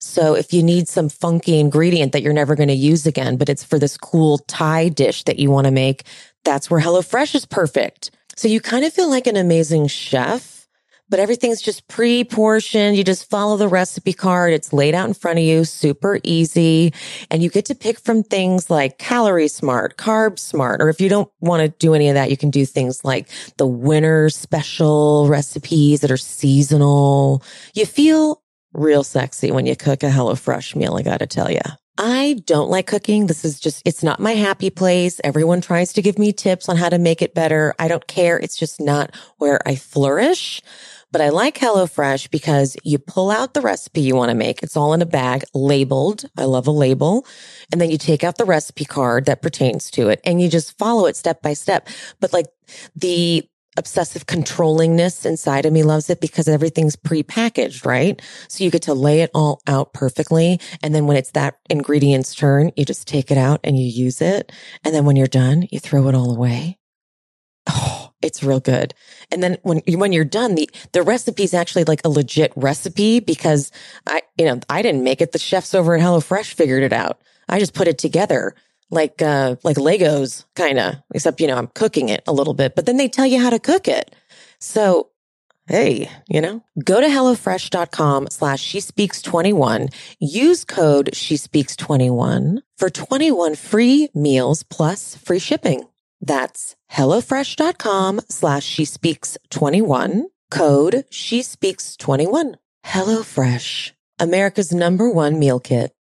So 0.00 0.34
if 0.34 0.52
you 0.52 0.62
need 0.62 0.88
some 0.88 1.08
funky 1.08 1.58
ingredient 1.58 2.12
that 2.12 2.22
you're 2.22 2.32
never 2.32 2.54
going 2.54 2.68
to 2.68 2.74
use 2.74 3.04
again, 3.04 3.36
but 3.36 3.48
it's 3.48 3.64
for 3.64 3.78
this 3.78 3.96
cool 3.96 4.38
Thai 4.38 4.88
dish 4.90 5.24
that 5.24 5.38
you 5.38 5.50
want 5.50 5.66
to 5.66 5.72
make, 5.72 6.04
that's 6.44 6.70
where 6.70 6.80
HelloFresh 6.80 7.34
is 7.34 7.44
perfect. 7.44 8.12
So 8.36 8.46
you 8.46 8.60
kind 8.60 8.84
of 8.84 8.92
feel 8.92 9.10
like 9.10 9.26
an 9.26 9.36
amazing 9.36 9.88
chef, 9.88 10.57
but 11.08 11.20
everything's 11.20 11.62
just 11.62 11.88
pre-portioned. 11.88 12.96
You 12.96 13.04
just 13.04 13.28
follow 13.30 13.56
the 13.56 13.68
recipe 13.68 14.12
card. 14.12 14.52
It's 14.52 14.72
laid 14.72 14.94
out 14.94 15.08
in 15.08 15.14
front 15.14 15.38
of 15.38 15.44
you, 15.44 15.64
super 15.64 16.18
easy. 16.22 16.92
And 17.30 17.42
you 17.42 17.50
get 17.50 17.66
to 17.66 17.74
pick 17.74 17.98
from 17.98 18.22
things 18.22 18.70
like 18.70 18.98
calorie 18.98 19.48
smart, 19.48 19.96
carb 19.96 20.38
smart, 20.38 20.80
or 20.80 20.88
if 20.88 21.00
you 21.00 21.08
don't 21.08 21.30
want 21.40 21.62
to 21.62 21.68
do 21.78 21.94
any 21.94 22.08
of 22.08 22.14
that, 22.14 22.30
you 22.30 22.36
can 22.36 22.50
do 22.50 22.64
things 22.64 23.04
like 23.04 23.28
the 23.56 23.66
winter 23.66 24.30
special 24.30 25.28
recipes 25.28 26.00
that 26.00 26.10
are 26.10 26.16
seasonal. 26.16 27.42
You 27.74 27.86
feel 27.86 28.42
real 28.72 29.02
sexy 29.02 29.50
when 29.50 29.66
you 29.66 29.76
cook 29.76 30.02
a 30.02 30.10
HelloFresh 30.10 30.76
meal, 30.76 30.96
I 30.96 31.02
gotta 31.02 31.26
tell 31.26 31.50
you. 31.50 31.60
I 32.00 32.40
don't 32.44 32.70
like 32.70 32.86
cooking. 32.86 33.26
This 33.26 33.44
is 33.44 33.58
just, 33.58 33.82
it's 33.84 34.04
not 34.04 34.20
my 34.20 34.32
happy 34.32 34.70
place. 34.70 35.20
Everyone 35.24 35.60
tries 35.60 35.92
to 35.94 36.02
give 36.02 36.16
me 36.16 36.32
tips 36.32 36.68
on 36.68 36.76
how 36.76 36.88
to 36.88 36.98
make 36.98 37.22
it 37.22 37.34
better. 37.34 37.74
I 37.76 37.88
don't 37.88 38.06
care. 38.06 38.38
It's 38.38 38.56
just 38.56 38.80
not 38.80 39.16
where 39.38 39.58
I 39.66 39.74
flourish. 39.74 40.62
But 41.10 41.22
I 41.22 41.30
like 41.30 41.58
HelloFresh 41.58 42.30
because 42.30 42.76
you 42.84 42.98
pull 42.98 43.30
out 43.30 43.54
the 43.54 43.62
recipe 43.62 44.02
you 44.02 44.14
want 44.14 44.30
to 44.30 44.34
make. 44.34 44.62
It's 44.62 44.76
all 44.76 44.92
in 44.92 45.02
a 45.02 45.06
bag 45.06 45.44
labeled. 45.54 46.24
I 46.36 46.44
love 46.44 46.66
a 46.66 46.70
label. 46.72 47.26
And 47.72 47.80
then 47.80 47.90
you 47.90 47.98
take 47.98 48.24
out 48.24 48.36
the 48.36 48.44
recipe 48.44 48.84
card 48.84 49.24
that 49.24 49.42
pertains 49.42 49.90
to 49.92 50.08
it 50.08 50.20
and 50.24 50.40
you 50.40 50.48
just 50.48 50.76
follow 50.78 51.06
it 51.06 51.16
step 51.16 51.40
by 51.40 51.54
step. 51.54 51.88
But 52.20 52.32
like 52.32 52.46
the 52.94 53.48
obsessive 53.78 54.26
controllingness 54.26 55.24
inside 55.24 55.64
of 55.64 55.72
me 55.72 55.82
loves 55.84 56.10
it 56.10 56.20
because 56.20 56.48
everything's 56.48 56.96
prepackaged, 56.96 57.86
right? 57.86 58.20
So 58.48 58.64
you 58.64 58.70
get 58.70 58.82
to 58.82 58.94
lay 58.94 59.20
it 59.22 59.30
all 59.34 59.62
out 59.66 59.94
perfectly. 59.94 60.60
And 60.82 60.94
then 60.94 61.06
when 61.06 61.16
it's 61.16 61.30
that 61.30 61.58
ingredient's 61.70 62.34
turn, 62.34 62.72
you 62.76 62.84
just 62.84 63.06
take 63.06 63.30
it 63.30 63.38
out 63.38 63.60
and 63.64 63.78
you 63.78 63.86
use 63.86 64.20
it. 64.20 64.52
And 64.84 64.94
then 64.94 65.04
when 65.04 65.16
you're 65.16 65.28
done, 65.28 65.66
you 65.70 65.78
throw 65.78 66.08
it 66.08 66.14
all 66.14 66.34
away. 66.34 66.76
It's 68.20 68.42
real 68.42 68.60
good. 68.60 68.94
And 69.30 69.42
then 69.42 69.58
when, 69.62 69.80
when 69.86 70.12
you're 70.12 70.24
done, 70.24 70.54
the, 70.54 70.68
the 70.92 71.02
recipe 71.02 71.44
is 71.44 71.54
actually 71.54 71.84
like 71.84 72.00
a 72.04 72.08
legit 72.08 72.52
recipe 72.56 73.20
because 73.20 73.70
I, 74.06 74.22
you 74.36 74.44
know, 74.44 74.60
I 74.68 74.82
didn't 74.82 75.04
make 75.04 75.20
it. 75.20 75.32
The 75.32 75.38
chefs 75.38 75.74
over 75.74 75.94
at 75.94 76.00
HelloFresh 76.00 76.52
figured 76.52 76.82
it 76.82 76.92
out. 76.92 77.20
I 77.48 77.58
just 77.58 77.74
put 77.74 77.88
it 77.88 77.98
together 77.98 78.54
like 78.90 79.20
uh 79.20 79.56
like 79.64 79.76
Legos 79.76 80.44
kind 80.54 80.78
of 80.78 80.94
except 81.12 81.40
you 81.40 81.46
know 81.46 81.56
I'm 81.56 81.66
cooking 81.68 82.08
it 82.08 82.22
a 82.26 82.32
little 82.32 82.54
bit 82.54 82.74
but 82.74 82.86
then 82.86 82.96
they 82.96 83.08
tell 83.08 83.26
you 83.26 83.40
how 83.40 83.50
to 83.50 83.58
cook 83.58 83.88
it. 83.88 84.14
So 84.60 85.10
hey, 85.66 86.10
you 86.28 86.40
know, 86.40 86.64
go 86.82 87.00
to 87.00 87.06
hellofresh.com 87.06 88.28
slash 88.30 88.60
she 88.60 88.80
speaks 88.80 89.20
21. 89.20 89.88
Use 90.18 90.64
code 90.64 91.14
she 91.14 91.36
speaks 91.36 91.76
21 91.76 92.62
for 92.76 92.90
21 92.90 93.54
free 93.54 94.08
meals 94.14 94.62
plus 94.62 95.14
free 95.16 95.38
shipping. 95.38 95.87
That's 96.20 96.76
hellofresh.com 96.92 98.22
slash 98.28 98.64
she 98.64 98.84
speaks 98.84 99.36
21 99.50 100.26
code 100.50 101.04
she 101.10 101.42
speaks 101.42 101.96
21. 101.96 102.56
HelloFresh, 102.86 103.92
America's 104.18 104.72
number 104.72 105.10
one 105.10 105.38
meal 105.38 105.60
kit. 105.60 105.92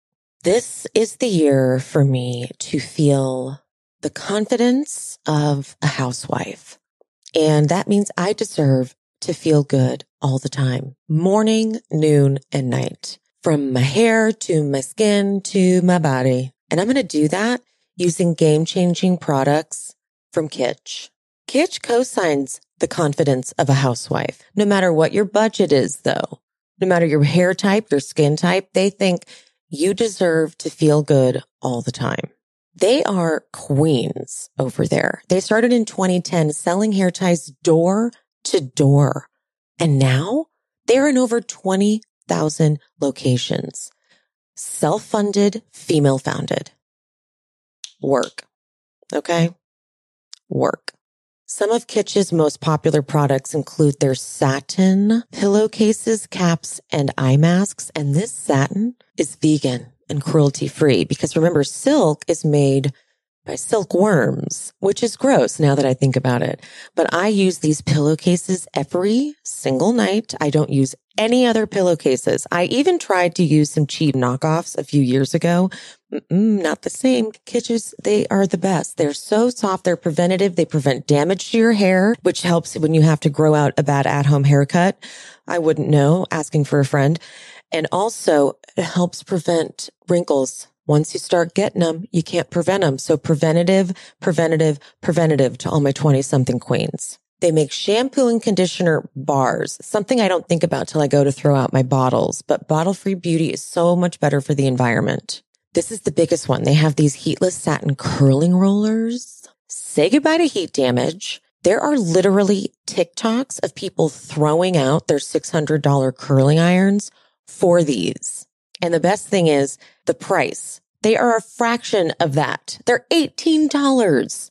This 0.44 0.86
is 0.94 1.16
the 1.16 1.26
year 1.26 1.80
for 1.80 2.04
me 2.04 2.50
to 2.60 2.78
feel 2.78 3.60
the 4.02 4.10
confidence 4.10 5.18
of 5.26 5.76
a 5.82 5.86
housewife. 5.86 6.78
And 7.34 7.68
that 7.68 7.88
means 7.88 8.12
I 8.16 8.32
deserve 8.32 8.94
to 9.22 9.32
feel 9.32 9.64
good 9.64 10.04
all 10.22 10.38
the 10.38 10.48
time, 10.48 10.94
morning, 11.08 11.80
noon, 11.90 12.38
and 12.52 12.70
night, 12.70 13.18
from 13.42 13.72
my 13.72 13.80
hair 13.80 14.30
to 14.30 14.62
my 14.62 14.80
skin 14.80 15.40
to 15.40 15.82
my 15.82 15.98
body. 15.98 16.52
And 16.70 16.80
I'm 16.80 16.86
going 16.86 16.96
to 16.96 17.02
do 17.02 17.26
that 17.28 17.62
using 17.96 18.34
game 18.34 18.64
changing 18.64 19.18
products 19.18 19.95
from 20.32 20.48
Kitsch. 20.48 21.10
Kitsch 21.48 21.82
co-signs 21.82 22.60
the 22.78 22.88
confidence 22.88 23.52
of 23.52 23.68
a 23.68 23.74
housewife. 23.74 24.42
No 24.54 24.64
matter 24.64 24.92
what 24.92 25.12
your 25.12 25.24
budget 25.24 25.72
is, 25.72 25.98
though, 25.98 26.40
no 26.80 26.86
matter 26.86 27.06
your 27.06 27.22
hair 27.22 27.54
type, 27.54 27.90
your 27.90 28.00
skin 28.00 28.36
type, 28.36 28.72
they 28.74 28.90
think 28.90 29.24
you 29.68 29.94
deserve 29.94 30.56
to 30.58 30.70
feel 30.70 31.02
good 31.02 31.42
all 31.62 31.82
the 31.82 31.92
time. 31.92 32.30
They 32.74 33.02
are 33.04 33.44
queens 33.52 34.50
over 34.58 34.86
there. 34.86 35.22
They 35.28 35.40
started 35.40 35.72
in 35.72 35.86
2010 35.86 36.52
selling 36.52 36.92
hair 36.92 37.10
ties 37.10 37.46
door 37.62 38.12
to 38.44 38.60
door. 38.60 39.28
And 39.78 39.98
now 39.98 40.46
they're 40.86 41.08
in 41.08 41.16
over 41.16 41.40
20,000 41.40 42.78
locations. 43.00 43.90
Self-funded, 44.56 45.62
female 45.72 46.18
founded. 46.18 46.70
Work. 48.02 48.44
Okay. 49.12 49.54
Work. 50.48 50.92
Some 51.48 51.70
of 51.70 51.86
Kitsch's 51.86 52.32
most 52.32 52.60
popular 52.60 53.02
products 53.02 53.54
include 53.54 54.00
their 54.00 54.16
satin 54.16 55.22
pillowcases, 55.30 56.26
caps, 56.26 56.80
and 56.90 57.12
eye 57.16 57.36
masks. 57.36 57.90
And 57.94 58.14
this 58.14 58.32
satin 58.32 58.96
is 59.16 59.36
vegan 59.36 59.86
and 60.08 60.22
cruelty 60.22 60.66
free 60.66 61.04
because 61.04 61.36
remember, 61.36 61.62
silk 61.62 62.24
is 62.26 62.44
made 62.44 62.92
by 63.44 63.54
silkworms, 63.54 64.72
which 64.80 65.04
is 65.04 65.16
gross 65.16 65.60
now 65.60 65.76
that 65.76 65.86
I 65.86 65.94
think 65.94 66.16
about 66.16 66.42
it. 66.42 66.60
But 66.96 67.14
I 67.14 67.28
use 67.28 67.58
these 67.58 67.80
pillowcases 67.80 68.66
every 68.74 69.34
single 69.44 69.92
night. 69.92 70.34
I 70.40 70.50
don't 70.50 70.70
use 70.70 70.96
any 71.18 71.46
other 71.46 71.66
pillowcases. 71.66 72.46
I 72.50 72.64
even 72.64 72.98
tried 72.98 73.34
to 73.36 73.42
use 73.42 73.70
some 73.70 73.86
cheap 73.86 74.14
knockoffs 74.14 74.76
a 74.76 74.84
few 74.84 75.02
years 75.02 75.34
ago. 75.34 75.70
Mm-mm, 76.12 76.62
not 76.62 76.82
the 76.82 76.90
same. 76.90 77.32
Kitsch's, 77.44 77.94
they 78.02 78.26
are 78.28 78.46
the 78.46 78.58
best. 78.58 78.96
They're 78.96 79.12
so 79.12 79.50
soft. 79.50 79.84
They're 79.84 79.96
preventative. 79.96 80.56
They 80.56 80.64
prevent 80.64 81.06
damage 81.06 81.50
to 81.50 81.58
your 81.58 81.72
hair, 81.72 82.14
which 82.22 82.42
helps 82.42 82.76
when 82.76 82.94
you 82.94 83.02
have 83.02 83.20
to 83.20 83.30
grow 83.30 83.54
out 83.54 83.74
a 83.76 83.82
bad 83.82 84.06
at 84.06 84.26
home 84.26 84.44
haircut. 84.44 84.96
I 85.48 85.58
wouldn't 85.58 85.88
know 85.88 86.26
asking 86.30 86.64
for 86.64 86.80
a 86.80 86.84
friend. 86.84 87.18
And 87.72 87.88
also 87.90 88.58
it 88.76 88.84
helps 88.84 89.22
prevent 89.22 89.90
wrinkles 90.08 90.68
once 90.86 91.12
you 91.14 91.20
start 91.20 91.54
getting 91.54 91.80
them, 91.80 92.04
you 92.12 92.22
can't 92.22 92.48
prevent 92.48 92.82
them. 92.82 92.98
So 92.98 93.16
preventative, 93.16 93.92
preventative, 94.20 94.78
preventative 95.02 95.58
to 95.58 95.70
all 95.70 95.80
my 95.80 95.92
20 95.92 96.22
something 96.22 96.60
queens. 96.60 97.18
They 97.40 97.52
make 97.52 97.70
shampoo 97.70 98.28
and 98.28 98.42
conditioner 98.42 99.08
bars, 99.14 99.78
something 99.82 100.20
I 100.20 100.28
don't 100.28 100.48
think 100.48 100.62
about 100.62 100.88
till 100.88 101.02
I 101.02 101.06
go 101.06 101.22
to 101.22 101.30
throw 101.30 101.54
out 101.54 101.72
my 101.72 101.82
bottles, 101.82 102.40
but 102.42 102.66
bottle 102.66 102.94
free 102.94 103.14
beauty 103.14 103.50
is 103.50 103.62
so 103.62 103.94
much 103.94 104.20
better 104.20 104.40
for 104.40 104.54
the 104.54 104.66
environment. 104.66 105.42
This 105.74 105.92
is 105.92 106.00
the 106.00 106.12
biggest 106.12 106.48
one. 106.48 106.62
They 106.62 106.72
have 106.72 106.96
these 106.96 107.14
heatless 107.14 107.54
satin 107.54 107.94
curling 107.94 108.56
rollers. 108.56 109.46
Say 109.68 110.08
goodbye 110.08 110.38
to 110.38 110.46
heat 110.46 110.72
damage. 110.72 111.42
There 111.62 111.80
are 111.80 111.98
literally 111.98 112.72
TikToks 112.86 113.62
of 113.62 113.74
people 113.74 114.08
throwing 114.08 114.76
out 114.76 115.06
their 115.06 115.18
$600 115.18 116.16
curling 116.16 116.58
irons 116.58 117.10
for 117.46 117.82
these. 117.82 118.46
And 118.80 118.94
the 118.94 119.00
best 119.00 119.28
thing 119.28 119.48
is 119.48 119.76
the 120.06 120.14
price. 120.14 120.80
They 121.02 121.16
are 121.16 121.36
a 121.36 121.42
fraction 121.42 122.12
of 122.18 122.34
that. 122.34 122.78
They're 122.86 123.04
$18. 123.12 124.50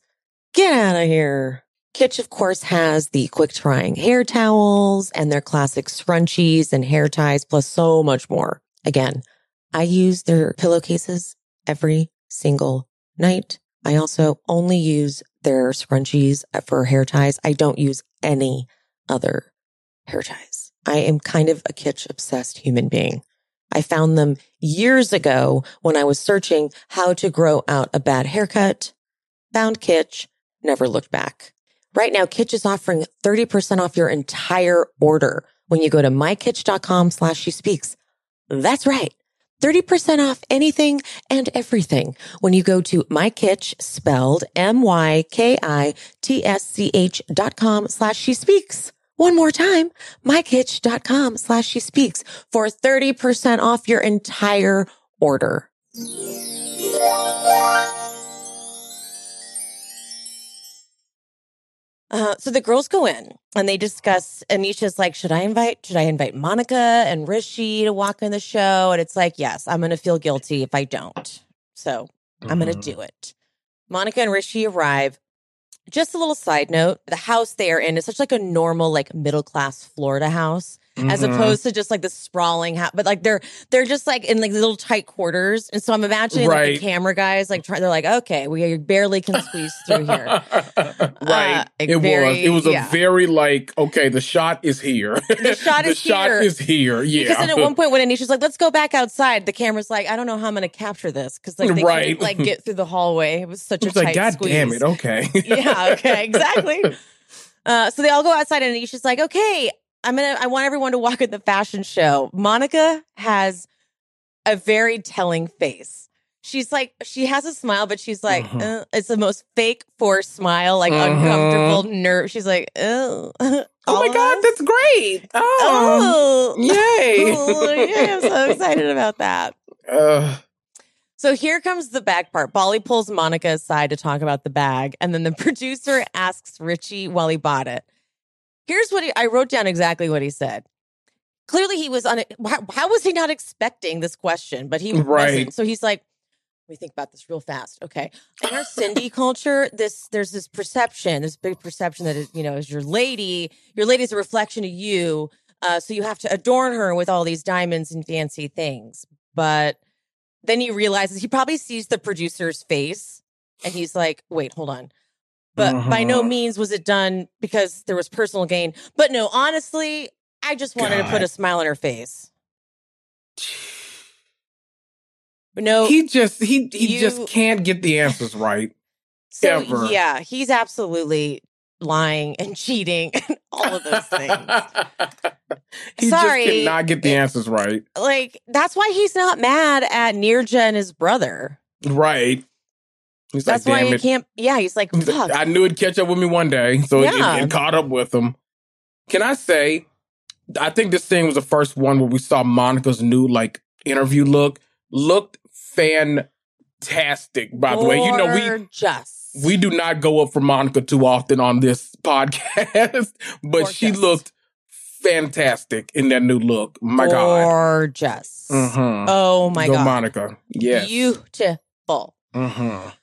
Get 0.54 0.74
out 0.74 1.02
of 1.02 1.08
here. 1.08 1.65
Kitsch, 1.96 2.20
of 2.20 2.30
course, 2.30 2.64
has 2.64 3.12
the 3.12 3.30
quick 3.30 3.54
drying 3.54 3.96
hair 3.96 4.26
towels 4.26 5.12
and 5.12 5.32
their 5.32 5.40
classic 5.40 5.86
scrunchies 5.86 6.74
and 6.74 6.84
hair 6.84 7.08
ties, 7.08 7.46
plus 7.46 7.66
so 7.66 8.04
much 8.04 8.30
more. 8.30 8.62
Again, 8.84 9.24
I 9.74 9.84
use 9.84 10.24
their 10.24 10.54
pillowcases 10.58 11.38
every 11.66 12.12
single 12.28 12.90
night. 13.18 13.60
I 13.86 13.96
also 13.96 14.42
only 14.50 14.78
use 14.78 15.24
their 15.44 15.70
scrunchies 15.70 16.44
for 16.66 16.84
hair 16.84 17.06
ties. 17.06 17.40
I 17.46 17.54
don't 17.54 17.80
use 17.80 18.04
any 18.22 18.68
other 19.08 19.54
hair 20.06 20.22
ties. 20.22 20.74
I 20.86 20.98
am 20.98 21.18
kind 21.18 21.48
of 21.48 21.64
a 21.66 21.72
kitsch 21.72 22.10
obsessed 22.10 22.58
human 22.58 22.90
being. 22.90 23.24
I 23.72 23.82
found 23.82 24.18
them 24.18 24.36
years 24.60 25.14
ago 25.14 25.64
when 25.82 25.96
I 25.96 26.04
was 26.04 26.20
searching 26.20 26.74
how 26.90 27.14
to 27.14 27.30
grow 27.30 27.64
out 27.70 27.88
a 27.94 28.02
bad 28.02 28.26
haircut, 28.26 28.92
found 29.54 29.80
Kitsch, 29.80 30.28
never 30.62 30.90
looked 30.90 31.10
back. 31.10 31.54
Right 31.96 32.12
now, 32.12 32.26
Kitsch 32.26 32.54
is 32.54 32.66
offering 32.66 33.06
30% 33.24 33.80
off 33.80 33.96
your 33.96 34.10
entire 34.10 34.88
order 35.00 35.46
when 35.68 35.82
you 35.82 35.90
go 35.90 36.02
to 36.02 36.10
mykitsch.com 36.10 37.12
slash 37.12 37.38
she 37.38 37.52
speaks. 37.52 37.96
That's 38.50 38.86
right. 38.86 39.14
30% 39.64 40.20
off 40.20 40.42
anything 40.50 41.02
and 41.30 41.50
everything 41.54 42.18
when 42.42 42.52
you 42.52 42.62
go 42.62 42.82
to 42.82 43.06
mykitsch 43.06 43.82
spelled 43.82 44.44
M-Y-K-I-T-S-C-H 44.56 45.22
dot 47.34 47.56
com 47.56 47.88
slash 47.88 48.18
she 48.18 48.34
speaks. 48.34 48.92
One 49.16 49.34
more 49.34 49.52
time, 49.52 49.92
mykitsch.com 50.26 51.38
slash 51.38 51.66
she 51.66 51.80
speaks 51.80 52.26
for 52.52 52.68
30% 52.68 53.60
off 53.60 53.88
your 53.88 54.02
entire 54.02 54.88
order. 55.22 55.70
Uh, 62.16 62.34
so 62.40 62.50
the 62.50 62.62
girls 62.62 62.88
go 62.88 63.06
in 63.06 63.34
and 63.58 63.68
they 63.68 63.76
discuss. 63.76 64.42
Anisha's 64.50 64.98
like, 64.98 65.16
"Should 65.16 65.34
I 65.34 65.42
invite? 65.42 65.86
Should 65.86 65.98
I 65.98 66.04
invite 66.04 66.34
Monica 66.34 67.04
and 67.06 67.28
Rishi 67.28 67.84
to 67.84 67.92
walk 67.92 68.22
in 68.22 68.32
the 68.32 68.40
show?" 68.40 68.94
And 68.94 69.02
it's 69.02 69.18
like, 69.18 69.34
"Yes, 69.38 69.68
I'm 69.68 69.82
going 69.82 69.90
to 69.90 69.98
feel 69.98 70.18
guilty 70.18 70.64
if 70.64 70.74
I 70.74 70.86
don't. 70.86 71.44
So 71.74 72.08
I'm 72.42 72.58
going 72.58 72.72
to 72.72 72.80
do 72.80 73.02
it." 73.02 73.34
Monica 73.90 74.22
and 74.22 74.32
Rishi 74.32 74.66
arrive. 74.66 75.20
Just 75.90 76.16
a 76.16 76.18
little 76.18 76.36
side 76.36 76.72
note: 76.72 77.02
the 77.06 77.18
house 77.18 77.54
they 77.54 77.70
are 77.70 77.80
in 77.82 77.98
is 77.98 78.06
such 78.06 78.18
like 78.18 78.32
a 78.32 78.40
normal, 78.40 78.94
like 78.94 79.14
middle 79.14 79.44
class 79.44 79.84
Florida 79.84 80.30
house, 80.30 80.80
as 80.98 81.22
Mhm. 81.22 81.34
opposed 81.34 81.64
to 81.64 81.72
just 81.72 81.92
like 81.92 82.02
the 82.02 82.10
sprawling 82.10 82.76
house. 82.76 82.92
But 82.94 83.06
like 83.06 83.22
they're 83.24 83.42
they're 83.70 83.86
just 83.86 84.08
like 84.08 84.24
in 84.24 84.40
like 84.40 84.52
little 84.52 84.76
tight 84.78 85.06
quarters, 85.06 85.70
and 85.70 85.84
so 85.84 85.92
I'm 85.94 86.04
imagining 86.04 86.48
like, 86.48 86.76
the 86.76 86.78
camera 86.80 87.14
guys 87.14 87.50
like 87.50 87.64
trying. 87.64 87.82
They're 87.82 87.90
like, 87.90 88.06
"Okay, 88.06 88.48
we 88.48 88.78
barely 88.78 89.20
can 89.22 89.42
squeeze 89.42 89.74
through 89.88 90.06
here." 90.06 90.26
right. 90.78 91.12
Uh, 91.22 91.66
it 91.80 91.98
very- 92.00 92.28
was. 92.28 92.38
It 92.38 92.50
was 92.50 92.66
a 92.66 92.72
yeah. 92.72 92.88
very 92.90 93.28
like, 93.28 93.74
okay, 93.78 94.10
the 94.10 94.22
shot 94.22 94.60
is 94.64 94.80
here. 94.80 95.20
The 95.28 95.56
shot 95.56 95.86
is 95.86 96.00
shot 96.00 96.28
here. 96.30 96.42
is 96.42 96.58
here. 96.60 97.04
Yeah. 97.04 97.24
Because 97.24 97.38
then 97.38 97.50
at 97.50 97.58
one 97.58 97.76
point 97.76 97.92
when 97.92 98.08
Anisha's 98.08 98.30
like, 98.30 98.42
let's 98.42 98.58
go 98.58 98.72
back 98.72 98.94
outside, 98.94 99.46
the 99.46 99.54
camera's 99.54 99.90
like, 99.90 100.08
I 100.08 100.16
don't 100.16 100.28
know 100.28 100.38
how 100.38 100.48
I'm 100.48 100.54
going 100.54 100.62
to 100.62 100.70
capture 100.70 101.12
this 101.12 101.38
because 101.40 101.60
like 101.60 101.76
they 101.76 101.84
Right. 101.84 102.04
couldn't 102.18 102.22
like 102.22 102.38
get 102.38 102.64
through 102.64 102.76
the 102.76 102.86
hallway. 102.86 103.42
It 103.42 103.48
was 103.50 103.62
such 103.62 103.84
a 103.84 103.88
It's 103.88 103.96
like, 103.96 104.06
tight 104.08 104.16
God 104.16 104.34
squeeze. 104.34 104.52
damn 104.54 104.72
it. 104.72 104.82
Okay. 104.82 105.30
yeah, 105.46 105.90
okay, 105.94 106.24
exactly. 106.26 106.84
Uh, 107.66 107.90
so 107.92 108.02
they 108.02 108.10
all 108.10 108.24
go 108.24 108.32
outside 108.32 108.62
and 108.64 108.76
Anisha's 108.76 109.04
like, 109.04 109.20
okay, 109.20 109.72
I'm 110.06 110.16
gonna. 110.16 110.38
I 110.40 110.48
want 110.48 110.66
everyone 110.66 110.92
to 110.94 110.98
walk 111.00 111.22
at 111.22 111.32
the 111.32 111.40
fashion 111.40 111.84
show. 111.84 112.30
Monica 112.34 113.04
has 113.18 113.68
a 114.46 114.56
very 114.56 115.00
telling 115.00 115.48
face. 115.48 116.08
She's 116.42 116.72
like, 116.72 116.94
she 117.04 117.26
has 117.26 117.44
a 117.44 117.54
smile, 117.56 117.88
but 117.88 118.00
she's 118.00 118.24
like, 118.24 118.46
Mhm. 118.46 118.82
uh, 118.82 118.86
it's 118.94 119.08
the 119.08 119.18
most 119.18 119.44
fake 119.56 119.84
forced 119.98 120.36
smile, 120.36 120.78
like 120.78 120.94
Mhm. 120.94 121.04
uncomfortable 121.18 121.84
nerve. 121.92 122.30
She's 122.30 122.46
like, 122.46 122.70
oh, 122.78 123.32
Oh 123.88 124.00
my 124.08 124.14
God, 124.14 124.38
that's 124.44 124.62
great. 124.62 125.28
Oh, 125.34 126.56
oh, 126.58 126.62
yay. 126.62 127.34
oh, 127.36 127.74
yeah, 127.90 128.16
I'm 128.16 128.22
so 128.22 128.50
excited 128.52 128.88
about 128.90 129.18
that. 129.18 129.56
Uh, 129.92 130.38
So 131.18 131.34
here 131.36 131.62
comes 131.62 131.90
the 131.90 132.02
bag 132.02 132.32
part. 132.32 132.52
Bali 132.54 132.80
pulls 132.80 133.10
Monica 133.10 133.48
aside 133.50 133.90
to 133.92 133.96
talk 133.96 134.22
about 134.22 134.44
the 134.44 134.50
bag, 134.52 134.96
and 135.02 135.14
then 135.16 135.24
the 135.24 135.32
producer 135.38 136.04
asks 136.14 136.60
Richie 136.60 137.08
while 137.08 137.28
he 137.28 137.38
bought 137.38 137.68
it. 137.68 137.84
Here's 138.68 138.90
what 138.90 139.04
he, 139.04 139.12
I 139.16 139.28
wrote 139.28 139.50
down 139.50 139.68
exactly 139.68 140.10
what 140.10 140.22
he 140.22 140.30
said. 140.30 140.66
Clearly, 141.48 141.78
he 141.78 141.90
was 141.90 142.06
on 142.06 142.20
it. 142.20 142.34
How, 142.46 142.66
how 142.74 142.90
was 142.90 143.04
he 143.04 143.14
not 143.14 143.30
expecting 143.30 144.00
this 144.00 144.16
question? 144.16 144.68
But 144.68 144.82
he 144.82 144.94
Right. 144.94 145.06
wasn't. 145.06 145.54
So 145.54 145.64
he's 145.64 145.84
like, 145.84 146.02
"Let 146.68 146.74
me 146.74 146.76
think 146.78 146.92
about 146.94 147.12
this 147.12 147.30
real 147.30 147.40
fast." 147.40 147.78
Okay, 147.84 148.10
in 148.42 148.50
our 148.56 148.64
Sindhi 148.64 149.12
culture, 149.12 149.70
this 149.72 150.08
there's 150.12 150.32
this 150.32 150.48
perception, 150.48 151.22
this 151.22 151.38
big 151.38 151.60
perception 151.60 152.06
that 152.06 152.16
is, 152.16 152.30
you 152.34 152.42
know, 152.42 152.56
is 152.56 152.70
your 152.70 152.82
lady. 152.82 153.52
Your 153.76 153.86
lady 153.86 154.02
is 154.04 154.12
a 154.12 154.16
reflection 154.16 154.64
of 154.64 154.72
you. 154.72 155.30
Uh, 155.62 155.80
so 155.80 155.94
you 155.94 156.02
have 156.04 156.20
to 156.20 156.34
adorn 156.34 156.74
her 156.74 156.94
with 156.96 157.10
all 157.10 157.24
these 157.24 157.44
diamonds 157.44 157.92
and 157.92 158.06
fancy 158.06 158.48
things. 158.48 159.06
But 159.36 159.78
then 160.44 160.60
he 160.60 160.72
realizes 160.72 161.22
he 161.22 161.28
probably 161.28 161.58
sees 161.58 161.88
the 161.88 161.98
producer's 161.98 162.64
face 162.64 163.22
and 163.64 163.74
he's 163.74 163.96
like, 163.96 164.24
wait, 164.30 164.54
hold 164.54 164.70
on. 164.70 164.92
But 165.56 165.90
by 165.90 166.04
no 166.04 166.22
Mhm. 166.22 166.28
means 166.28 166.58
was 166.58 166.72
it 166.72 166.84
done 166.84 167.28
because 167.40 167.84
there 167.84 167.96
was 167.96 168.10
personal 168.10 168.46
gain. 168.46 168.74
But 168.98 169.12
no, 169.12 169.30
honestly, 169.32 170.10
I 170.44 170.56
just 170.56 170.76
wanted 170.76 170.98
to 170.98 171.10
put 171.10 171.22
a 171.22 171.28
smile 171.28 171.60
on 171.60 171.66
her 171.66 171.76
face. 171.76 172.30
But 175.54 175.64
No, 175.64 175.88
he 175.88 176.08
just 176.08 176.42
he 176.44 176.70
he 176.74 176.96
You- 176.96 177.00
just 177.00 177.28
can't 177.28 177.64
get 177.64 177.82
the 177.82 178.00
answers 178.00 178.36
right. 178.36 178.72
so 179.30 179.60
ever. 179.62 179.86
yeah, 179.86 180.20
he's 180.20 180.50
absolutely 180.50 181.42
lying 181.82 182.36
and 182.38 182.56
cheating 182.56 183.12
and 183.28 183.38
all 183.52 183.76
of 183.76 183.84
those 183.84 184.06
things. 184.08 184.32
he 186.00 186.10
Sorry. 186.10 186.46
just 186.46 186.58
cannot 186.58 186.86
get 186.88 187.02
the 187.02 187.16
answers 187.16 187.48
right. 187.50 187.84
like, 187.98 188.42
that's 188.48 188.76
why 188.76 188.92
he's 188.94 189.16
not 189.16 189.40
mad 189.40 189.84
at 189.92 190.16
Nirja 190.16 190.60
and 190.60 190.76
his 190.76 190.92
brother. 190.94 191.60
Right. 191.86 192.44
He's 193.36 193.46
That's 193.46 193.66
like, 193.68 193.82
why 193.84 193.88
he 193.88 193.94
it. 193.96 194.02
can't. 194.02 194.26
Yeah, 194.36 194.60
he's 194.60 194.76
like, 194.76 194.92
fuck. 194.96 195.32
I 195.34 195.44
knew 195.46 195.66
it'd 195.66 195.78
catch 195.78 195.98
up 196.00 196.08
with 196.08 196.18
me 196.18 196.26
one 196.26 196.50
day, 196.50 196.82
so 196.88 197.04
it- 197.04 197.14
Yeah. 197.16 197.38
it, 197.38 197.44
it 197.44 197.52
caught 197.52 197.76
up 197.76 197.88
with 197.88 198.14
him. 198.14 198.36
Can 199.10 199.22
I 199.22 199.34
say, 199.36 199.86
I 200.60 200.70
think 200.72 200.92
this 200.92 201.06
thing 201.06 201.26
was 201.26 201.36
the 201.36 201.42
first 201.42 201.78
one 201.78 202.00
where 202.00 202.10
we 202.10 202.18
saw 202.20 202.44
Monica's 202.44 203.02
new 203.02 203.28
like 203.28 203.62
interview 203.86 204.26
look. 204.26 204.60
Looked 204.92 205.38
fantastic, 205.52 207.50
by 207.60 207.76
the 207.76 207.84
way. 207.84 207.98
You 208.04 208.16
know, 208.18 208.34
we 208.34 208.68
just 208.72 209.44
we 209.44 209.58
do 209.58 209.70
not 209.70 210.00
go 210.00 210.22
up 210.22 210.32
for 210.32 210.40
Monica 210.40 210.82
too 210.82 211.06
often 211.06 211.40
on 211.40 211.60
this 211.60 211.96
podcast, 212.04 213.14
but 213.44 213.66
she 213.68 213.92
looked 213.92 214.32
fantastic 214.70 215.92
in 215.94 216.10
that 216.10 216.24
new 216.24 216.40
look. 216.40 216.78
My 216.82 217.08
God. 217.08 217.44
gorgeous. 217.44 218.48
Mhm. 218.52 219.06
Oh 219.08 219.50
my 219.50 219.68
Go 219.68 219.74
god, 219.74 219.86
Monica. 219.86 220.38
Yes. 220.50 220.88
beautiful. 220.88 222.16
Mhm. 222.34 222.94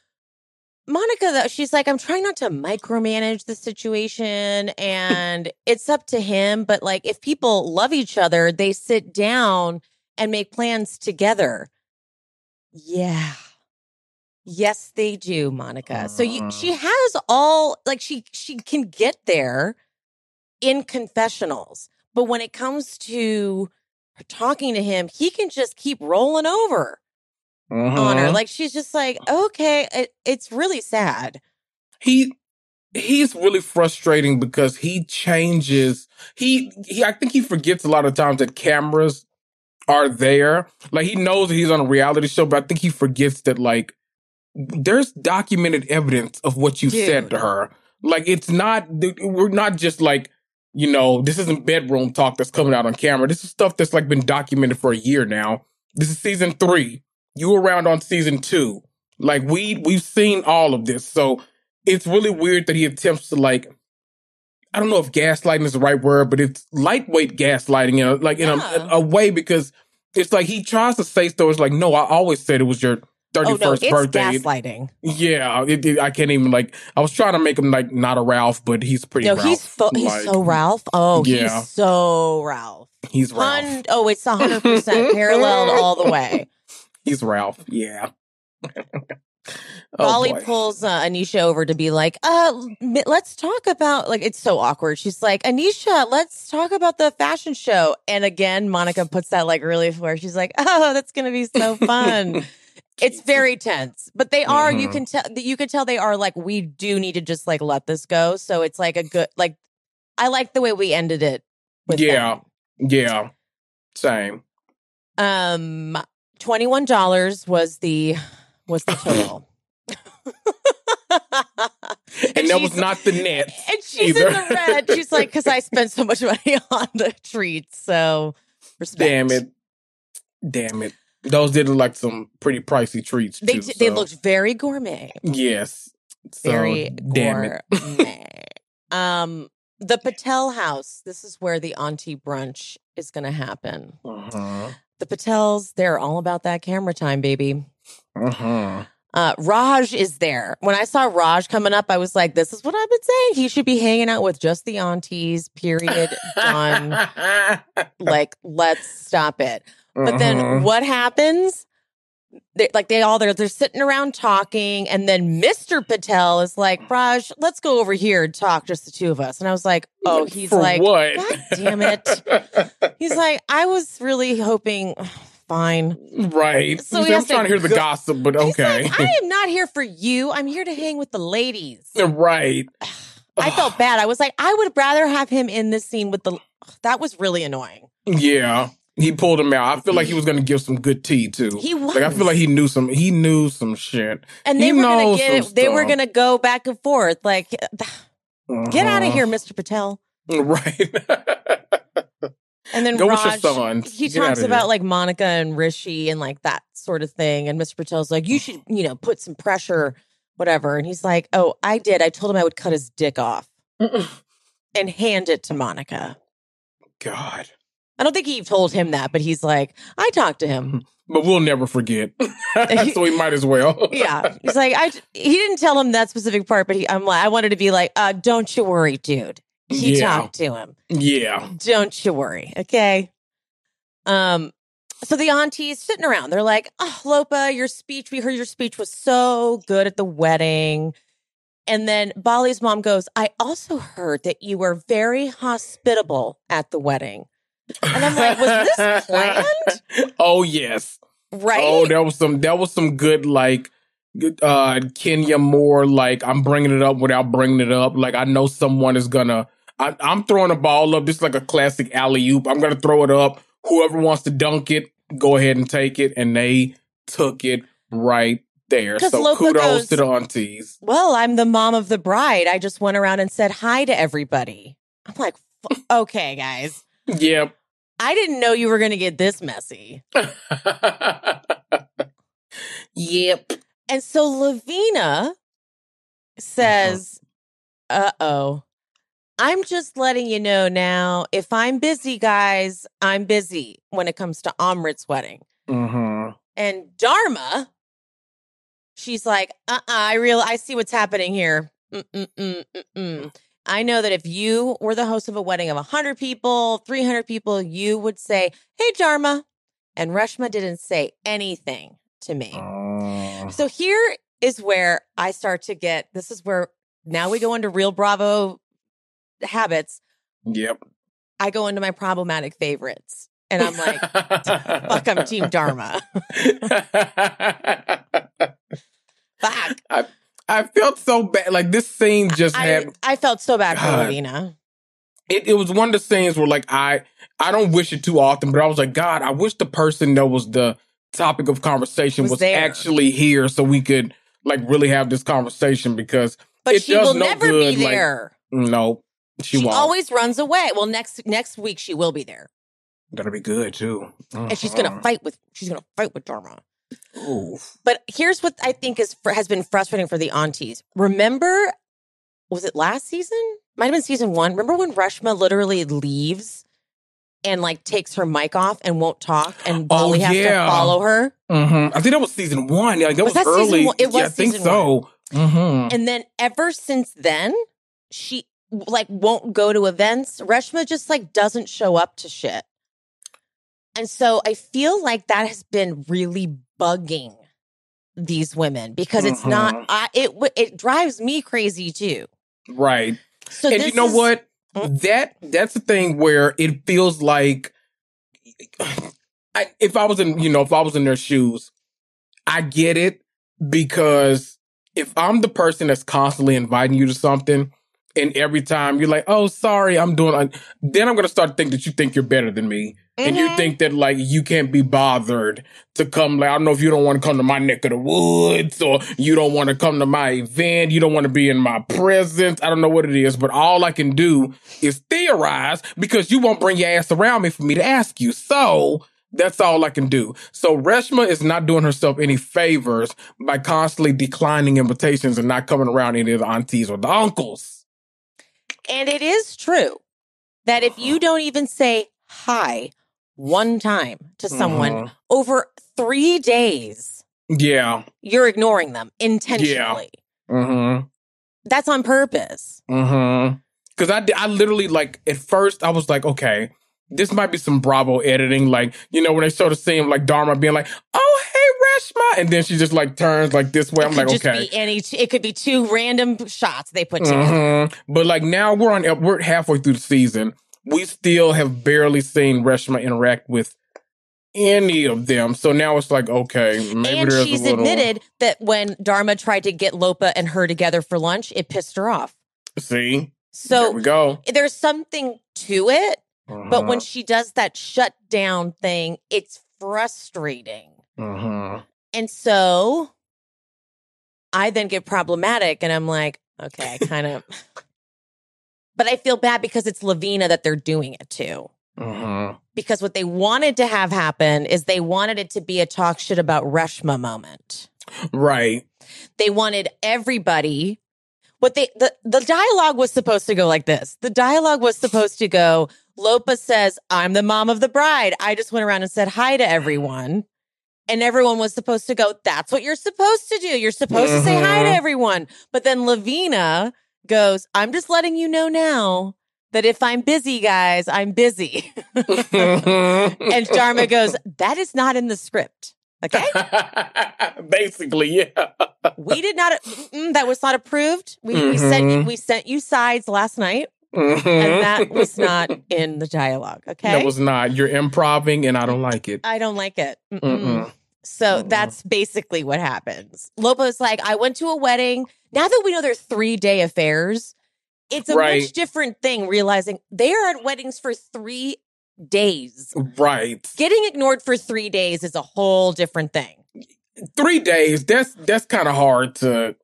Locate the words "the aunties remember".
360.18-361.72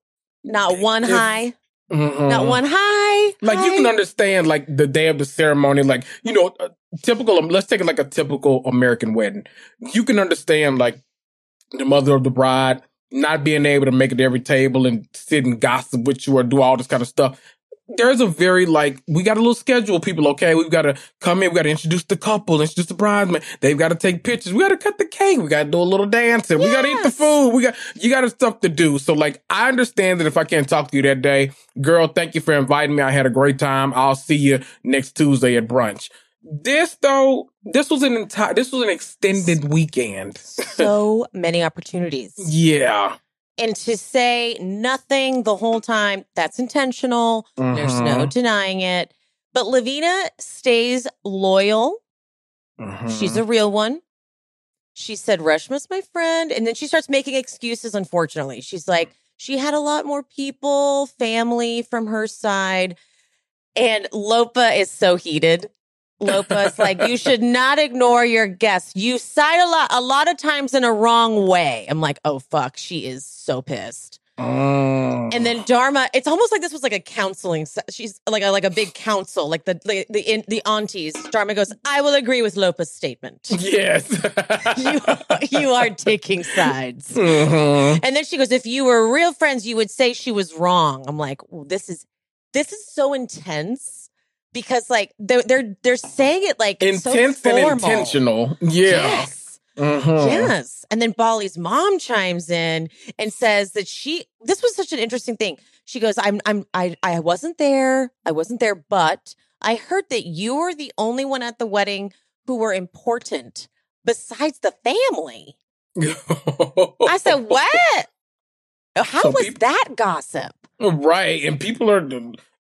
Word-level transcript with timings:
not 0.45 0.79
one 0.79 1.03
high 1.03 1.53
Mhm. 1.91 2.29
not 2.29 2.47
one 2.47 2.65
high 2.67 3.33
Like 3.41 3.65
you 3.65 3.73
can 3.77 3.87
understand, 3.87 4.47
like 4.47 4.67
the 4.69 4.87
day 4.87 5.09
of 5.09 5.19
the 5.19 5.25
ceremony, 5.25 5.83
like 5.83 6.05
you 6.23 6.33
know, 6.33 6.55
typical. 7.03 7.41
Let's 7.43 7.67
take 7.67 7.81
it 7.81 7.87
like 7.87 7.99
a 7.99 8.05
typical 8.05 8.63
American 8.67 9.15
wedding. 9.15 9.45
You 9.95 10.05
can 10.05 10.19
understand, 10.19 10.79
like 10.79 11.01
the 11.73 11.85
mother 11.85 12.15
of 12.15 12.25
the 12.25 12.31
bride 12.31 12.83
not 13.11 13.43
being 13.43 13.65
able 13.65 13.87
to 13.87 13.93
make 13.93 14.13
it 14.13 14.17
to 14.19 14.25
every 14.25 14.41
table 14.41 14.87
and 14.87 15.09
sit 15.15 15.47
and 15.47 15.61
gossip 15.61 16.03
with 16.05 16.27
you 16.27 16.37
or 16.37 16.43
do 16.43 16.61
all 16.61 16.77
this 16.77 16.87
kind 16.87 17.01
of 17.01 17.09
stuff. 17.09 17.41
There's 17.97 18.21
a 18.21 18.27
very 18.27 18.67
like 18.67 19.03
we 19.09 19.23
got 19.23 19.37
a 19.37 19.41
little 19.41 19.55
schedule, 19.55 19.99
people. 19.99 20.29
Okay, 20.29 20.55
we've 20.55 20.71
got 20.71 20.83
to 20.83 20.97
come 21.21 21.43
in. 21.43 21.51
We 21.51 21.57
got 21.57 21.63
to 21.63 21.71
introduce 21.71 22.05
the 22.05 22.17
couple, 22.17 22.61
introduce 22.61 22.87
the 22.87 22.95
bridesmaid. 22.95 23.43
They've 23.61 23.79
got 23.79 23.89
to 23.89 23.95
take 23.95 24.25
pictures. 24.25 24.53
We 24.53 24.61
got 24.61 24.69
to 24.69 24.77
cut 24.77 24.99
the 24.99 25.07
cake. 25.07 25.39
We 25.39 25.49
got 25.49 25.65
to 25.65 25.71
do 25.71 25.79
a 25.79 25.83
little 25.83 26.07
dancing. 26.07 26.59
We 26.59 26.67
got 26.67 26.83
to 26.83 26.89
eat 26.89 27.03
the 27.03 27.11
food. 27.11 27.51
We 27.51 27.63
got 27.63 27.75
you 27.95 28.11
got 28.11 28.29
stuff 28.31 28.61
to 28.61 28.69
do. 28.69 28.99
So 28.99 29.15
like 29.15 29.43
I 29.49 29.69
understand 29.69 30.21
that 30.21 30.27
if 30.27 30.37
I 30.37 30.45
can't 30.45 30.69
talk 30.69 30.91
to 30.91 30.97
you 30.97 31.03
that 31.05 31.23
day, 31.23 31.53
girl, 31.81 32.09
thank 32.09 32.35
you 32.35 32.41
for 32.41 32.53
inviting 32.53 32.97
me. 32.97 33.03
I 33.03 33.11
had 33.11 33.27
a 33.27 33.31
great 33.31 33.59
time. 33.59 33.93
I'll 33.95 34.17
see 34.17 34.37
you 34.37 34.61
next 34.85 35.17
Tuesday 35.17 35.57
at 35.57 35.67
brunch. 35.67 36.11
This 36.43 36.97
though, 37.03 37.51
this 37.73 37.91
was 37.91 38.03
an 38.03 38.17
entire, 38.17 38.55
this 38.55 38.73
was 38.73 38.83
an 38.83 38.91
extended 38.91 39.65
weekend. 39.65 40.39
so 40.39 41.27
many 41.33 41.63
opportunities 41.63 42.35
Yeah. 42.49 43.17
And 43.59 43.75
to 43.77 43.97
say 43.97 44.57
nothing 44.61 45.43
the 45.43 45.57
whole 45.57 45.81
time 45.81 46.25
that's 46.35 46.59
intentional. 46.59 47.47
There's 47.57 48.01
no 48.01 48.25
Mhm. 48.27 48.31
denying 48.31 48.81
it. 48.81 49.13
But 49.53 49.67
lavina 49.67 50.31
stays 50.39 51.07
loyal. 51.25 51.99
Mhm. 52.81 53.19
she's 53.19 53.37
a 53.37 53.43
real 53.45 53.71
one. 53.73 54.03
She 54.95 55.17
said 55.17 55.41
reshma's 55.41 55.89
my 55.91 56.01
friend. 56.01 56.53
And 56.53 56.67
then 56.67 56.75
she 56.75 56.87
starts 56.87 57.09
making 57.09 57.35
excuses 57.35 57.95
unfortunately. 57.95 58.61
She's 58.61 58.87
like 58.89 59.11
she 59.37 59.59
had 59.59 59.75
a 59.75 59.81
lot 59.81 60.05
more 60.07 60.23
people 60.23 61.07
family 61.07 61.83
from 61.83 62.07
her 62.09 62.27
side. 62.27 62.97
And 63.77 64.09
lopa 64.13 64.73
is 64.75 64.91
so 64.91 65.17
heated 65.17 65.71
lopa 66.21 66.65
is 66.65 66.79
like 66.79 67.03
you 67.07 67.17
should 67.17 67.43
not 67.43 67.79
ignore 67.79 68.25
your 68.25 68.47
guests 68.47 68.93
you 68.97 69.19
cite 69.19 69.61
a 69.61 69.69
lot 69.69 69.89
a 69.93 70.01
lot 70.01 70.29
of 70.29 70.37
times 70.37 70.75
in 70.75 70.83
a 70.85 70.93
wrong 70.93 71.47
way 71.47 71.87
i'm 71.89 72.01
like 72.01 72.19
oh 72.25 72.39
fuck 72.39 72.77
she 72.77 73.07
is 73.07 73.25
so 73.25 73.63
pissed 73.63 74.19
Mm. 74.39 75.35
and 75.35 75.45
then 75.45 75.65
Dharma, 75.67 76.09
it's 76.15 76.29
almost 76.29 76.53
like 76.53 76.61
this 76.61 76.73
was 76.73 76.85
like 76.85 76.93
a 76.93 77.01
counseling. 77.01 77.67
se- 77.67 77.81
She's 77.91 78.21
like 78.31 78.45
a 78.45 78.51
like 78.51 78.63
a 78.63 78.71
big 78.71 78.95
council, 78.95 79.49
like 79.49 79.65
the 79.65 79.81
the 79.85 80.07
the, 80.09 80.21
in, 80.21 80.45
the 80.47 80.63
aunties. 80.65 81.13
Dharma 81.33 81.55
goes, 81.55 81.73
"I 81.85 82.03
will 82.03 82.15
agree 82.15 82.41
with 82.41 82.55
Lopa's 82.55 82.89
statement. 82.89 83.49
yes. 83.51 84.09
you 84.77 85.01
you 85.61 85.71
are 85.71 85.91
taking 85.91 86.45
sides." 86.45 87.15
Mhm. 87.15 87.99
And 88.05 88.15
then 88.15 88.25
she 88.25 88.37
goes, 88.37 88.53
"If 88.53 88.65
you 88.65 88.85
were 88.85 89.13
real 89.13 89.33
friends, 89.33 89.67
you 89.67 89.75
would 89.75 89.91
say 89.91 90.13
she 90.13 90.31
was 90.31 90.55
wrong." 90.55 91.05
I'm 91.09 91.19
like, 91.19 91.41
well, 91.51 91.65
"This 91.65 91.89
is 91.89 92.07
this 92.53 92.71
is 92.73 92.87
so 92.87 93.15
intense." 93.15 94.08
Because 94.53 94.89
like 94.89 95.13
they're 95.19 95.43
they're 95.43 95.77
they're 95.83 95.97
saying 95.97 96.43
it 96.45 96.59
like 96.59 96.79
so 96.81 96.89
Intense 96.89 97.45
and 97.45 97.59
intentional. 97.59 98.57
Yeah. 98.61 98.71
Yes. 98.71 99.61
Mhm. 99.77 100.27
Yes. 100.27 100.85
And 100.91 101.01
then 101.01 101.13
Bali's 101.13 101.57
mom 101.57 101.99
chimes 101.99 102.51
in 102.51 102.89
and 103.19 103.33
says 103.33 103.73
that 103.73 103.87
she 103.87 104.25
this 104.41 104.63
was 104.63 104.75
such 104.75 104.93
an 104.93 104.99
interesting 104.99 105.37
thing. 105.37 105.59
She 105.85 106.01
goes, 106.01 106.19
I'm 106.19 106.41
I'm 106.47 106.65
I 106.75 106.97
I 107.03 107.21
wasn't 107.21 107.59
there. 107.59 108.11
I 108.25 108.33
wasn't 108.33 108.61
there, 108.61 108.75
but 108.75 109.35
I 109.61 109.77
heard 109.77 110.05
that 110.11 110.27
you 110.27 110.57
were 110.57 110.75
the 110.75 110.93
only 110.99 111.25
one 111.25 111.43
at 111.43 111.59
the 111.59 111.67
wedding 111.67 112.13
who 112.47 112.57
were 112.57 112.73
important 112.73 113.69
besides 114.05 114.61
the 114.61 114.73
family. 114.83 115.57
I 116.01 117.19
said, 117.21 117.35
What? 117.49 118.07
How 118.97 119.23
So 119.23 119.31
was 119.31 119.45
peop- 119.45 119.59
that 119.61 119.85
gossip? 119.97 120.53
Right. 120.81 121.45
And 121.45 121.61
people 121.61 121.91
are 121.91 122.01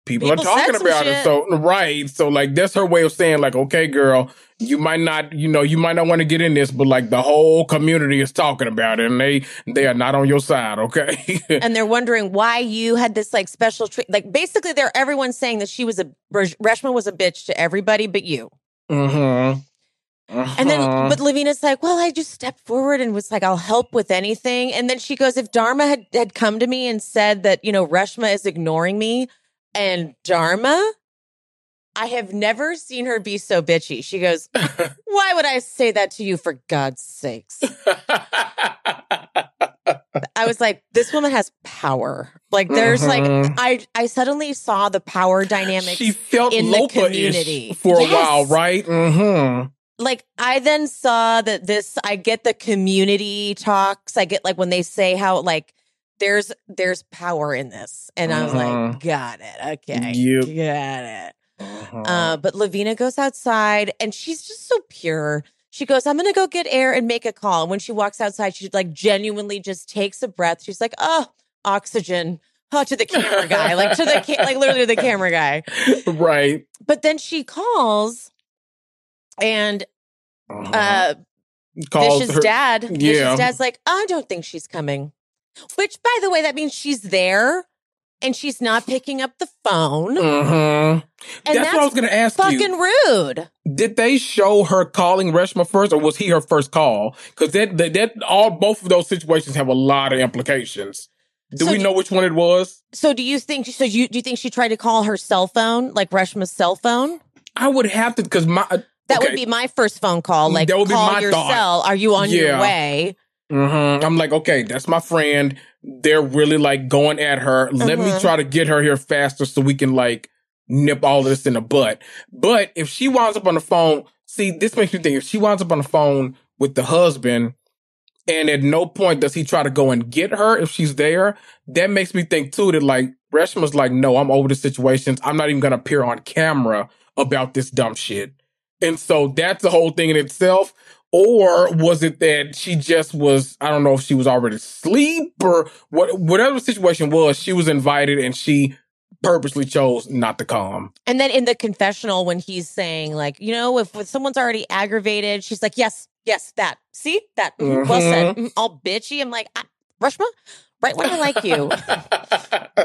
people, 0.07 0.32
are 0.32 0.36
talking 0.36 0.76
about 0.76 1.07
it. 1.07 1.22
So 1.22 1.46
right. 1.59 2.09
So 2.09 2.28
like 2.28 2.54
that's 2.54 2.72
her 2.74 2.86
way 2.86 3.02
of 3.02 3.12
saying, 3.12 3.40
like, 3.40 3.54
okay, 3.54 3.86
girl, 3.86 4.30
you 4.59 4.78
might 4.78 5.00
not, 5.00 5.32
you 5.34 5.48
know, 5.48 5.61
you 5.61 5.76
might 5.76 5.94
not 5.94 6.07
want 6.07 6.20
to 6.20 6.24
get 6.24 6.40
in 6.40 6.54
this, 6.54 6.70
but 6.70 6.86
like 6.86 7.11
the 7.11 7.20
whole 7.20 7.66
community 7.66 8.20
is 8.20 8.32
talking 8.32 8.68
about 8.68 9.00
it 9.00 9.11
and 9.11 9.20
they 9.20 9.44
they 9.66 9.86
are 9.86 9.94
not 9.94 10.14
on 10.14 10.26
your 10.26 10.40
side, 10.40 10.78
okay? 10.78 11.40
And 11.50 11.76
they're 11.76 11.84
wondering 11.84 12.32
why 12.32 12.59
you 12.59 12.94
had 12.96 13.14
this 13.14 13.32
like 13.32 13.48
special 13.48 13.88
treat. 13.88 14.09
Like 14.09 14.32
basically, 14.32 14.72
they're 14.72 14.96
everyone's 14.96 15.36
saying 15.36 15.59
that 15.59 15.68
she 15.68 15.84
was 15.84 15.98
a 15.98 16.11
Reshma 16.32 16.94
was 16.94 17.07
a 17.07 17.12
bitch 17.12 17.44
to 17.46 17.61
everybody 17.61 18.07
but 18.07 18.24
you. 18.24 18.50
mm-hmm. 18.90 19.61
And 20.28 20.68
then, 20.68 20.80
but 21.09 21.20
Lavina's 21.20 21.62
like, 21.62 21.84
well, 21.84 21.98
I 22.00 22.11
just 22.11 22.32
stepped 22.32 22.59
forward 22.66 23.00
and 23.00 23.14
was 23.14 23.30
like, 23.30 23.44
I'll 23.44 23.57
help 23.57 23.92
with 23.94 24.11
anything. 24.11 24.72
And 24.72 24.90
then 24.90 24.98
she 24.98 25.14
goes, 25.14 25.36
if 25.36 25.52
Dharma 25.52 25.86
had, 25.86 26.07
had 26.12 26.34
come 26.34 26.59
to 26.59 26.66
me 26.66 26.88
and 26.88 27.00
said 27.00 27.44
that, 27.44 27.64
you 27.64 27.70
know, 27.70 27.86
Reshma 27.86 28.34
is 28.34 28.44
ignoring 28.44 28.98
me 28.98 29.28
and 29.77 30.14
Dharma 30.24 30.93
I 31.99 32.07
have 32.07 32.33
never 32.35 32.74
seen 32.77 33.07
her 33.07 33.18
be 33.18 33.39
so 33.39 33.62
bitchy. 33.62 34.05
She 34.05 34.18
goes, 34.18 34.51
Why 35.07 35.33
would 35.35 35.47
I 35.47 35.61
say 35.61 35.93
that 35.93 36.11
to 36.12 36.24
you 36.24 36.37
for 36.37 36.61
God's 36.68 37.01
sakes? 37.01 37.62
I 40.35 40.47
was 40.47 40.61
like, 40.61 40.83
this 40.93 41.12
woman 41.12 41.31
has 41.31 41.53
power. 41.64 42.31
Like 42.51 42.68
there's 42.68 43.03
Mhm. 43.03 43.09
like 43.09 43.55
I 43.59 43.87
I 43.95 44.07
suddenly 44.07 44.53
saw 44.53 44.89
the 44.89 45.01
power 45.01 45.45
dynamics. 45.45 45.97
she 45.97 46.11
felt 46.12 46.53
in 46.53 46.70
the 46.70 46.89
community. 46.91 47.72
for 47.74 47.99
a 47.99 48.03
Yes. 48.03 48.12
while, 48.12 48.45
right? 48.47 48.85
Mm-hmm. 48.85 49.68
like 49.99 50.24
I 50.39 50.59
then 50.59 50.89
saw 50.89 51.41
that 51.43 51.66
this 51.66 51.97
I 52.05 52.16
get 52.16 52.45
the 52.45 52.53
community 52.55 53.55
talks. 53.55 54.16
I 54.16 54.24
get 54.27 54.45
like 54.45 54.59
when 54.59 54.68
they 54.68 54.83
say 54.83 55.14
how 55.14 55.41
like 55.41 55.72
there's 56.18 56.52
there's 56.68 57.02
power 57.04 57.54
in 57.54 57.68
this. 57.68 58.10
And 58.16 58.32
I 58.32 58.44
was 58.44 58.54
like, 58.54 58.66
Mhm. 58.68 59.00
got 59.02 59.40
it. 59.40 59.80
Okay. 59.88 60.12
Yep. 60.14 60.44
Got 60.44 61.04
it. 61.04 61.32
Uh-huh. 61.58 61.98
Uh, 62.02 62.36
but 62.36 62.54
Lavina 62.54 62.94
goes 62.94 63.18
outside 63.18 63.92
and 64.00 64.12
she's 64.14 64.42
just 64.42 64.68
so 64.68 64.76
pure. 64.88 65.44
She 65.70 65.84
goes, 65.86 66.06
I'm 66.06 66.16
going 66.16 66.26
to 66.26 66.32
go 66.34 66.46
get 66.46 66.66
air 66.70 66.92
and 66.94 67.06
make 67.06 67.26
a 67.26 67.32
call. 67.32 67.62
And 67.62 67.70
when 67.70 67.78
she 67.80 67.92
walks 67.92 68.20
outside, 68.20 68.54
she 68.54 68.68
like 68.72 68.92
genuinely 68.92 69.60
just 69.60 69.88
takes 69.90 70.22
a 70.22 70.28
breath. 70.28 70.62
She's 70.62 70.80
like, 70.80 70.94
oh, 70.98 71.26
oxygen. 71.64 72.40
Oh, 72.72 72.82
to 72.84 72.96
the 72.96 73.06
camera 73.06 73.46
guy, 73.46 73.74
like 73.74 73.96
to 73.96 74.04
the, 74.04 74.22
ca- 74.26 74.42
like 74.42 74.56
literally 74.56 74.80
to 74.80 74.86
the 74.86 74.96
camera 74.96 75.30
guy. 75.30 75.62
right. 76.06 76.66
But 76.84 77.02
then 77.02 77.16
she 77.18 77.44
calls 77.44 78.30
and 79.40 79.84
Uh-huh. 80.50 80.70
uh, 80.72 81.14
Calls 81.90 82.30
her- 82.30 82.40
dad, 82.40 82.84
Yeah. 82.84 82.88
Vish's 83.34 83.38
dad's 83.38 83.60
like, 83.60 83.78
I 83.86 84.06
don't 84.08 84.28
think 84.28 84.44
she's 84.44 84.66
coming. 84.66 85.12
Which, 85.76 86.02
by 86.02 86.18
the 86.22 86.30
way, 86.30 86.42
that 86.42 86.54
means 86.54 86.72
she's 86.74 87.00
there 87.02 87.64
and 88.22 88.34
she's 88.34 88.61
not 88.62 88.86
picking 88.86 89.20
up 89.20 89.32
the 89.38 89.48
phone. 89.68 90.16
Mhm. 90.16 91.02
And 91.44 91.57
That's, 91.59 91.72
what 91.72 91.82
I 91.82 91.84
was 91.84 91.94
going 91.94 92.04
to 92.09 92.14
ask 92.14 92.36
fucking 92.36 92.59
you. 92.61 92.90
rude. 93.07 93.50
Did 93.74 93.96
they 93.96 94.16
show 94.18 94.64
her 94.64 94.84
calling 94.84 95.32
Reshma 95.32 95.68
first, 95.68 95.92
or 95.92 95.98
was 96.00 96.16
he 96.16 96.28
her 96.28 96.40
first 96.40 96.70
call? 96.70 97.14
Because 97.30 97.52
that, 97.52 97.76
that 97.78 97.92
that 97.94 98.22
all 98.26 98.50
both 98.50 98.82
of 98.82 98.88
those 98.88 99.07
situations 99.09 99.57
have 99.57 99.68
a 99.68 99.74
lot 99.74 100.12
of 100.12 100.18
implications. 100.20 101.09
Do 101.54 101.64
So 101.66 101.70
we 101.72 101.76
do- 101.78 101.84
know 101.84 101.92
which 101.92 102.11
one 102.11 102.24
it 102.24 102.32
was? 102.32 102.82
So 102.92 103.12
do 103.12 103.22
you 103.22 103.38
think 103.38 103.66
so 103.66 103.84
you 103.84 104.09
do 104.09 104.18
you 104.18 104.22
think 104.22 104.38
she 104.38 104.50
tried 104.50 104.68
to 104.68 104.76
call 104.76 105.02
her 105.04 105.16
cell 105.16 105.46
phone, 105.46 105.92
like 105.92 106.11
Reshma's 106.11 106.50
cell 106.50 106.74
phone? 106.76 107.20
I 107.54 107.68
would 107.68 107.86
have 107.86 108.14
to 108.16 108.22
because 108.22 108.46
my 108.46 108.66
That 109.09 109.18
okay. 109.18 109.28
would 109.28 109.34
be 109.36 109.46
my 109.46 109.66
first 109.68 110.00
phone 110.00 110.22
call. 110.22 110.50
Like 110.50 110.68
That 110.68 110.78
would 110.78 110.88
be 110.88 110.94
call 110.94 111.12
my 111.12 111.20
your 111.20 111.32
thought. 111.32 111.50
cell. 111.52 111.82
Are 111.82 111.94
you 111.94 112.14
on 112.14 112.30
your 112.30 112.59
way? 112.61 113.16
Mhm. 113.51 114.03
I'm 114.05 114.16
like, 114.16 114.32
okay, 114.32 114.62
that's 114.64 114.88
my 114.88 115.01
friend. 115.01 115.57
They're 115.82 116.22
really 116.22 116.59
like 116.59 116.88
going 116.88 117.20
at 117.20 117.38
her. 117.38 117.70
Let 117.72 117.99
me 117.99 118.07
Mhm. 118.07 118.20
try 118.20 118.36
to 118.36 118.44
get 118.44 118.66
her 118.68 118.82
here 118.82 118.97
faster 118.97 119.44
so 119.44 119.61
we 119.61 119.74
can 119.74 119.94
like 119.94 120.28
nip 120.68 121.05
all 121.05 121.22
this 121.22 121.47
in 121.47 121.53
the 121.55 121.61
butt. 121.61 122.03
But 122.32 122.72
if 122.74 122.88
she 122.88 123.07
winds 123.07 123.36
up 123.36 123.47
on 123.47 123.55
the 123.55 123.61
phone, 123.61 124.05
see, 124.26 124.51
this 124.51 124.76
makes 124.76 124.92
me 124.92 124.99
think 124.99 125.16
if 125.16 125.22
she 125.24 125.38
winds 125.38 125.62
up 125.62 125.70
on 125.70 125.78
the 125.78 125.84
phone 125.88 126.36
with 126.59 126.74
the 126.74 126.82
husband 126.82 127.55
and 128.26 128.51
at 128.51 128.62
no 128.62 128.86
point 128.86 129.20
does 129.20 129.34
he 129.34 129.44
try 129.44 129.62
to 129.62 129.70
go 129.70 129.92
and 129.92 130.11
get 130.11 130.32
her 130.32 130.59
if 130.59 130.70
she's 130.70 130.97
there, 130.97 131.36
that 131.68 131.90
makes 131.90 132.14
me 132.14 132.24
think 132.24 132.53
too 132.53 132.72
that 132.72 132.82
like 132.82 133.11
Reshma's 133.32 133.74
like, 133.76 133.92
no, 133.92 134.16
I'm 134.16 134.30
over 134.30 134.49
the 134.49 134.57
situations. 134.57 135.20
I'm 135.22 135.36
not 135.36 135.51
even 135.51 135.61
going 135.61 135.70
to 135.72 135.78
appear 135.78 136.03
on 136.03 136.18
camera 136.20 136.88
about 137.16 137.55
this 137.55 137.70
dumb 137.70 137.94
shit. 137.94 138.32
And 138.82 138.99
so 138.99 139.28
that's 139.28 139.62
the 139.62 139.70
whole 139.70 139.90
thing 139.90 140.11
in 140.11 140.16
itself. 140.16 140.74
Or 141.18 141.74
was 141.76 142.02
it 142.02 142.20
that 142.20 142.54
she 142.54 142.74
just 142.76 143.14
was, 143.14 143.56
I 143.62 143.70
don't 143.70 143.82
know 143.84 143.94
if 143.94 144.02
she 144.02 144.12
was 144.12 144.26
already 144.26 144.56
asleep 144.56 145.32
or 145.42 145.70
what, 145.88 146.20
whatever 146.20 146.54
the 146.56 146.60
situation 146.60 147.08
was, 147.08 147.38
she 147.38 147.54
was 147.54 147.68
invited 147.68 148.18
and 148.18 148.36
she 148.36 148.76
purposely 149.22 149.64
chose 149.64 150.10
not 150.10 150.36
to 150.38 150.44
come. 150.44 150.92
And 151.06 151.18
then 151.18 151.30
in 151.30 151.46
the 151.46 151.54
confessional, 151.54 152.26
when 152.26 152.38
he's 152.38 152.68
saying 152.68 153.14
like, 153.14 153.40
you 153.40 153.52
know, 153.52 153.78
if, 153.78 153.96
if 153.96 154.06
someone's 154.08 154.36
already 154.36 154.66
aggravated, 154.68 155.42
she's 155.42 155.62
like, 155.62 155.78
yes, 155.78 156.06
yes, 156.26 156.52
that. 156.56 156.76
See 156.92 157.22
that? 157.36 157.56
Mhm, 157.58 157.88
Well 157.88 158.00
said. 158.02 158.36
Mhm, 158.36 158.52
All 158.54 158.78
bitchy. 158.84 159.22
I'm 159.22 159.30
like, 159.30 159.48
I, 159.56 159.62
Reshma, 160.02 160.26
right 160.82 160.94
when 160.98 161.08
I 161.08 161.16
like 161.16 161.42
you, 161.44 161.70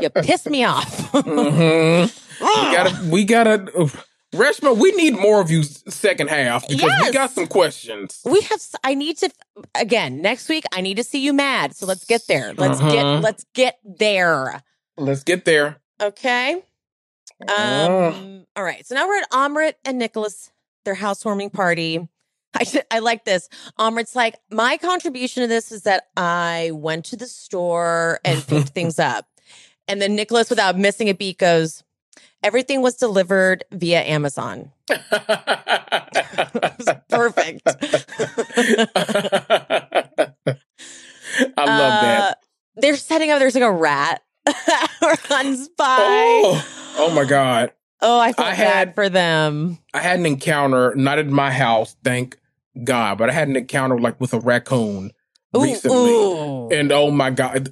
you 0.01 0.09
piss 0.23 0.45
me 0.45 0.63
off. 0.63 1.11
Mhm. 1.11 2.17
We 2.39 2.45
gotta, 2.45 3.09
we 3.11 3.25
gotta. 3.25 3.91
Reshma, 4.33 4.77
we 4.77 4.91
need 4.93 5.17
more 5.17 5.41
of 5.41 5.51
you 5.51 5.63
second 5.63 6.29
half 6.29 6.67
because 6.67 6.91
we 7.03 7.11
got 7.11 7.31
some 7.31 7.47
questions. 7.47 8.21
we 8.25 8.39
have 8.41 8.61
I 8.83 8.93
need 8.93 9.17
to 9.17 9.29
again 9.75 10.21
next 10.21 10.47
week 10.49 10.63
i 10.71 10.79
need 10.81 10.95
to 10.97 11.03
see 11.03 11.19
you 11.23 11.33
mad 11.33 11.75
so 11.75 11.85
let's 11.85 12.05
get 12.05 12.21
there 12.27 12.53
let's 12.53 12.79
Uh-huh. 12.79 12.91
get 12.91 13.05
let's 13.21 13.45
get 13.53 13.77
there 13.83 14.63
Let's 14.97 15.23
get 15.23 15.43
there. 15.45 15.77
okay 16.01 16.63
um 17.49 18.45
all 18.55 18.63
right 18.63 18.85
so 18.85 18.95
now 18.95 19.07
we're 19.07 19.19
at 19.19 19.29
Amrit 19.31 19.73
and 19.85 19.97
nicholas 19.99 20.51
their 20.85 20.95
housewarming 20.95 21.49
party 21.49 22.07
I, 22.53 22.65
I 22.91 22.99
like 22.99 23.23
this. 23.23 23.47
Amrit's 23.79 24.13
like, 24.13 24.35
my 24.51 24.75
contribution 24.75 25.39
to 25.41 25.47
this 25.47 25.71
is 25.71 25.83
that 25.83 26.07
I 26.17 26.71
went 26.73 27.05
to 27.05 27.15
the 27.15 27.25
store 27.27 28.19
and 28.25 28.45
picked 28.45 28.69
things 28.75 28.99
up. 28.99 29.25
And 29.87 30.01
then 30.01 30.17
Nicholas, 30.17 30.49
without 30.49 30.77
missing 30.77 31.07
a 31.07 31.13
beat, 31.13 31.37
goes, 31.37 31.81
everything 32.43 32.81
was 32.81 32.95
delivered 32.95 33.63
via 33.71 34.01
Amazon. 34.01 34.71
Perfect. 37.09 37.61
I 41.57 41.65
love 41.65 42.01
that. 42.01 42.19
Uh, 42.19 42.33
They're 42.77 42.95
setting 42.97 43.31
up. 43.31 43.39
There's 43.39 43.55
like 43.55 43.63
a 43.63 43.71
rat 43.71 44.21
runs 45.29 45.69
by. 45.69 45.97
Oh, 45.99 46.95
oh 46.97 47.13
my 47.15 47.25
God. 47.25 47.71
Oh, 48.01 48.19
I 48.19 48.33
felt 48.33 48.47
I 48.47 48.51
bad 48.51 48.57
had- 48.57 48.95
for 48.95 49.09
them. 49.09 49.77
I 49.93 49.99
had 49.99 50.19
an 50.19 50.25
encounter, 50.25 50.95
not 50.95 51.19
in 51.19 51.31
my 51.31 51.51
house, 51.51 51.95
thank 52.03 52.37
God, 52.83 53.17
but 53.17 53.29
I 53.29 53.33
had 53.33 53.47
an 53.47 53.55
encounter 53.55 53.99
like 53.99 54.19
with 54.19 54.33
a 54.33 54.39
raccoon 54.39 55.11
Ooh, 55.55 55.61
recently. 55.61 56.11
ooh. 56.11 56.69
And 56.69 56.91
oh 56.91 57.11
my 57.11 57.29
God, 57.29 57.69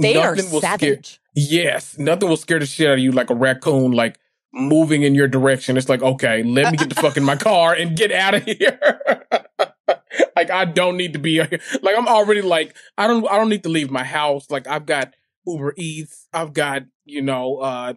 they 0.00 0.16
are 0.16 0.36
nothing 0.36 0.52
will 0.52 0.60
scare. 0.60 1.00
Yes, 1.34 1.98
nothing 1.98 2.28
will 2.28 2.36
scare 2.36 2.58
the 2.58 2.66
shit 2.66 2.88
out 2.88 2.94
of 2.94 2.98
you 2.98 3.12
like 3.12 3.30
a 3.30 3.34
raccoon, 3.34 3.92
like 3.92 4.18
moving 4.52 5.02
in 5.02 5.14
your 5.14 5.28
direction. 5.28 5.76
It's 5.76 5.88
like, 5.88 6.02
okay, 6.02 6.42
let 6.42 6.70
me 6.70 6.76
get 6.76 6.88
the 6.88 6.94
fuck 6.94 7.16
in 7.16 7.24
my 7.24 7.36
car 7.36 7.72
and 7.72 7.96
get 7.96 8.12
out 8.12 8.34
of 8.34 8.42
here. 8.44 8.78
like 10.36 10.50
I 10.50 10.64
don't 10.66 10.96
need 10.96 11.14
to 11.14 11.18
be. 11.18 11.40
Like 11.40 11.96
I'm 11.96 12.08
already 12.08 12.42
like 12.42 12.76
I 12.98 13.06
don't 13.06 13.26
I 13.30 13.36
don't 13.38 13.48
need 13.48 13.62
to 13.62 13.70
leave 13.70 13.90
my 13.90 14.04
house. 14.04 14.50
Like 14.50 14.66
I've 14.66 14.86
got 14.86 15.14
Uber 15.46 15.74
Eats, 15.76 16.28
I've 16.32 16.52
got 16.52 16.82
you 17.04 17.22
know 17.22 17.58
uh 17.58 17.94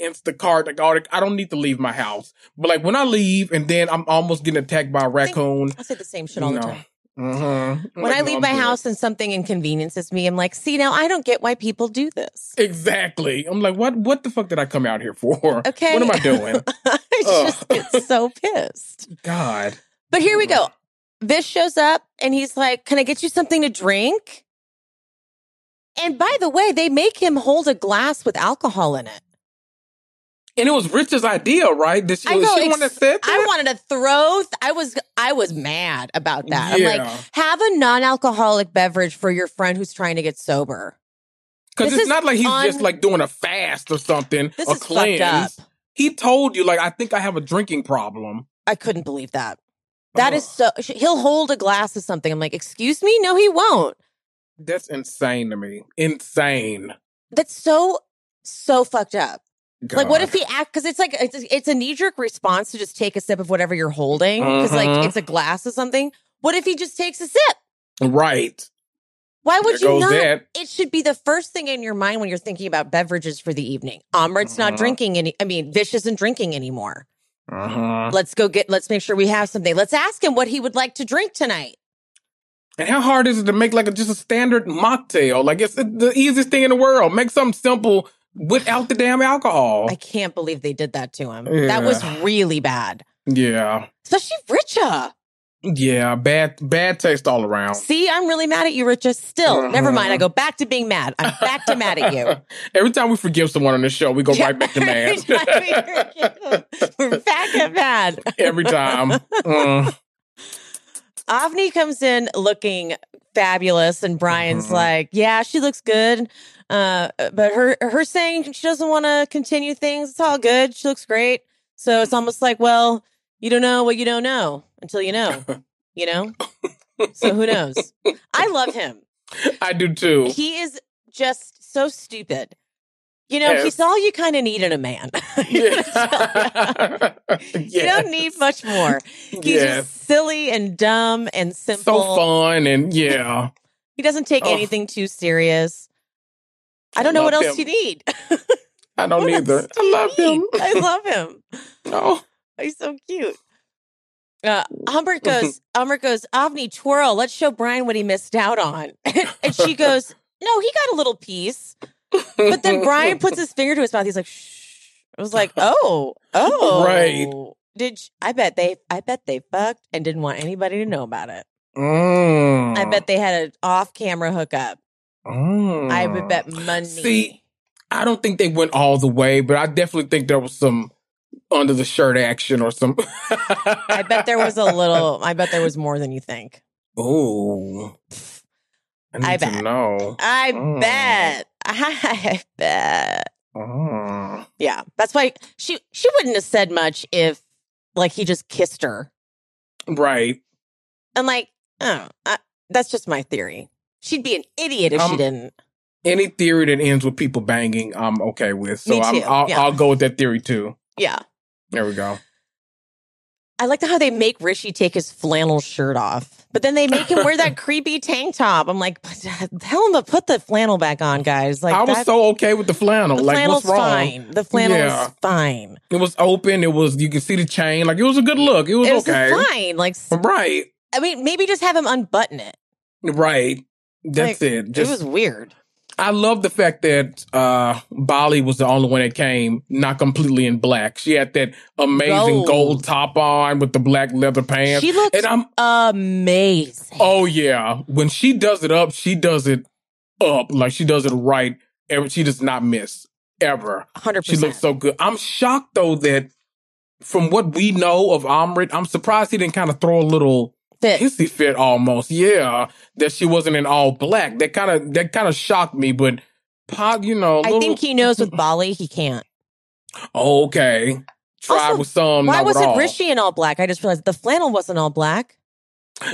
Instacart. 0.00 0.66
Like 0.66 0.80
all. 0.80 0.98
I 1.10 1.20
don't 1.20 1.36
need 1.36 1.50
to 1.50 1.56
leave 1.56 1.78
my 1.78 1.92
house. 1.92 2.34
But 2.58 2.68
like 2.68 2.84
when 2.84 2.96
I 2.96 3.04
leave 3.04 3.52
and 3.52 3.68
then 3.68 3.88
I'm 3.88 4.04
almost 4.06 4.44
getting 4.44 4.62
attacked 4.62 4.92
by 4.92 5.04
a 5.04 5.08
raccoon. 5.08 5.70
I 5.78 5.82
say 5.82 5.94
the 5.94 6.04
same 6.04 6.26
shit 6.26 6.42
all 6.42 6.52
the 6.52 6.60
time. 6.60 6.84
Mhm. 7.18 7.90
When 7.94 8.12
I 8.12 8.20
leave 8.20 8.40
my 8.40 8.54
house 8.54 8.84
and 8.84 8.96
something 8.96 9.32
inconveniences 9.32 10.12
me, 10.12 10.26
I'm 10.26 10.36
like, 10.36 10.54
see, 10.54 10.76
now 10.76 10.92
I 10.92 11.08
don't 11.08 11.24
get 11.24 11.40
why 11.40 11.54
people 11.54 11.88
do 11.88 12.10
this. 12.10 12.54
Exactly. 12.58 13.46
I'm 13.46 13.60
like, 13.62 13.74
what? 13.76 13.96
What 13.96 14.22
the 14.22 14.30
fuck 14.30 14.48
did 14.48 14.58
I 14.58 14.66
come 14.66 14.84
out 14.84 15.00
here 15.00 15.14
for? 15.14 15.62
Okay. 15.66 15.94
What 15.94 16.02
am 16.02 16.10
I 16.10 16.18
doing? 16.18 16.62
I 16.86 16.98
just 17.22 17.68
get 17.68 18.04
so 18.04 18.30
pissed. 18.30 19.08
God. 19.22 19.78
But 20.10 20.20
here 20.20 20.36
we 20.36 20.46
go. 20.46 20.68
Vish 21.22 21.46
shows 21.46 21.78
up 21.78 22.02
and 22.20 22.34
he's 22.34 22.56
like, 22.56 22.84
Can 22.84 22.98
I 22.98 23.02
get 23.02 23.22
you 23.22 23.30
something 23.30 23.62
to 23.62 23.70
drink? 23.70 24.44
And 25.98 26.18
by 26.18 26.36
the 26.40 26.50
way, 26.50 26.72
they 26.72 26.90
make 26.90 27.16
him 27.16 27.36
hold 27.36 27.66
a 27.66 27.74
glass 27.74 28.26
with 28.26 28.36
alcohol 28.36 28.96
in 28.96 29.06
it. 29.06 29.20
And 30.58 30.68
it 30.68 30.72
was 30.72 30.90
Rich's 30.90 31.22
idea, 31.24 31.68
right? 31.70 32.04
Did 32.06 32.18
she, 32.18 32.28
I 32.28 32.34
go, 32.40 32.54
she 32.56 32.64
the 32.64 32.70
one 32.70 32.80
that 32.80 33.02
ex- 33.02 33.28
I 33.28 33.44
wanted 33.46 33.66
to 33.70 33.76
throw. 33.88 34.38
th- 34.42 34.52
I 34.62 34.72
was 34.72 34.94
I 35.16 35.32
was 35.32 35.52
mad 35.52 36.10
about 36.14 36.46
that. 36.48 36.74
I'm 36.74 36.80
Yeah. 36.80 36.88
like, 37.04 37.20
have 37.32 37.60
a 37.60 37.76
non-alcoholic 37.76 38.72
beverage 38.72 39.16
for 39.16 39.30
your 39.30 39.48
friend 39.48 39.76
who's 39.76 39.92
trying 39.92 40.16
to 40.16 40.22
get 40.22 40.38
sober. 40.38 40.98
Because 41.76 41.92
it's 41.92 42.08
not 42.08 42.24
like 42.24 42.38
he's 42.38 42.46
un- 42.46 42.64
just 42.64 42.80
like 42.80 43.02
doing 43.02 43.20
a 43.20 43.28
fast 43.28 43.90
or 43.90 43.98
something, 43.98 44.50
This 44.56 44.66
a 44.66 44.70
is 44.72 44.78
fucked 44.78 44.86
cleanse. 44.86 45.58
up. 45.58 45.66
He 45.92 46.14
told 46.14 46.56
you, 46.56 46.64
like, 46.64 46.78
I 46.78 46.88
think 46.90 47.12
I 47.12 47.20
have 47.20 47.36
a 47.36 47.40
drinking 47.40 47.82
problem. 47.82 48.46
I 48.66 48.76
couldn't 48.76 49.04
believe 49.04 49.32
that. 49.32 49.58
That 50.14 50.32
is 50.32 50.48
so. 50.48 50.70
He'll 50.78 51.18
hold 51.18 51.50
a 51.50 51.56
glass 51.56 51.94
of 51.96 52.02
something. 52.02 52.32
I'm 52.32 52.38
like, 52.40 52.54
excuse 52.54 53.02
me, 53.02 53.18
no, 53.20 53.36
he 53.36 53.50
won't. 53.50 53.98
That's 54.58 54.88
insane 54.88 55.50
to 55.50 55.56
me. 55.58 55.82
Insane. 55.98 56.94
That's 57.30 57.54
so 57.54 57.98
so 58.42 58.84
fucked 58.84 59.14
up. 59.14 59.42
Like, 59.92 60.08
what 60.08 60.22
if 60.22 60.32
he 60.32 60.42
act? 60.50 60.72
Because 60.72 60.84
it's 60.84 60.98
like 60.98 61.14
it's, 61.20 61.34
it's 61.50 61.68
a 61.68 61.74
knee 61.74 61.94
jerk 61.94 62.18
response 62.18 62.70
to 62.72 62.78
just 62.78 62.96
take 62.96 63.16
a 63.16 63.20
sip 63.20 63.38
of 63.40 63.50
whatever 63.50 63.74
you're 63.74 63.90
holding. 63.90 64.42
Because 64.42 64.72
like 64.72 65.04
it's 65.06 65.16
a 65.16 65.22
glass 65.22 65.66
of 65.66 65.74
something. 65.74 66.12
What 66.40 66.54
if 66.54 66.64
he 66.64 66.76
just 66.76 66.96
takes 66.96 67.20
a 67.20 67.26
sip? 67.28 67.56
Right. 68.02 68.68
Why 69.42 69.60
would 69.60 69.78
There 69.80 69.92
you 69.92 70.00
not? 70.00 70.10
that. 70.10 70.46
It 70.58 70.68
should 70.68 70.90
be 70.90 71.02
the 71.02 71.14
first 71.14 71.52
thing 71.52 71.68
in 71.68 71.82
your 71.82 71.94
mind 71.94 72.20
when 72.20 72.28
you're 72.28 72.36
thinking 72.38 72.66
about 72.66 72.90
beverages 72.90 73.38
for 73.38 73.54
the 73.54 73.62
evening. 73.72 74.00
Amrit's 74.12 74.58
not 74.58 74.72
Mhm. 74.72 74.76
drinking 74.78 75.18
any. 75.18 75.34
I 75.40 75.44
mean, 75.44 75.72
Vish 75.72 75.94
isn't 75.94 76.16
drinking 76.18 76.54
anymore. 76.56 77.06
Uh-huh. 77.50 78.10
Let's 78.12 78.34
go 78.34 78.48
get. 78.48 78.68
Let's 78.68 78.90
make 78.90 79.02
sure 79.02 79.14
we 79.14 79.28
have 79.28 79.48
something. 79.48 79.76
Let's 79.76 79.92
ask 79.92 80.22
him 80.24 80.34
what 80.34 80.48
he 80.48 80.58
would 80.58 80.74
like 80.74 80.96
to 80.96 81.04
drink 81.04 81.32
tonight. 81.32 81.76
And 82.78 82.88
how 82.88 83.00
hard 83.00 83.26
is 83.26 83.38
it 83.38 83.44
to 83.46 83.52
make 83.52 83.72
like 83.72 83.86
a, 83.86 83.92
just 83.92 84.10
a 84.10 84.14
standard 84.14 84.66
mocktail? 84.66 85.44
Like 85.44 85.60
it's 85.60 85.74
the 85.74 86.12
easiest 86.16 86.50
thing 86.50 86.64
in 86.64 86.70
the 86.70 86.76
world. 86.76 87.14
Make 87.14 87.30
something 87.30 87.52
simple 87.58 88.08
without 88.36 88.88
the 88.88 88.94
damn 88.94 89.22
alcohol. 89.22 89.86
I 89.90 89.94
can't 89.96 90.34
believe 90.34 90.62
they 90.62 90.72
did 90.72 90.92
that 90.92 91.12
to 91.14 91.32
him. 91.32 91.44
That 91.44 91.82
was 91.82 92.04
really 92.22 92.60
bad. 92.60 93.04
yeah. 93.26 93.86
Especially 94.04 94.36
Richa. 94.48 95.12
Yeah. 95.62 96.14
Bad, 96.14 96.58
bad 96.60 97.00
taste 97.00 97.26
all 97.26 97.42
around. 97.44 97.74
See, 97.74 98.08
I'm 98.08 98.26
really 98.28 98.46
mad 98.46 98.66
at 98.66 98.72
you, 98.74 98.84
Richa. 98.84 99.16
Still, 99.16 99.68
never 99.70 99.90
mind. 99.90 100.08
I 100.12 100.16
Uh-huh. 100.16 100.18
go 100.18 100.28
back 100.28 100.58
to 100.58 100.66
being 100.66 100.86
mad. 100.86 101.14
I'm 101.18 101.32
back 101.40 101.64
to 101.66 101.74
mad 101.74 101.98
at 101.98 102.12
you. 102.14 102.36
Every 102.74 102.90
time 102.92 103.10
we 103.10 103.16
forgive 103.16 103.50
someone 103.50 103.74
on 103.74 103.80
this 103.82 103.92
show, 103.92 104.12
we 104.12 104.22
go 104.22 104.32
right 104.34 104.56
back 104.56 104.72
to 104.74 104.80
Every 104.86 105.16
mad. 105.16 105.26
time 105.26 106.62
we 106.98 106.98
We're 107.10 107.18
back 107.20 107.54
at 107.56 107.72
mad. 107.72 108.20
Every 108.38 108.64
time. 108.64 109.12
Uh, 109.44 109.90
Avni 111.28 111.72
comes 111.72 112.02
in 112.02 112.28
looking 112.36 112.94
fabulous, 113.34 114.02
and 114.04 114.18
Brian's 114.18 114.68
Mhm. 114.68 114.72
like, 114.72 115.08
"Yeah, 115.12 115.42
she 115.42 115.58
looks 115.60 115.80
good." 115.80 116.30
Uh, 116.68 117.08
but 117.32 117.52
her 117.54 117.76
her 117.80 118.04
saying 118.04 118.52
she 118.52 118.66
doesn't 118.66 118.88
want 118.88 119.04
to 119.04 119.26
continue 119.30 119.74
things. 119.74 120.10
It's 120.10 120.20
all 120.20 120.38
good. 120.38 120.74
She 120.74 120.88
looks 120.88 121.06
great. 121.06 121.42
So 121.76 122.02
it's 122.02 122.12
almost 122.12 122.42
like, 122.42 122.58
well, 122.58 123.04
you 123.38 123.50
don't 123.50 123.62
know 123.62 123.84
what 123.84 123.96
you 123.96 124.04
don't 124.04 124.22
know 124.22 124.64
until 124.82 125.00
you 125.02 125.12
know. 125.12 125.44
You 125.94 126.06
know. 126.06 126.32
So 127.12 127.34
who 127.34 127.46
knows? 127.46 127.92
I 128.34 128.48
love 128.48 128.74
him. 128.74 128.98
I 129.62 129.72
do 129.72 129.92
too. 129.94 130.24
He 130.30 130.58
is 130.60 130.80
just 131.10 131.72
so 131.72 131.88
stupid. 131.88 132.56
You 133.28 133.40
know, 133.40 133.50
Yes. 133.52 133.64
he's 133.64 133.80
all 133.80 133.98
you 134.04 134.12
kind 134.12 134.36
of 134.36 134.44
need 134.44 134.62
in 134.62 134.72
a 134.72 134.78
man. 134.78 135.10
Yeah. 135.48 135.82
You 137.58 137.82
don't 137.82 138.10
need 138.10 138.38
much 138.38 138.64
more. 138.64 139.00
He's 139.30 139.44
Yes. 139.44 139.76
just 139.86 140.06
silly 140.06 140.50
and 140.50 140.76
dumb 140.76 141.28
and 141.34 141.54
simple. 141.54 142.02
So 142.02 142.16
fun 142.16 142.66
and 142.66 142.92
yeah. 142.94 143.50
He 143.96 144.02
doesn't 144.02 144.26
take 144.26 144.44
Oh. 144.46 144.52
anything 144.52 144.86
too 144.86 145.06
serious. 145.06 145.88
I 146.96 147.02
don't 147.02 147.14
know 147.14 147.22
what 147.24 147.34
else 147.34 147.46
him. 147.46 147.54
you 147.58 147.64
need. 147.66 148.04
I 148.98 149.06
don't 149.06 149.28
either. 149.28 149.66
I 149.76 149.82
you 149.82 149.92
love 149.92 150.16
him. 150.16 150.44
I 150.54 150.72
love 150.72 151.06
him. 151.06 151.42
Oh. 151.86 152.24
He's 152.60 152.78
so 152.78 152.96
cute. 153.06 153.36
Uh, 154.42 154.64
Humbert 154.88 155.22
goes, 155.22 155.60
Humbert 155.76 156.00
goes, 156.02 156.24
Avni, 156.32 156.72
twirl. 156.74 157.14
Let's 157.14 157.32
show 157.32 157.50
Brian 157.50 157.84
what 157.86 157.96
he 157.96 158.02
missed 158.02 158.34
out 158.34 158.58
on. 158.58 158.92
and 159.04 159.54
she 159.54 159.74
goes, 159.74 160.14
No, 160.42 160.60
he 160.60 160.70
got 160.72 160.94
a 160.94 160.96
little 160.96 161.16
piece. 161.16 161.76
But 162.36 162.62
then 162.62 162.82
Brian 162.82 163.18
puts 163.18 163.38
his 163.38 163.52
finger 163.52 163.74
to 163.74 163.80
his 163.82 163.92
mouth. 163.92 164.06
He's 164.06 164.16
like, 164.16 164.26
Shh. 164.26 164.88
I 165.18 165.22
was 165.22 165.34
like, 165.34 165.52
Oh, 165.56 166.14
oh, 166.32 166.84
Right. 166.84 167.26
Did 167.76 167.98
sh- 167.98 168.08
I 168.22 168.32
bet 168.32 168.56
they? 168.56 168.76
I 168.88 169.00
bet 169.00 169.26
they 169.26 169.40
fucked 169.52 169.86
and 169.92 170.02
didn't 170.02 170.22
want 170.22 170.38
anybody 170.42 170.78
to 170.78 170.86
know 170.86 171.02
about 171.02 171.28
it. 171.28 171.44
Mm. 171.76 172.78
I 172.78 172.86
bet 172.86 173.06
they 173.06 173.18
had 173.18 173.44
an 173.44 173.52
off-camera 173.62 174.32
hookup. 174.32 174.78
Mm. 175.26 175.90
I 175.90 176.06
would 176.06 176.28
bet 176.28 176.50
money. 176.50 176.86
See, 176.86 177.42
I 177.90 178.04
don't 178.04 178.22
think 178.22 178.38
they 178.38 178.48
went 178.48 178.72
all 178.72 178.98
the 178.98 179.08
way, 179.08 179.40
but 179.40 179.56
I 179.56 179.66
definitely 179.66 180.08
think 180.08 180.28
there 180.28 180.38
was 180.38 180.52
some 180.52 180.90
under 181.50 181.72
the 181.74 181.84
shirt 181.84 182.16
action 182.16 182.60
or 182.62 182.70
some. 182.70 182.96
I 183.30 184.04
bet 184.08 184.26
there 184.26 184.38
was 184.38 184.56
a 184.56 184.64
little. 184.72 185.20
I 185.22 185.32
bet 185.34 185.50
there 185.50 185.62
was 185.62 185.76
more 185.76 185.98
than 185.98 186.12
you 186.12 186.20
think. 186.20 186.62
Oh. 186.96 187.96
I, 189.14 189.34
I 189.34 189.36
bet. 189.36 189.62
know. 189.64 190.16
I 190.18 190.52
Mm. 190.52 190.80
bet. 190.80 191.48
I 191.64 192.42
bet. 192.56 193.32
Mm. 193.56 194.46
Yeah, 194.58 194.82
that's 194.96 195.14
why 195.14 195.32
she 195.56 195.78
she 195.92 196.08
wouldn't 196.16 196.34
have 196.34 196.44
said 196.44 196.70
much 196.70 197.06
if 197.12 197.40
like 197.94 198.12
he 198.12 198.24
just 198.24 198.48
kissed 198.48 198.82
her. 198.82 199.10
Right. 199.88 200.42
And 201.14 201.26
like, 201.26 201.48
oh, 201.80 202.08
I, 202.26 202.38
that's 202.68 202.90
just 202.90 203.08
my 203.08 203.22
theory. 203.22 203.68
She'd 204.00 204.22
be 204.22 204.36
an 204.36 204.42
idiot 204.56 204.92
if 204.92 205.00
she 205.02 205.10
Um, 205.10 205.16
didn't. 205.16 205.54
Any 206.04 206.28
theory 206.28 206.66
that 206.66 206.80
ends 206.80 207.04
with 207.04 207.16
people 207.16 207.42
banging, 207.42 207.96
I'm 207.96 208.20
okay 208.22 208.52
with. 208.52 208.78
So 208.80 208.92
Me 208.92 209.00
I'm, 209.00 209.22
I'll, 209.24 209.48
yeah. 209.48 209.60
I'll 209.60 209.72
go 209.72 209.88
with 209.88 209.98
that 210.00 210.16
theory 210.18 210.40
too. 210.40 210.76
Yeah, 210.98 211.18
There 211.70 211.84
we 211.84 211.94
go. 211.94 212.18
I 213.58 213.64
like 213.66 213.80
how 213.80 213.96
they 213.98 214.10
make 214.10 214.36
Rishi 214.40 214.70
take 214.70 214.92
his 214.92 215.10
flannel 215.10 215.60
shirt 215.60 215.96
off, 215.96 216.46
but 216.52 216.60
then 216.60 216.74
they 216.74 216.86
make 216.86 217.06
him 217.10 217.24
wear 217.24 217.38
that 217.38 217.56
creepy 217.56 217.98
tank 218.00 218.34
top. 218.36 218.68
I'm 218.68 218.78
like, 218.78 219.00
tell 219.02 219.86
him 219.86 219.92
to 219.94 220.02
put 220.02 220.26
the 220.26 220.38
flannel 220.38 220.76
back 220.76 221.00
on, 221.00 221.22
guys. 221.22 221.62
Like 221.62 221.74
I 221.74 221.80
was 221.84 221.96
that- 221.96 222.06
so 222.06 222.26
okay 222.32 222.52
with 222.52 222.66
the 222.66 222.74
flannel. 222.74 223.16
the 223.16 223.22
like, 223.22 223.36
flannel's 223.36 223.64
what's 223.64 223.78
wrong? 223.78 223.78
fine. 223.90 224.30
The 224.30 224.44
flannel 224.44 224.76
Yeah. 224.76 225.06
is 225.06 225.12
fine. 225.22 225.78
It 225.90 225.96
was 225.96 226.14
open. 226.18 226.62
It 226.64 226.72
was 226.74 227.00
you 227.00 227.08
can 227.08 227.22
see 227.22 227.36
the 227.36 227.46
chain. 227.46 227.86
Like 227.86 227.96
it 227.98 228.02
was 228.02 228.18
a 228.18 228.22
good 228.22 228.38
look. 228.38 228.68
It 228.68 228.74
was, 228.74 228.88
It 228.88 228.94
was 228.94 229.08
okay. 229.08 229.30
fine. 229.30 229.76
Like, 229.78 229.96
Right. 230.10 230.66
I 230.94 231.00
mean, 231.00 231.24
maybe 231.24 231.46
just 231.46 231.62
have 231.62 231.74
him 231.76 231.86
unbutton 231.86 232.40
it. 232.40 232.56
Right. 233.02 233.64
That's 234.06 234.40
Like, 234.40 234.50
it. 234.50 234.72
Just 234.72 234.90
it 234.90 234.92
was 234.92 235.04
weird. 235.04 235.54
I 235.98 236.10
love 236.10 236.42
the 236.42 236.50
fact 236.50 236.82
that 236.82 237.24
uh 237.32 237.80
Bali 237.90 238.42
was 238.42 238.58
the 238.58 238.66
only 238.66 238.88
one 238.88 239.00
that 239.00 239.14
came 239.14 239.62
not 239.70 239.98
completely 239.98 240.44
in 240.46 240.58
black. 240.58 240.98
She 240.98 241.12
had 241.12 241.32
that 241.34 241.54
amazing 241.78 242.44
Gold. 242.44 242.46
gold, 242.46 242.84
top 242.84 243.16
on 243.16 243.60
with 243.60 243.72
the 243.72 243.78
black 243.78 244.12
leather 244.12 244.42
pants. 244.42 244.84
She 244.84 244.92
looks 244.92 245.16
and 245.16 245.24
I'm 245.26 245.46
amazing. 245.56 246.98
oh 247.00 247.24
yeah. 247.24 247.78
When 247.86 248.08
she 248.08 248.32
does 248.34 248.62
it 248.62 248.70
up, 248.70 248.92
she 248.92 249.14
does 249.14 249.46
it 249.46 249.66
up. 250.20 250.52
Like 250.52 250.72
she 250.72 250.84
does 250.84 251.06
it 251.06 251.12
right. 251.12 251.56
Ever 251.88 252.10
she 252.10 252.22
does 252.22 252.42
not 252.42 252.62
miss. 252.64 253.06
Ever. 253.40 253.86
100%. 253.96 254.24
She 254.24 254.36
looks 254.36 254.58
so 254.58 254.74
good. 254.74 254.96
I'm 254.98 255.16
shocked 255.16 255.74
though 255.74 255.94
that 255.96 256.30
from 257.00 257.30
what 257.30 257.54
we 257.54 257.72
know 257.72 258.12
of 258.12 258.24
Amrit, 258.24 258.70
I'm 258.72 258.86
surprised 258.86 259.30
he 259.30 259.36
didn't 259.38 259.54
kind 259.54 259.70
of 259.70 259.80
throw 259.80 260.00
a 260.00 260.02
little 260.02 260.55
fit. 260.80 261.00
hissy 261.00 261.28
fit 261.28 261.56
almost. 261.56 262.10
Yeah, 262.10 262.68
that 262.96 263.12
she 263.12 263.26
wasn't 263.26 263.56
in 263.56 263.66
all 263.66 263.92
black. 263.92 264.38
That 264.38 264.52
kind 264.52 264.70
of 264.70 264.94
that 264.94 265.12
kind 265.12 265.28
of 265.28 265.34
shocked 265.34 265.74
me. 265.74 265.92
But 265.92 266.20
pop, 266.68 267.04
you 267.04 267.14
know, 267.14 267.42
I 267.44 267.58
think 267.58 267.78
he 267.78 267.94
knows 267.94 268.18
with 268.18 268.30
Bali 268.36 268.72
he 268.72 268.88
can't. 268.88 269.24
Okay. 270.14 271.00
Try 271.40 271.66
Also, 271.66 271.78
with 271.78 271.88
some. 271.88 272.26
Why 272.26 272.42
wasn't 272.42 272.66
all. 272.66 272.76
Rishi 272.76 273.10
in 273.10 273.18
all 273.18 273.32
black? 273.32 273.60
I 273.60 273.66
just 273.66 273.82
realized 273.82 274.04
the 274.04 274.12
flannel 274.12 274.50
wasn't 274.50 274.78
all 274.78 274.90
black. 274.90 275.38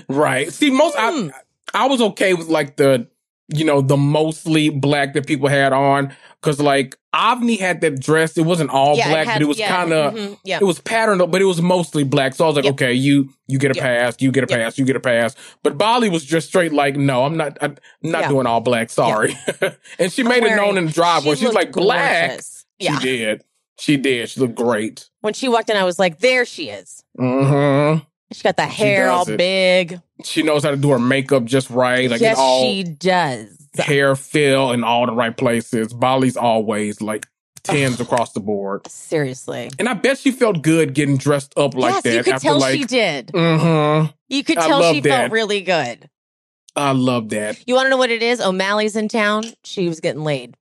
Right. 0.09 0.53
See, 0.53 0.71
most 0.71 0.97
Hmm. 0.99 1.29
I 1.75 1.85
I 1.85 1.87
was 1.87 2.01
okay 2.01 2.35
with 2.35 2.49
like 2.49 2.77
the 2.77 3.09
you 3.53 3.65
know 3.65 3.81
the 3.81 3.97
mostly 3.97 4.69
black 4.71 5.13
that 5.15 5.27
people 5.27 5.49
had 5.49 5.73
on 5.73 6.15
because 6.41 6.61
like 6.61 6.97
Avni 7.15 7.59
had 7.59 7.81
that 7.83 8.01
dress. 8.01 8.37
It 8.39 8.43
wasn't 8.47 8.71
all 8.71 8.97
yeah, 8.97 9.09
black, 9.11 9.27
had- 9.27 9.35
but 9.37 9.43
it 9.43 9.47
was 9.49 9.59
yeah, 9.59 9.69
kind 9.69 9.93
of. 9.93 10.15
mhm, 10.15 10.39
yeah. 10.45 10.59
It 10.61 10.65
was 10.65 10.81
patterned, 10.81 11.31
but 11.31 11.41
it 11.43 11.45
was 11.45 11.61
mostly 11.61 12.05
black. 12.05 12.35
So 12.35 12.45
I 12.45 12.47
was 12.49 12.57
like, 12.57 12.65
Yep. 12.65 12.75
okay, 12.75 12.93
you 12.95 13.29
you 13.47 13.59
get 13.59 13.71
a 13.71 13.75
Yep. 13.75 13.85
pass, 13.85 14.17
you 14.21 14.33
get 14.33 14.45
a 14.45 14.47
Yep. 14.51 14.59
pass, 14.59 14.79
you 14.79 14.85
get 14.85 14.97
a 14.97 15.01
pass. 15.01 15.35
But 15.63 15.77
Bali 15.79 16.09
was 16.09 16.25
just 16.25 16.49
straight 16.49 16.73
like, 16.73 16.97
no, 16.97 17.25
I'm 17.25 17.37
not, 17.37 17.59
I'm 17.61 17.77
not 18.03 18.29
doing 18.29 18.47
all 18.47 18.61
black. 18.61 18.89
Sorry. 18.91 19.37
and 19.99 20.11
she 20.13 20.23
made 20.23 20.43
it 20.43 20.57
known 20.57 20.79
in 20.79 20.87
the 20.87 20.93
driveway. 20.93 21.35
she 21.35 21.45
She's 21.47 21.55
like, 21.55 21.73
black. 21.73 22.29
gorgeous. 22.31 22.65
Yeah. 22.79 22.99
She 22.99 23.05
did. 23.05 23.45
She 23.79 23.97
did. 23.97 24.29
She 24.31 24.41
looked 24.41 24.55
great. 24.55 25.09
When 25.21 25.35
she 25.35 25.49
walked 25.49 25.69
in, 25.71 25.77
I 25.77 25.85
was 25.85 25.99
like, 25.99 26.19
there 26.21 26.45
she 26.45 26.71
is. 26.71 27.05
hmm 27.19 27.97
She 28.33 28.43
got 28.43 28.57
the 28.57 28.67
hair 28.67 29.11
all 29.11 29.29
it. 29.29 29.37
big. 29.37 30.01
She 30.25 30.43
knows 30.43 30.63
how 30.65 30.71
to 30.71 30.77
do 30.77 30.91
her 30.91 30.99
makeup 30.99 31.45
just 31.45 31.71
right. 31.71 32.11
Like 32.11 32.21
yes, 32.21 32.37
all 32.39 32.63
she 32.63 32.85
does. 32.85 33.57
hair 33.77 34.15
fill 34.17 34.73
in 34.73 34.85
all 34.85 35.07
the 35.07 35.13
right 35.13 35.37
places. 35.37 35.93
Bali's 35.93 36.37
always 36.37 37.01
like 37.01 37.27
tens 37.63 38.01
across 38.01 38.33
the 38.33 38.41
board. 38.41 38.87
Seriously. 38.89 39.71
And 39.79 39.89
I 39.89 39.95
bet 39.95 40.19
she 40.19 40.31
felt 40.33 40.63
good 40.63 40.95
getting 40.95 41.17
dressed 41.17 41.53
up 41.57 41.75
like 41.75 41.93
yes, 41.95 42.03
that 42.03 42.15
you 42.17 42.23
could 42.25 42.35
after 42.35 42.49
tell 42.49 42.59
like 42.59 42.77
she 42.79 42.85
did. 42.85 43.31
hmm 43.35 44.07
You 44.29 44.45
could 44.45 44.59
tell 44.59 44.93
she 44.93 45.01
that. 45.01 45.09
felt 45.09 45.33
really 45.33 45.61
good. 45.63 46.09
I 46.75 46.93
love 46.93 47.29
that. 47.31 47.63
You 47.67 47.75
want 47.75 47.87
to 47.87 47.91
know 47.91 47.99
what 47.99 48.11
it 48.11 48.23
is? 48.23 48.41
O'Malley's 48.41 48.97
in 48.97 49.09
town. 49.09 49.45
She 49.63 49.89
was 49.89 50.01
getting 50.01 50.25
laid. 50.25 50.57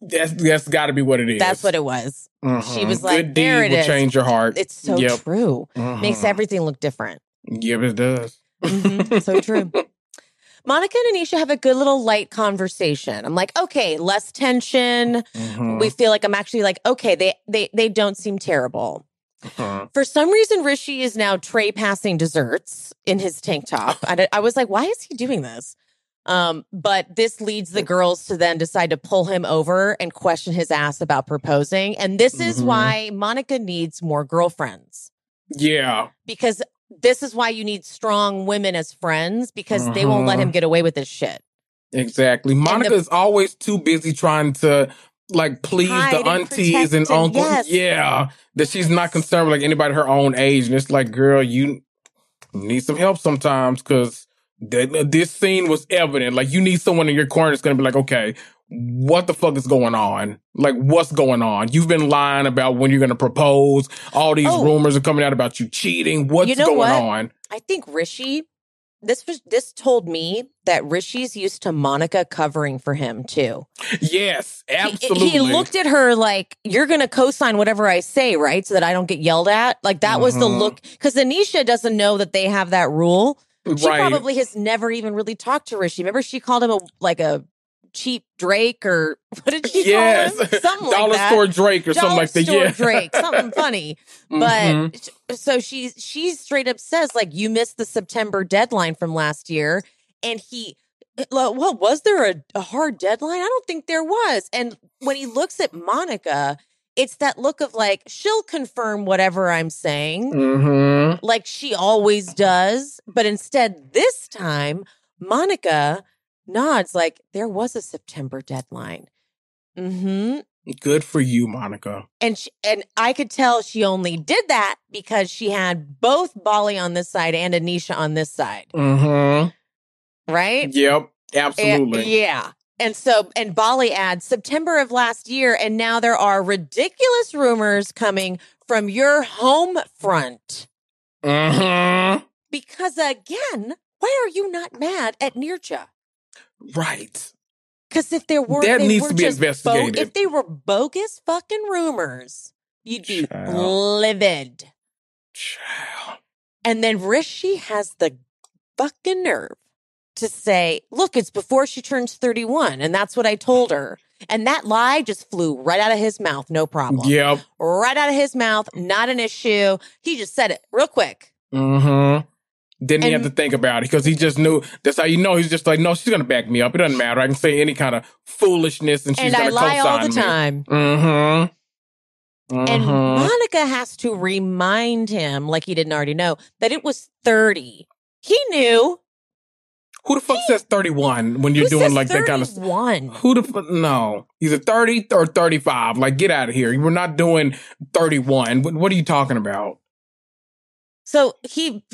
That's 0.00 0.32
that's 0.32 0.68
got 0.68 0.86
to 0.86 0.92
be 0.92 1.02
what 1.02 1.20
it 1.20 1.28
is. 1.28 1.38
That's 1.38 1.62
what 1.62 1.74
it 1.74 1.82
was. 1.84 2.28
Mhm. 2.44 2.74
she 2.74 2.84
was 2.84 3.02
like, 3.02 3.16
"Good 3.26 3.34
"There 3.34 3.62
deed 3.62 3.66
it 3.66 3.70
will 3.74 3.80
is." 3.80 3.86
change 3.86 4.14
your 4.14 4.24
heart." 4.24 4.56
It's 4.56 4.74
so 4.74 4.96
Yep. 4.96 5.20
true. 5.24 5.68
Makes 5.74 6.20
Mhm. 6.20 6.24
everything 6.24 6.60
look 6.62 6.78
different. 6.78 7.20
Yep, 7.50 7.80
it 7.82 7.96
does. 7.96 8.38
Mhm. 8.62 9.22
so 9.22 9.40
true. 9.40 9.72
Monica 10.66 10.96
and 11.06 11.16
Anisha 11.16 11.38
have 11.38 11.50
a 11.50 11.56
good 11.56 11.76
little 11.76 12.02
light 12.04 12.30
conversation. 12.30 13.24
I'm 13.24 13.34
like, 13.34 13.56
okay, 13.58 13.96
less 13.96 14.30
tension. 14.32 15.22
Mhm. 15.34 15.80
We 15.80 15.88
feel 15.90 16.10
like 16.10 16.24
I'm 16.24 16.34
actually 16.34 16.62
like, 16.62 16.78
okay, 16.86 17.14
they 17.14 17.34
they 17.48 17.68
they 17.74 17.88
don't 17.88 18.16
seem 18.16 18.38
terrible. 18.38 19.04
Mhm. 19.44 19.92
For 19.94 20.04
some 20.04 20.30
reason, 20.30 20.64
Rishi 20.64 21.02
is 21.02 21.16
now 21.16 21.36
tray 21.36 21.72
passing 21.72 22.16
desserts 22.16 22.92
in 23.06 23.18
his 23.20 23.40
tank 23.40 23.66
top. 23.66 23.98
I, 24.02 24.28
I 24.32 24.40
was 24.40 24.56
like, 24.56 24.68
why 24.68 24.84
is 24.84 25.02
he 25.02 25.14
doing 25.14 25.42
this? 25.42 25.74
Um, 26.28 26.64
but 26.72 27.16
this 27.16 27.40
leads 27.40 27.70
the 27.70 27.82
girls 27.82 28.26
to 28.26 28.36
then 28.36 28.58
decide 28.58 28.90
to 28.90 28.96
pull 28.96 29.24
him 29.24 29.44
over 29.44 29.96
and 29.98 30.12
question 30.12 30.52
his 30.52 30.70
ass 30.70 31.00
about 31.00 31.26
proposing. 31.26 31.96
And 31.96 32.20
this 32.20 32.38
is 32.38 32.60
Mhm. 32.60 32.64
why 32.66 33.10
Monica 33.12 33.58
needs 33.58 34.02
more 34.02 34.24
girlfriends 34.24 35.10
Yeah, 35.50 36.08
because 36.26 36.62
this 36.90 37.22
is 37.22 37.34
why 37.34 37.48
you 37.48 37.64
need 37.64 37.84
strong 37.84 38.44
women 38.46 38.76
as 38.76 38.92
friends 38.92 39.50
because 39.50 39.90
they 39.94 40.04
won't 40.04 40.26
let 40.26 40.38
Mhm. 40.38 40.42
him 40.42 40.50
get 40.52 40.62
away 40.64 40.82
with 40.82 40.94
this 40.94 41.08
shit. 41.08 41.42
exactly. 41.92 42.54
Monica 42.54 42.90
the- 42.90 42.96
is 42.96 43.08
always 43.08 43.54
too 43.54 43.78
busy 43.78 44.12
trying 44.12 44.52
to 44.52 44.88
like 45.30 45.62
please 45.62 45.88
the 45.88 46.22
aunties 46.26 46.92
and 46.92 47.06
and- 47.06 47.10
uncles. 47.10 47.44
yes. 47.46 47.68
Yeah, 47.70 48.28
that 48.56 48.68
she's 48.68 48.90
not 48.90 49.12
concerned 49.12 49.48
with 49.48 49.58
like 49.58 49.64
anybody 49.64 49.94
her 49.94 50.06
own 50.06 50.34
age, 50.36 50.66
and 50.66 50.74
it's 50.74 50.90
like, 50.90 51.10
girl, 51.10 51.42
you 51.42 51.80
need 52.52 52.80
some 52.84 52.96
help 52.96 53.16
sometimes 53.18 53.82
because 53.82 54.26
That 54.60 55.10
this 55.12 55.30
scene 55.30 55.68
was 55.68 55.86
evident. 55.90 56.34
Like 56.34 56.50
you 56.50 56.60
need 56.60 56.80
someone 56.80 57.08
in 57.08 57.14
your 57.14 57.26
corner 57.26 57.50
that's 57.50 57.62
gonna 57.62 57.76
be 57.76 57.82
like, 57.82 57.96
okay, 57.96 58.34
what 58.70 59.26
the 59.26 59.34
fuck 59.34 59.56
is 59.56 59.66
going 59.66 59.94
on? 59.94 60.38
Like, 60.54 60.74
what's 60.74 61.10
going 61.12 61.40
on? 61.42 61.72
You've 61.72 61.88
been 61.88 62.08
lying 62.10 62.46
about 62.46 62.76
when 62.76 62.90
you're 62.90 62.98
going 63.00 63.08
to 63.08 63.14
propose. 63.14 63.88
All 64.12 64.34
these 64.34 64.46
Oh. 64.50 64.62
rumors 64.62 64.94
are 64.94 65.00
coming 65.00 65.24
out 65.24 65.32
about 65.32 65.58
you 65.58 65.68
cheating. 65.68 66.28
What's 66.28 66.50
You 66.50 66.56
know 66.56 66.66
going 66.66 66.76
what? 66.78 66.90
on? 66.92 67.32
I 67.50 67.60
think 67.60 67.84
Rishi, 67.88 68.42
this 69.00 69.26
was 69.26 69.40
this 69.46 69.72
told 69.72 70.06
me 70.06 70.50
that 70.66 70.84
Rishi's 70.84 71.34
used 71.34 71.62
to 71.62 71.72
Monica 71.72 72.26
covering 72.26 72.78
for 72.78 72.92
him 72.92 73.24
too. 73.24 73.64
Yes, 74.02 74.64
He- 74.68 74.74
absolutely. 74.74 75.28
He, 75.30 75.40
looked 75.40 75.74
at 75.74 75.86
her 75.86 76.14
like, 76.14 76.58
"You're 76.64 76.86
going 76.86 77.00
to 77.00 77.08
co-sign 77.08 77.56
whatever 77.56 77.86
I 77.88 78.00
say, 78.00 78.36
right? 78.36 78.66
So 78.66 78.74
that 78.74 78.82
I 78.82 78.92
don't 78.92 79.06
get 79.06 79.20
yelled 79.20 79.48
at." 79.48 79.78
Like 79.82 80.00
that 80.00 80.20
was 80.20 80.34
the 80.34 80.48
Mhm. 80.48 80.58
look 80.58 80.82
because 80.82 81.14
Anisha 81.14 81.64
doesn't 81.64 81.96
know 81.96 82.18
that 82.18 82.34
they 82.34 82.44
have 82.48 82.68
that 82.70 82.90
rule. 82.90 83.38
She 83.76 83.86
right. 83.88 84.00
probably 84.00 84.36
has 84.36 84.56
never 84.56 84.90
even 84.90 85.14
really 85.14 85.34
talked 85.34 85.68
to 85.68 85.78
Rishi. 85.78 86.02
Remember, 86.02 86.22
she 86.22 86.40
called 86.40 86.62
him 86.62 86.70
a 86.70 86.78
like 87.00 87.20
a 87.20 87.44
cheap 87.92 88.24
Drake 88.38 88.84
or 88.86 89.18
what 89.42 89.46
did 89.50 89.68
she 89.68 89.86
yes, 89.88 90.34
call 90.36 90.46
him? 90.46 90.60
Something 90.60 90.90
dollar 90.90 91.08
like 91.08 91.18
that. 91.18 91.30
store 91.30 91.46
Drake 91.46 91.88
or 91.88 91.94
something 91.94 92.16
like 92.16 92.32
that. 92.32 92.44
store 92.44 92.64
Yeah, 92.64 92.70
Drake, 92.72 93.14
something 93.14 93.50
funny. 93.56 93.96
But 94.30 94.38
Mhm. 94.92 95.10
so 95.32 95.58
she 95.60 95.90
she 95.90 96.34
straight 96.34 96.68
up 96.68 96.78
says 96.80 97.14
like 97.14 97.34
you 97.34 97.50
missed 97.50 97.76
the 97.76 97.84
September 97.84 98.44
deadline 98.44 98.94
from 98.94 99.14
last 99.14 99.50
year, 99.50 99.82
and 100.22 100.40
he. 100.40 100.76
Well, 101.32 101.52
was 101.74 102.02
there 102.02 102.30
a, 102.30 102.34
a 102.54 102.60
hard 102.60 102.96
deadline? 102.96 103.40
I 103.40 103.44
don't 103.46 103.66
think 103.66 103.88
there 103.88 104.04
was. 104.04 104.48
And 104.52 104.78
when 105.00 105.16
he 105.16 105.26
looks 105.26 105.58
at 105.58 105.72
Monica, 105.74 106.58
it's 106.98 107.16
that 107.16 107.38
look 107.38 107.60
of 107.62 107.72
like 107.74 108.02
she'll 108.08 108.42
confirm 108.42 109.04
whatever 109.06 109.50
I'm 109.50 109.70
saying, 109.70 110.32
Mhm. 110.34 111.20
like 111.22 111.46
she 111.46 111.74
always 111.74 112.34
does. 112.34 113.00
But 113.06 113.24
instead, 113.24 113.92
this 113.94 114.28
time, 114.28 114.84
Monica 115.20 116.02
nods 116.46 116.94
like 116.94 117.20
there 117.32 117.48
was 117.48 117.74
a 117.76 117.80
September 117.82 118.42
deadline. 118.42 119.06
Hmm. 119.76 120.40
Good 120.80 121.02
for 121.04 121.20
you, 121.20 121.46
Monica. 121.48 122.06
And 122.20 122.36
she, 122.36 122.50
and 122.62 122.84
I 122.96 123.12
could 123.14 123.30
tell 123.30 123.62
she 123.62 123.84
only 123.84 124.16
did 124.18 124.44
that 124.48 124.76
because 124.90 125.30
she 125.30 125.50
had 125.50 126.00
both 126.00 126.32
Bali 126.34 126.76
on 126.76 126.92
this 126.94 127.08
side 127.08 127.34
and 127.34 127.54
Anisha 127.54 127.96
on 127.96 128.12
this 128.14 128.30
side, 128.30 128.66
hmm 128.74 129.46
right? 130.28 130.68
Yep, 130.74 131.10
And- 131.32 131.42
absolutely. 131.42 132.20
yeah. 132.20 132.52
And 132.80 132.94
so, 132.94 133.28
and 133.34 133.54
Bali 133.54 133.92
adds 133.92 134.24
September 134.24 134.78
of 134.78 134.90
last 134.92 135.28
year, 135.28 135.56
and 135.60 135.76
now 135.76 135.98
there 136.00 136.16
are 136.16 136.42
ridiculous 136.42 137.34
rumors 137.34 137.90
coming 137.92 138.38
from 138.66 138.88
your 138.88 139.22
home 139.22 139.78
front. 139.98 140.68
Mm-hmm. 141.24 142.24
Because 142.50 142.96
again, 142.96 143.74
why 143.98 144.22
are 144.24 144.28
you 144.28 144.50
not 144.50 144.78
mad 144.78 145.16
at 145.20 145.34
Nirja? 145.34 145.88
Right. 146.74 147.32
Because 147.88 148.12
if 148.12 148.26
there 148.26 148.42
were, 148.42 148.62
That 148.64 148.78
they 148.80 148.88
needs 148.88 149.02
were 149.02 149.08
to 149.08 149.14
be 149.14 149.22
just 149.24 149.40
bo- 149.40 149.46
investigated. 149.48 149.98
if 149.98 150.12
they 150.12 150.26
were 150.26 150.42
bogus 150.44 151.20
fucking 151.26 151.62
rumors, 151.68 152.52
you'd 152.84 153.06
be 153.06 153.26
Child. 153.26 153.54
livid. 154.00 154.64
Child. 155.34 156.18
And 156.64 156.84
then 156.84 157.00
Rishi 157.02 157.56
has 157.56 157.94
the 157.98 158.16
fucking 158.76 159.22
nerve 159.22 159.56
to 160.18 160.28
say, 160.28 160.80
look, 160.90 161.16
it's 161.16 161.30
before 161.30 161.66
she 161.66 161.82
turns 161.82 162.14
31. 162.14 162.80
And 162.80 162.94
that's 162.94 163.16
what 163.16 163.26
I 163.26 163.34
told 163.36 163.70
her. 163.70 163.98
And 164.28 164.46
that 164.46 164.64
lie 164.66 165.02
just 165.02 165.30
flew 165.30 165.60
right 165.60 165.80
out 165.80 165.92
of 165.92 165.98
his 165.98 166.20
mouth. 166.20 166.50
No 166.50 166.66
problem. 166.66 167.08
Yep. 167.08 167.40
Right 167.58 167.96
out 167.96 168.08
of 168.08 168.14
his 168.14 168.34
mouth. 168.36 168.68
Not 168.74 169.08
an 169.08 169.20
issue. 169.20 169.78
He 170.02 170.16
just 170.16 170.34
said 170.34 170.50
it 170.50 170.60
real 170.72 170.88
quick. 170.88 171.32
Mm 171.54 171.82
hmm. 172.22 172.26
Didn't 172.84 173.04
he 173.06 173.10
have 173.12 173.24
to 173.24 173.30
think 173.30 173.54
about 173.54 173.82
it 173.82 173.90
because 173.90 174.04
he 174.04 174.14
just 174.14 174.38
knew. 174.38 174.62
That's 174.84 174.98
how 174.98 175.04
you 175.04 175.16
know 175.16 175.34
he's 175.34 175.50
just 175.50 175.66
like, 175.66 175.80
no, 175.80 175.94
she's 175.94 176.12
gonna 176.12 176.22
back 176.22 176.48
me 176.48 176.62
up. 176.62 176.74
It 176.76 176.78
doesn't 176.78 176.96
matter. 176.96 177.20
I 177.20 177.26
can 177.26 177.34
say 177.34 177.60
any 177.60 177.74
kind 177.74 177.96
of 177.96 178.04
foolishness, 178.24 179.04
and 179.04 179.16
she's 179.18 179.26
and 179.32 179.34
I 179.34 179.38
gonna 179.50 179.54
lie 179.54 179.78
all 179.80 179.98
the 180.00 180.08
me. 180.10 180.14
time. 180.14 180.64
Mm-hmm. 180.64 182.56
And 182.56 182.82
Mhm. 182.82 183.16
Monica 183.18 183.66
has 183.66 183.96
to 183.98 184.14
remind 184.14 185.10
him, 185.10 185.48
like 185.48 185.64
he 185.64 185.74
didn't 185.74 185.92
already 185.92 186.14
know, 186.14 186.36
that 186.60 186.70
it 186.72 186.84
was 186.84 187.10
30. 187.24 187.88
He 188.20 188.38
knew. 188.50 189.00
Who 190.04 190.14
the 190.14 190.20
fuck 190.20 190.38
says 190.48 190.62
thirty 190.62 190.90
one 190.90 191.42
when 191.42 191.54
you're 191.54 191.64
Who 191.64 191.70
doing 191.78 191.94
like 191.94 192.08
that 192.08 192.26
kind 192.26 192.42
of? 192.42 192.48
31? 192.48 193.08
Who 193.08 193.34
the 193.34 193.42
fuck? 193.42 193.68
No, 193.70 194.26
either 194.40 194.58
thirty 194.58 195.06
or 195.12 195.26
thirty 195.26 195.58
five. 195.58 195.98
Like, 195.98 196.16
get 196.18 196.30
out 196.30 196.48
of 196.48 196.54
here. 196.54 196.78
We're 196.80 196.90
not 196.90 197.16
doing 197.16 197.54
thirty 197.92 198.18
one. 198.18 198.62
What, 198.62 198.74
what 198.74 198.92
are 198.92 198.94
you 198.94 199.04
talking 199.04 199.36
about? 199.36 199.78
So 201.04 201.32
he 201.42 201.84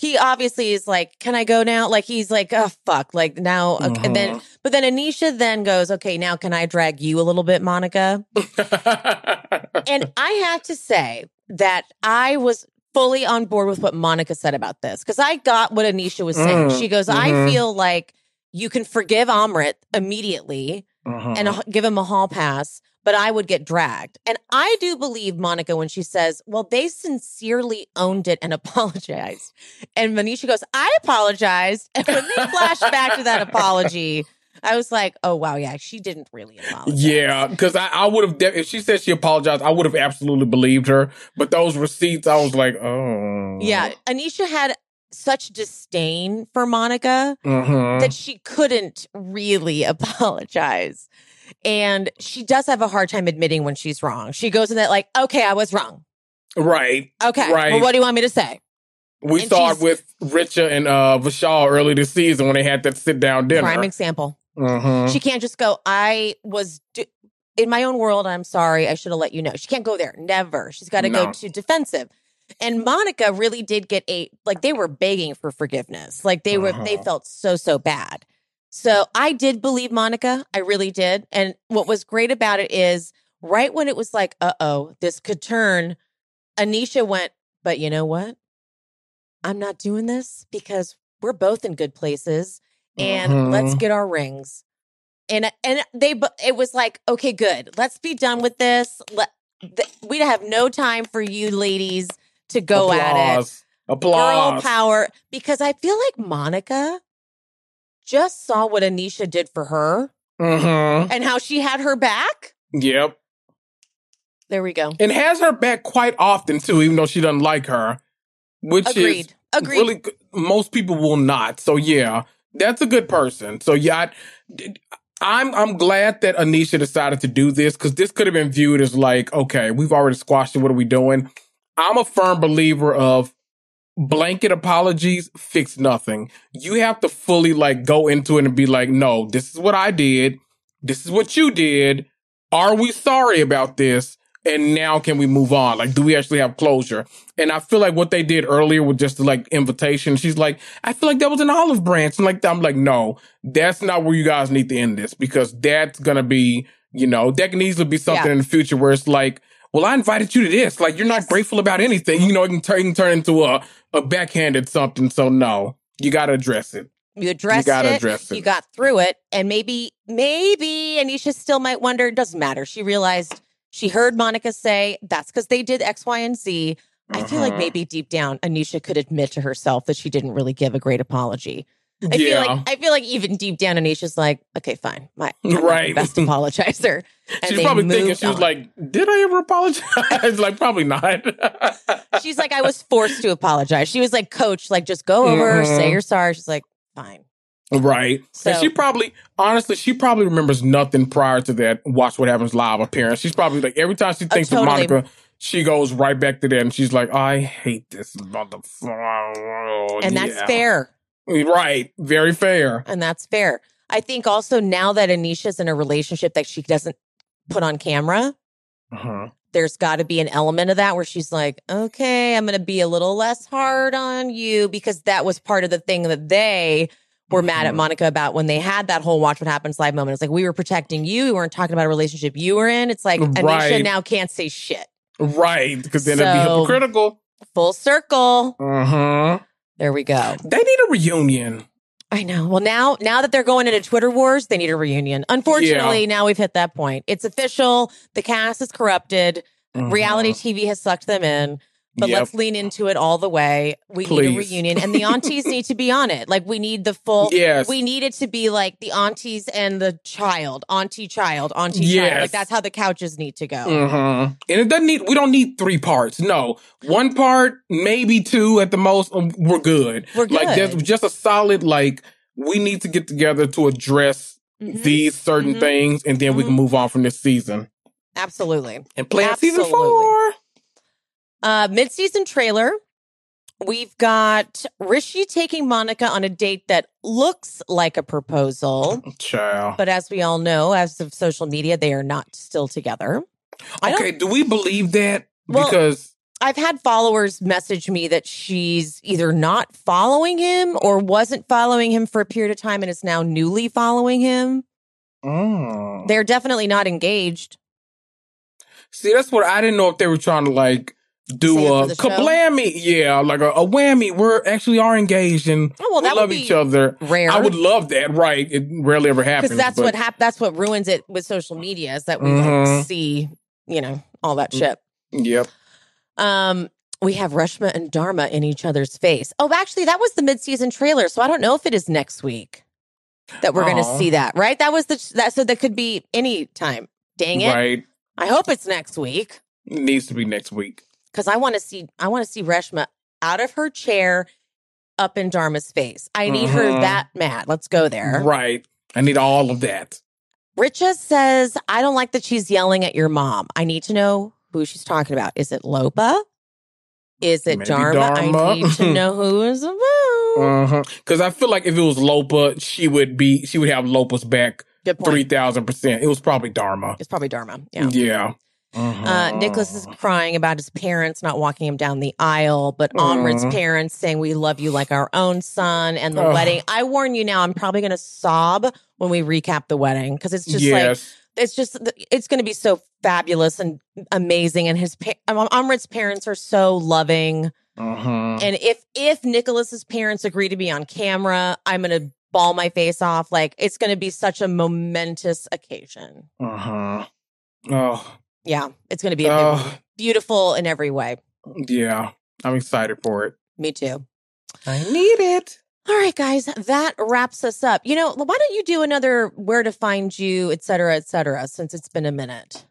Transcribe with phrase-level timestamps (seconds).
[0.00, 3.76] he obviously is like, "Can I go now?" Like he's like, "Oh fuck!" Like now,
[3.76, 4.00] okay.
[4.04, 4.40] and then Uh-huh.
[4.64, 8.24] but then Anisha then goes, "Okay, now can I drag you a little bit, Monica?"
[9.86, 14.54] And I have to say that I was fully on board with what Monica said
[14.54, 16.68] about this because I got what Anisha was saying.
[16.68, 17.50] Mm, She goes, "I mhm.
[17.50, 18.14] feel like
[18.52, 23.66] you can forgive Amrit immediately and give him a hall pass." But I would get
[23.66, 24.16] dragged.
[24.24, 29.52] And I do believe Monica when she says, well, they sincerely owned it and apologized.
[29.94, 31.90] And Anisha goes, I apologized.
[31.94, 34.24] And when they flash back to that apology,
[34.62, 37.02] I was like, oh, wow, yeah, she didn't really apologize.
[37.02, 39.96] Yeah, because I, I would have, de- if she said she apologized, I would have
[39.96, 41.10] absolutely believed her.
[41.36, 43.58] But those receipts, I was like, oh.
[43.60, 43.92] Yeah.
[44.06, 44.74] Anisha had
[45.12, 51.08] such disdain for Monica hmm that she couldn't really apologize.
[51.64, 54.32] And she does have a hard time admitting when she's wrong.
[54.32, 56.04] She goes in that, like, okay, I was wrong.
[56.56, 57.12] Right.
[57.22, 57.52] Okay.
[57.52, 57.72] Right.
[57.72, 58.60] Well, what do you want me to say?
[59.22, 62.82] We And saw it with Richa and uh, Vishal early this season when they had
[62.82, 63.62] that sit down dinner.
[63.62, 64.38] Prime example.
[64.56, 65.12] Mhm.
[65.12, 67.04] She can't just go, I was do-
[67.56, 68.26] in my own world.
[68.26, 68.88] I'm sorry.
[68.88, 69.52] I should have let you know.
[69.56, 70.14] She can't go there.
[70.18, 70.70] Never.
[70.72, 71.26] She's got to No.
[71.26, 72.08] go to defensive.
[72.60, 76.24] And Monica really did get a, like, they were begging for forgiveness.
[76.24, 77.02] Like, they were, they Uh-huh.
[77.04, 78.26] felt so, so bad.
[78.70, 80.44] So I did believe Monica.
[80.52, 81.26] I really did.
[81.32, 85.20] And what was great about it is right when it was like, uh oh, this
[85.20, 85.96] could turn,
[86.58, 87.32] Anisha went,
[87.62, 88.36] but you know what?
[89.42, 92.60] I'm not doing this because we're both in good places
[92.98, 93.52] and Mhm.
[93.52, 94.64] let's get our rings.
[95.28, 96.14] And and they
[96.44, 97.70] it was like, okay, good.
[97.76, 99.00] Let's be done with this.
[99.12, 99.30] Let
[99.60, 102.08] th- we have no time for you ladies
[102.50, 103.62] to go at it.
[103.88, 104.52] Applause.
[104.52, 107.00] Girl power because I feel like Monica
[108.06, 110.44] just saw what Anisha did for her hmm
[111.10, 112.54] and how she had her back.
[112.72, 113.18] Yep.
[114.50, 114.92] There we go.
[115.00, 118.00] And has her back quite often too, even though she doesn't like her.
[118.62, 119.26] Which Agreed.
[119.28, 119.78] is Agreed.
[119.78, 120.02] really
[120.32, 121.60] most people will not.
[121.60, 122.24] So yeah,
[122.54, 123.60] that's a good person.
[123.60, 124.10] So yeah,
[124.60, 124.74] I,
[125.20, 128.80] I'm I'm glad that Anisha decided to do this because this could have been viewed
[128.80, 130.60] as like, okay, we've already squashed it.
[130.60, 131.30] What are we doing?
[131.76, 133.34] I'm a firm believer of
[133.96, 136.30] blanket apologies fix nothing.
[136.52, 139.74] You have to fully like go into it and be like, no, this is what
[139.74, 140.38] I did.
[140.82, 142.06] This is what you did.
[142.52, 144.16] Are we sorry about this?
[144.46, 145.78] And now can we move on?
[145.78, 147.06] Like, do we actually have closure?
[147.38, 150.58] And I feel like what they did earlier with just the like invitation, she's like,
[150.82, 152.18] I feel like that was an olive branch.
[152.18, 155.58] And like, I'm like, no, that's not where you guys need to end this because
[155.58, 158.32] that's going to be, you know, that can easily be something Yeah.
[158.32, 159.40] in the future where it's like,
[159.72, 160.78] well, I invited you to this.
[160.78, 162.22] Like, you're not grateful about anything.
[162.22, 165.10] You know, it can turn, it can turn into a, a backhanded something.
[165.10, 166.90] So no, you got to address it.
[167.16, 168.34] You addressed gotta it, address it.
[168.36, 172.08] You got through it, and maybe, maybe Anisha still might wonder.
[172.08, 172.66] It doesn't matter.
[172.66, 173.40] She realized
[173.74, 176.76] she heard Monica say that's because they did X, Y, and Z.
[177.10, 177.58] I feel like Uh-huh.
[177.58, 181.00] maybe deep down, Anisha could admit to herself that she didn't really give a great
[181.00, 181.66] apology.
[182.02, 182.40] I feel yeah.
[182.44, 185.94] like I feel like even deep down, Anisha's like, okay, fine, my I'm Right.
[185.94, 187.02] best apologizer.
[187.42, 188.42] And She's probably thinking, she was on.
[188.42, 190.38] like, did I ever apologize?
[190.38, 191.24] like, probably not.
[192.22, 193.88] She's like, I was forced to apologize.
[193.88, 195.76] She was like, Coach, like, just go over, Mhm.
[195.76, 196.34] say you're sorry.
[196.34, 196.62] She's like,
[196.94, 197.24] fine.
[197.82, 198.22] Right.
[198.32, 202.54] So- and she probably, honestly, she probably remembers nothing prior to that Watch What Happens
[202.54, 203.20] Live appearance.
[203.20, 204.84] She's probably like, every time she thinks totally.
[204.84, 210.00] of Monica, she goes right back to that and she's like, I hate this motherfucker.
[210.04, 210.46] And that's Yeah.
[210.46, 210.90] fair.
[211.26, 211.92] Right.
[211.98, 212.84] Very fair.
[212.86, 213.60] And that's fair.
[213.90, 216.96] I think also now that Anisha's in a relationship that she doesn't
[217.50, 218.34] put on camera,
[218.92, 219.28] Uh-huh.
[219.52, 222.64] there's got to be an element of that where she's like, okay, I'm going to
[222.64, 226.28] be a little less hard on you because that was part of the thing that
[226.28, 226.88] they
[227.30, 227.76] were mad at Mhm.
[227.78, 230.14] Monica about when they had that whole Watch What Happens live moment.
[230.14, 231.24] It's like, we were protecting you.
[231.26, 232.90] We weren't talking about a relationship you were in.
[232.90, 233.82] It's like, Anisha Right.
[233.84, 234.86] now can't say shit.
[235.18, 235.80] Right.
[235.82, 237.20] Because then it'd be hypocritical.
[237.54, 238.56] Full circle.
[238.60, 239.38] Uh-huh.
[239.78, 240.36] There we go.
[240.44, 241.64] They need a reunion.
[242.12, 242.46] I know.
[242.46, 245.24] Well, now now that they're going into Twitter wars, they need a reunion.
[245.28, 247.04] Unfortunately, now we've hit that point.
[247.08, 247.90] It's official.
[248.14, 249.42] The cast is corrupted.
[249.74, 250.38] Reality Uh-huh.
[250.38, 251.58] TV has sucked them in.
[251.96, 252.18] But Yep.
[252.18, 253.76] let's lean into it all the way.
[253.88, 256.28] We need a reunion, and the aunties need to be on it.
[256.28, 257.28] Like we need the full.
[257.32, 257.68] Yes.
[257.68, 262.20] We need it to be like the aunties and the child, auntie child, auntie child.
[262.22, 263.62] Like that's how the couches need to go.
[263.64, 266.20] hmm And it doesn't need, we don't need three parts.
[266.20, 266.58] No.
[266.84, 269.14] One part, maybe two at the most.
[269.14, 270.06] um, We're good.
[270.16, 270.70] We're Like good.
[270.72, 272.02] there's just a solid, like,
[272.36, 274.82] we need to get together to address Mhm.
[274.82, 275.60] these certain Mhm.
[275.60, 277.68] things and then we can move on from this season
[278.16, 278.80] Absolutely.
[278.96, 280.33] and plan season four.
[281.44, 282.72] Uh, mid-season trailer.
[283.64, 289.74] We've got Rishi taking Monica on a date that looks like a proposal, Child.
[289.76, 293.22] but as we all know, as of social media, they are not still together.
[293.82, 294.10] Okay.
[294.12, 295.28] Do we believe that?
[295.46, 301.46] Well- because, I've had followers message me that she's either not following him or wasn't
[301.46, 304.64] following him for a period of time and is now newly following him.
[305.24, 306.08] Mm.
[306.08, 307.56] They're definitely not engaged.
[308.90, 310.94] see, that's what I didn't know if they were trying to like
[311.28, 312.72] do a kablammy.
[312.74, 313.18] Yeah.
[313.20, 314.14] Like a, a whammy.
[314.14, 316.96] We're actually are engaged and Oh, well, we that love each other.
[317.00, 317.30] Rare.
[317.30, 318.12] I would love that.
[318.12, 318.46] Right.
[318.50, 319.50] It rarely ever happens.
[319.50, 322.28] because that's but- what hap- that's what ruins it with social media is that we
[322.28, 322.76] Mhm.
[322.76, 323.28] like see,
[323.66, 324.58] you know, all that Mm.
[324.58, 324.78] shit.
[325.12, 325.46] Yep.
[326.18, 326.68] Um,
[327.02, 329.32] we have Reshma and Dharma in each other's face.
[329.38, 332.22] Oh, actually, that was the mid-season trailer, so I don't know if it is next
[332.22, 332.62] week
[333.42, 334.36] that we're going to see that.
[334.36, 334.58] Right?
[334.58, 336.88] That was the that so that could be any time.
[337.16, 337.52] Dang it!
[337.54, 337.84] Right.
[338.18, 340.82] I hope it's next week It needs to be next week.
[341.14, 342.86] Because I want to see I want to see Reshma
[343.22, 344.26] out of her chair,
[344.98, 346.08] up in Dharma's face.
[346.14, 346.80] I need her Mhm.
[346.80, 347.46] that mad.
[347.48, 348.20] Let's go there.
[348.24, 348.66] Right.
[348.94, 350.00] I need all of that.
[350.58, 353.46] Richa says, I don't like that she's yelling at your mom.
[353.56, 355.32] I need to know who she's talking about.
[355.34, 356.22] Is it Lopa?
[357.20, 358.00] Is it Maybe Dharma?
[358.00, 358.54] I Dharma.
[358.56, 359.80] need to know who is about.
[360.36, 360.82] Uh-huh.
[361.06, 364.24] Cause I feel like if it was Lopa, she would be, she would have Lopa's
[364.24, 365.28] back Good point.
[365.28, 366.02] 3000%.
[366.02, 366.96] It was probably Dharma.
[366.98, 367.60] It's probably Dharma.
[367.72, 367.88] Yeah.
[367.88, 368.32] Yeah.
[368.76, 373.44] Uh, Nicholas is crying about his parents not walking him down the aisle, but Amrit's
[373.44, 373.50] Aw.
[373.50, 376.34] parents saying, We love you like our own son and the Ugh.
[376.34, 376.62] wedding.
[376.68, 378.66] I warn you now, I'm probably going to sob
[378.98, 380.98] when we recap the wedding because it's just like,
[381.36, 381.76] it's just
[382.10, 383.80] it's going to be so fabulous and
[384.12, 388.38] amazing and his pa- um, Amrit's parents are so loving uh-huh.
[388.40, 392.68] and if if Nicholas's parents agree to be on camera I'm going to bawl my
[392.70, 397.04] face off like it's going to be such a momentous occasion Uh-huh.
[397.70, 399.74] Oh, yeah it's going to be Oh.
[399.96, 401.16] beautiful in every way
[401.68, 402.10] yeah.
[402.42, 403.34] I'm excited for it.
[403.58, 404.04] me too
[404.66, 405.58] I need it.
[405.88, 409.62] all right guys that wraps us up you know why don't you do another where
[409.62, 412.64] to find you et cetera et cetera since it's been a minute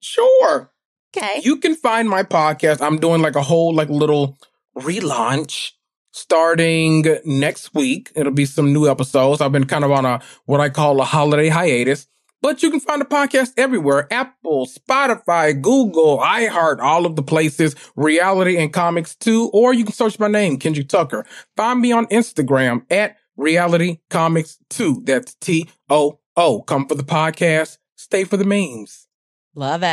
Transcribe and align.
Sure. 0.00 0.70
okay 1.14 1.40
You 1.42 1.58
can 1.58 1.74
find 1.76 2.08
my 2.08 2.22
podcast. 2.24 2.80
I'm 2.82 2.98
doing 2.98 3.22
like 3.22 3.36
a 3.36 3.42
whole 3.42 3.72
like 3.74 3.88
little 3.88 4.36
relaunch 4.76 5.72
starting 6.10 7.04
next 7.24 7.74
week. 7.74 8.10
It'll 8.14 8.32
be 8.32 8.44
some 8.46 8.72
new 8.72 8.88
episodes. 8.90 9.40
I've 9.40 9.52
been 9.52 9.66
kind 9.66 9.84
of 9.84 9.90
on 9.92 10.04
a 10.04 10.20
what 10.46 10.60
I 10.60 10.68
call 10.70 11.00
a 11.00 11.04
holiday 11.04 11.48
hiatus. 11.48 12.06
But 12.42 12.62
you 12.62 12.70
can 12.70 12.80
find 12.80 13.00
the 13.00 13.06
podcast 13.06 13.52
everywhere. 13.56 14.12
Apple, 14.12 14.66
Spotify, 14.66 15.58
Google, 15.60 16.18
iHeart, 16.18 16.80
all 16.80 17.06
of 17.06 17.16
the 17.16 17.22
places, 17.22 17.76
reality 17.96 18.58
and 18.58 18.72
comics 18.72 19.14
too. 19.14 19.48
Or 19.52 19.72
you 19.72 19.84
can 19.84 19.94
search 19.94 20.18
my 20.18 20.28
name, 20.28 20.58
Kendrick 20.58 20.88
Tucker. 20.88 21.24
Find 21.56 21.80
me 21.80 21.92
on 21.92 22.06
Instagram 22.06 22.84
at 22.90 23.16
reality 23.36 24.00
comics 24.10 24.58
two. 24.68 25.02
That's 25.04 25.34
T 25.36 25.70
O 25.88 26.18
O. 26.36 26.62
Come 26.62 26.86
for 26.86 26.96
the 26.96 27.04
podcast. 27.04 27.78
Stay 27.96 28.24
for 28.24 28.36
the 28.36 28.44
memes. 28.44 29.06
love 29.54 29.82
it 29.84 29.86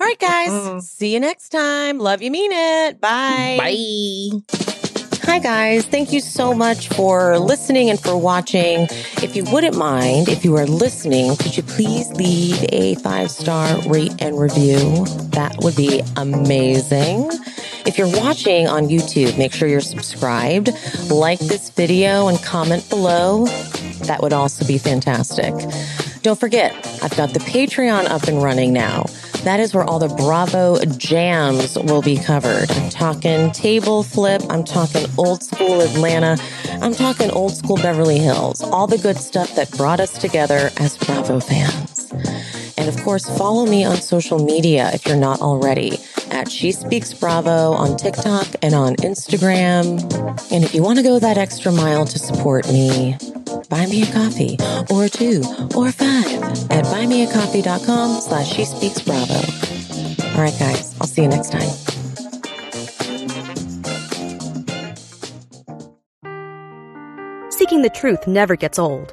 All 0.00 0.06
right, 0.06 0.18
guys. 0.18 0.90
See 0.90 1.14
you 1.14 1.20
next 1.20 1.50
time. 1.50 1.98
Love 1.98 2.22
you, 2.22 2.30
mean 2.30 2.50
it. 2.52 3.00
Bye. 3.00 3.56
Bye. 3.58 4.74
Hi, 5.28 5.40
guys. 5.40 5.84
Thank 5.84 6.10
you 6.10 6.20
so 6.20 6.54
much 6.54 6.88
for 6.88 7.38
listening 7.38 7.90
and 7.90 8.00
for 8.00 8.16
watching. 8.16 8.88
If 9.22 9.36
you 9.36 9.44
wouldn't 9.52 9.76
mind, 9.76 10.30
if 10.30 10.42
you 10.42 10.56
are 10.56 10.64
listening, 10.64 11.36
could 11.36 11.54
you 11.54 11.62
please 11.62 12.08
leave 12.12 12.64
a 12.70 12.94
five 12.94 13.30
star 13.30 13.78
rate 13.82 14.14
and 14.20 14.40
review? 14.40 15.04
That 15.32 15.54
would 15.58 15.76
be 15.76 16.02
amazing. 16.16 17.30
If 17.84 17.98
you're 17.98 18.10
watching 18.10 18.68
on 18.68 18.88
YouTube, 18.88 19.36
make 19.36 19.52
sure 19.52 19.68
you're 19.68 19.82
subscribed, 19.82 20.70
like 21.10 21.40
this 21.40 21.68
video, 21.68 22.28
and 22.28 22.42
comment 22.42 22.88
below. 22.88 23.44
That 24.06 24.22
would 24.22 24.32
also 24.32 24.66
be 24.66 24.78
fantastic. 24.78 25.52
Don't 26.22 26.40
forget, 26.40 26.72
I've 27.02 27.16
got 27.18 27.34
the 27.34 27.40
Patreon 27.40 28.06
up 28.08 28.24
and 28.24 28.42
running 28.42 28.72
now. 28.72 29.04
That 29.48 29.60
is 29.60 29.72
where 29.72 29.82
all 29.82 29.98
the 29.98 30.08
Bravo 30.08 30.78
jams 30.98 31.78
will 31.78 32.02
be 32.02 32.18
covered. 32.18 32.70
I'm 32.70 32.90
talking 32.90 33.50
table 33.52 34.02
flip. 34.02 34.42
I'm 34.50 34.62
talking 34.62 35.06
old 35.16 35.42
school 35.42 35.80
Atlanta. 35.80 36.36
I'm 36.82 36.92
talking 36.92 37.30
old 37.30 37.56
school 37.56 37.76
Beverly 37.76 38.18
Hills. 38.18 38.62
All 38.62 38.86
the 38.86 38.98
good 38.98 39.16
stuff 39.16 39.54
that 39.54 39.70
brought 39.70 40.00
us 40.00 40.18
together 40.18 40.70
as 40.76 40.98
Bravo 40.98 41.40
fans. 41.40 42.12
And 42.78 42.88
of 42.88 42.96
course, 43.02 43.28
follow 43.36 43.66
me 43.66 43.84
on 43.84 43.96
social 43.96 44.38
media 44.38 44.90
if 44.94 45.04
you're 45.04 45.16
not 45.16 45.40
already 45.40 45.98
at 46.30 46.48
She 46.48 46.70
Speaks 46.70 47.12
Bravo 47.12 47.72
on 47.72 47.96
TikTok 47.96 48.46
and 48.62 48.72
on 48.72 48.94
Instagram. 48.96 50.00
And 50.52 50.62
if 50.62 50.74
you 50.76 50.82
want 50.84 50.98
to 50.98 51.02
go 51.02 51.18
that 51.18 51.36
extra 51.36 51.72
mile 51.72 52.06
to 52.06 52.18
support 52.20 52.68
me, 52.68 53.16
buy 53.68 53.86
me 53.86 54.04
a 54.04 54.12
coffee 54.12 54.56
or 54.90 55.08
two 55.08 55.42
or 55.74 55.90
five 55.90 56.40
at 56.70 56.84
buymeacoffee.com 56.84 58.20
slash 58.20 58.52
she 58.52 58.64
speaks 58.64 59.02
bravo. 59.02 59.34
All 60.36 60.44
right, 60.44 60.56
guys, 60.56 60.94
I'll 61.00 61.08
see 61.08 61.22
you 61.22 61.28
next 61.28 61.50
time. 61.50 61.68
Seeking 67.50 67.82
the 67.82 67.90
truth 67.92 68.28
never 68.28 68.54
gets 68.54 68.78
old. 68.78 69.12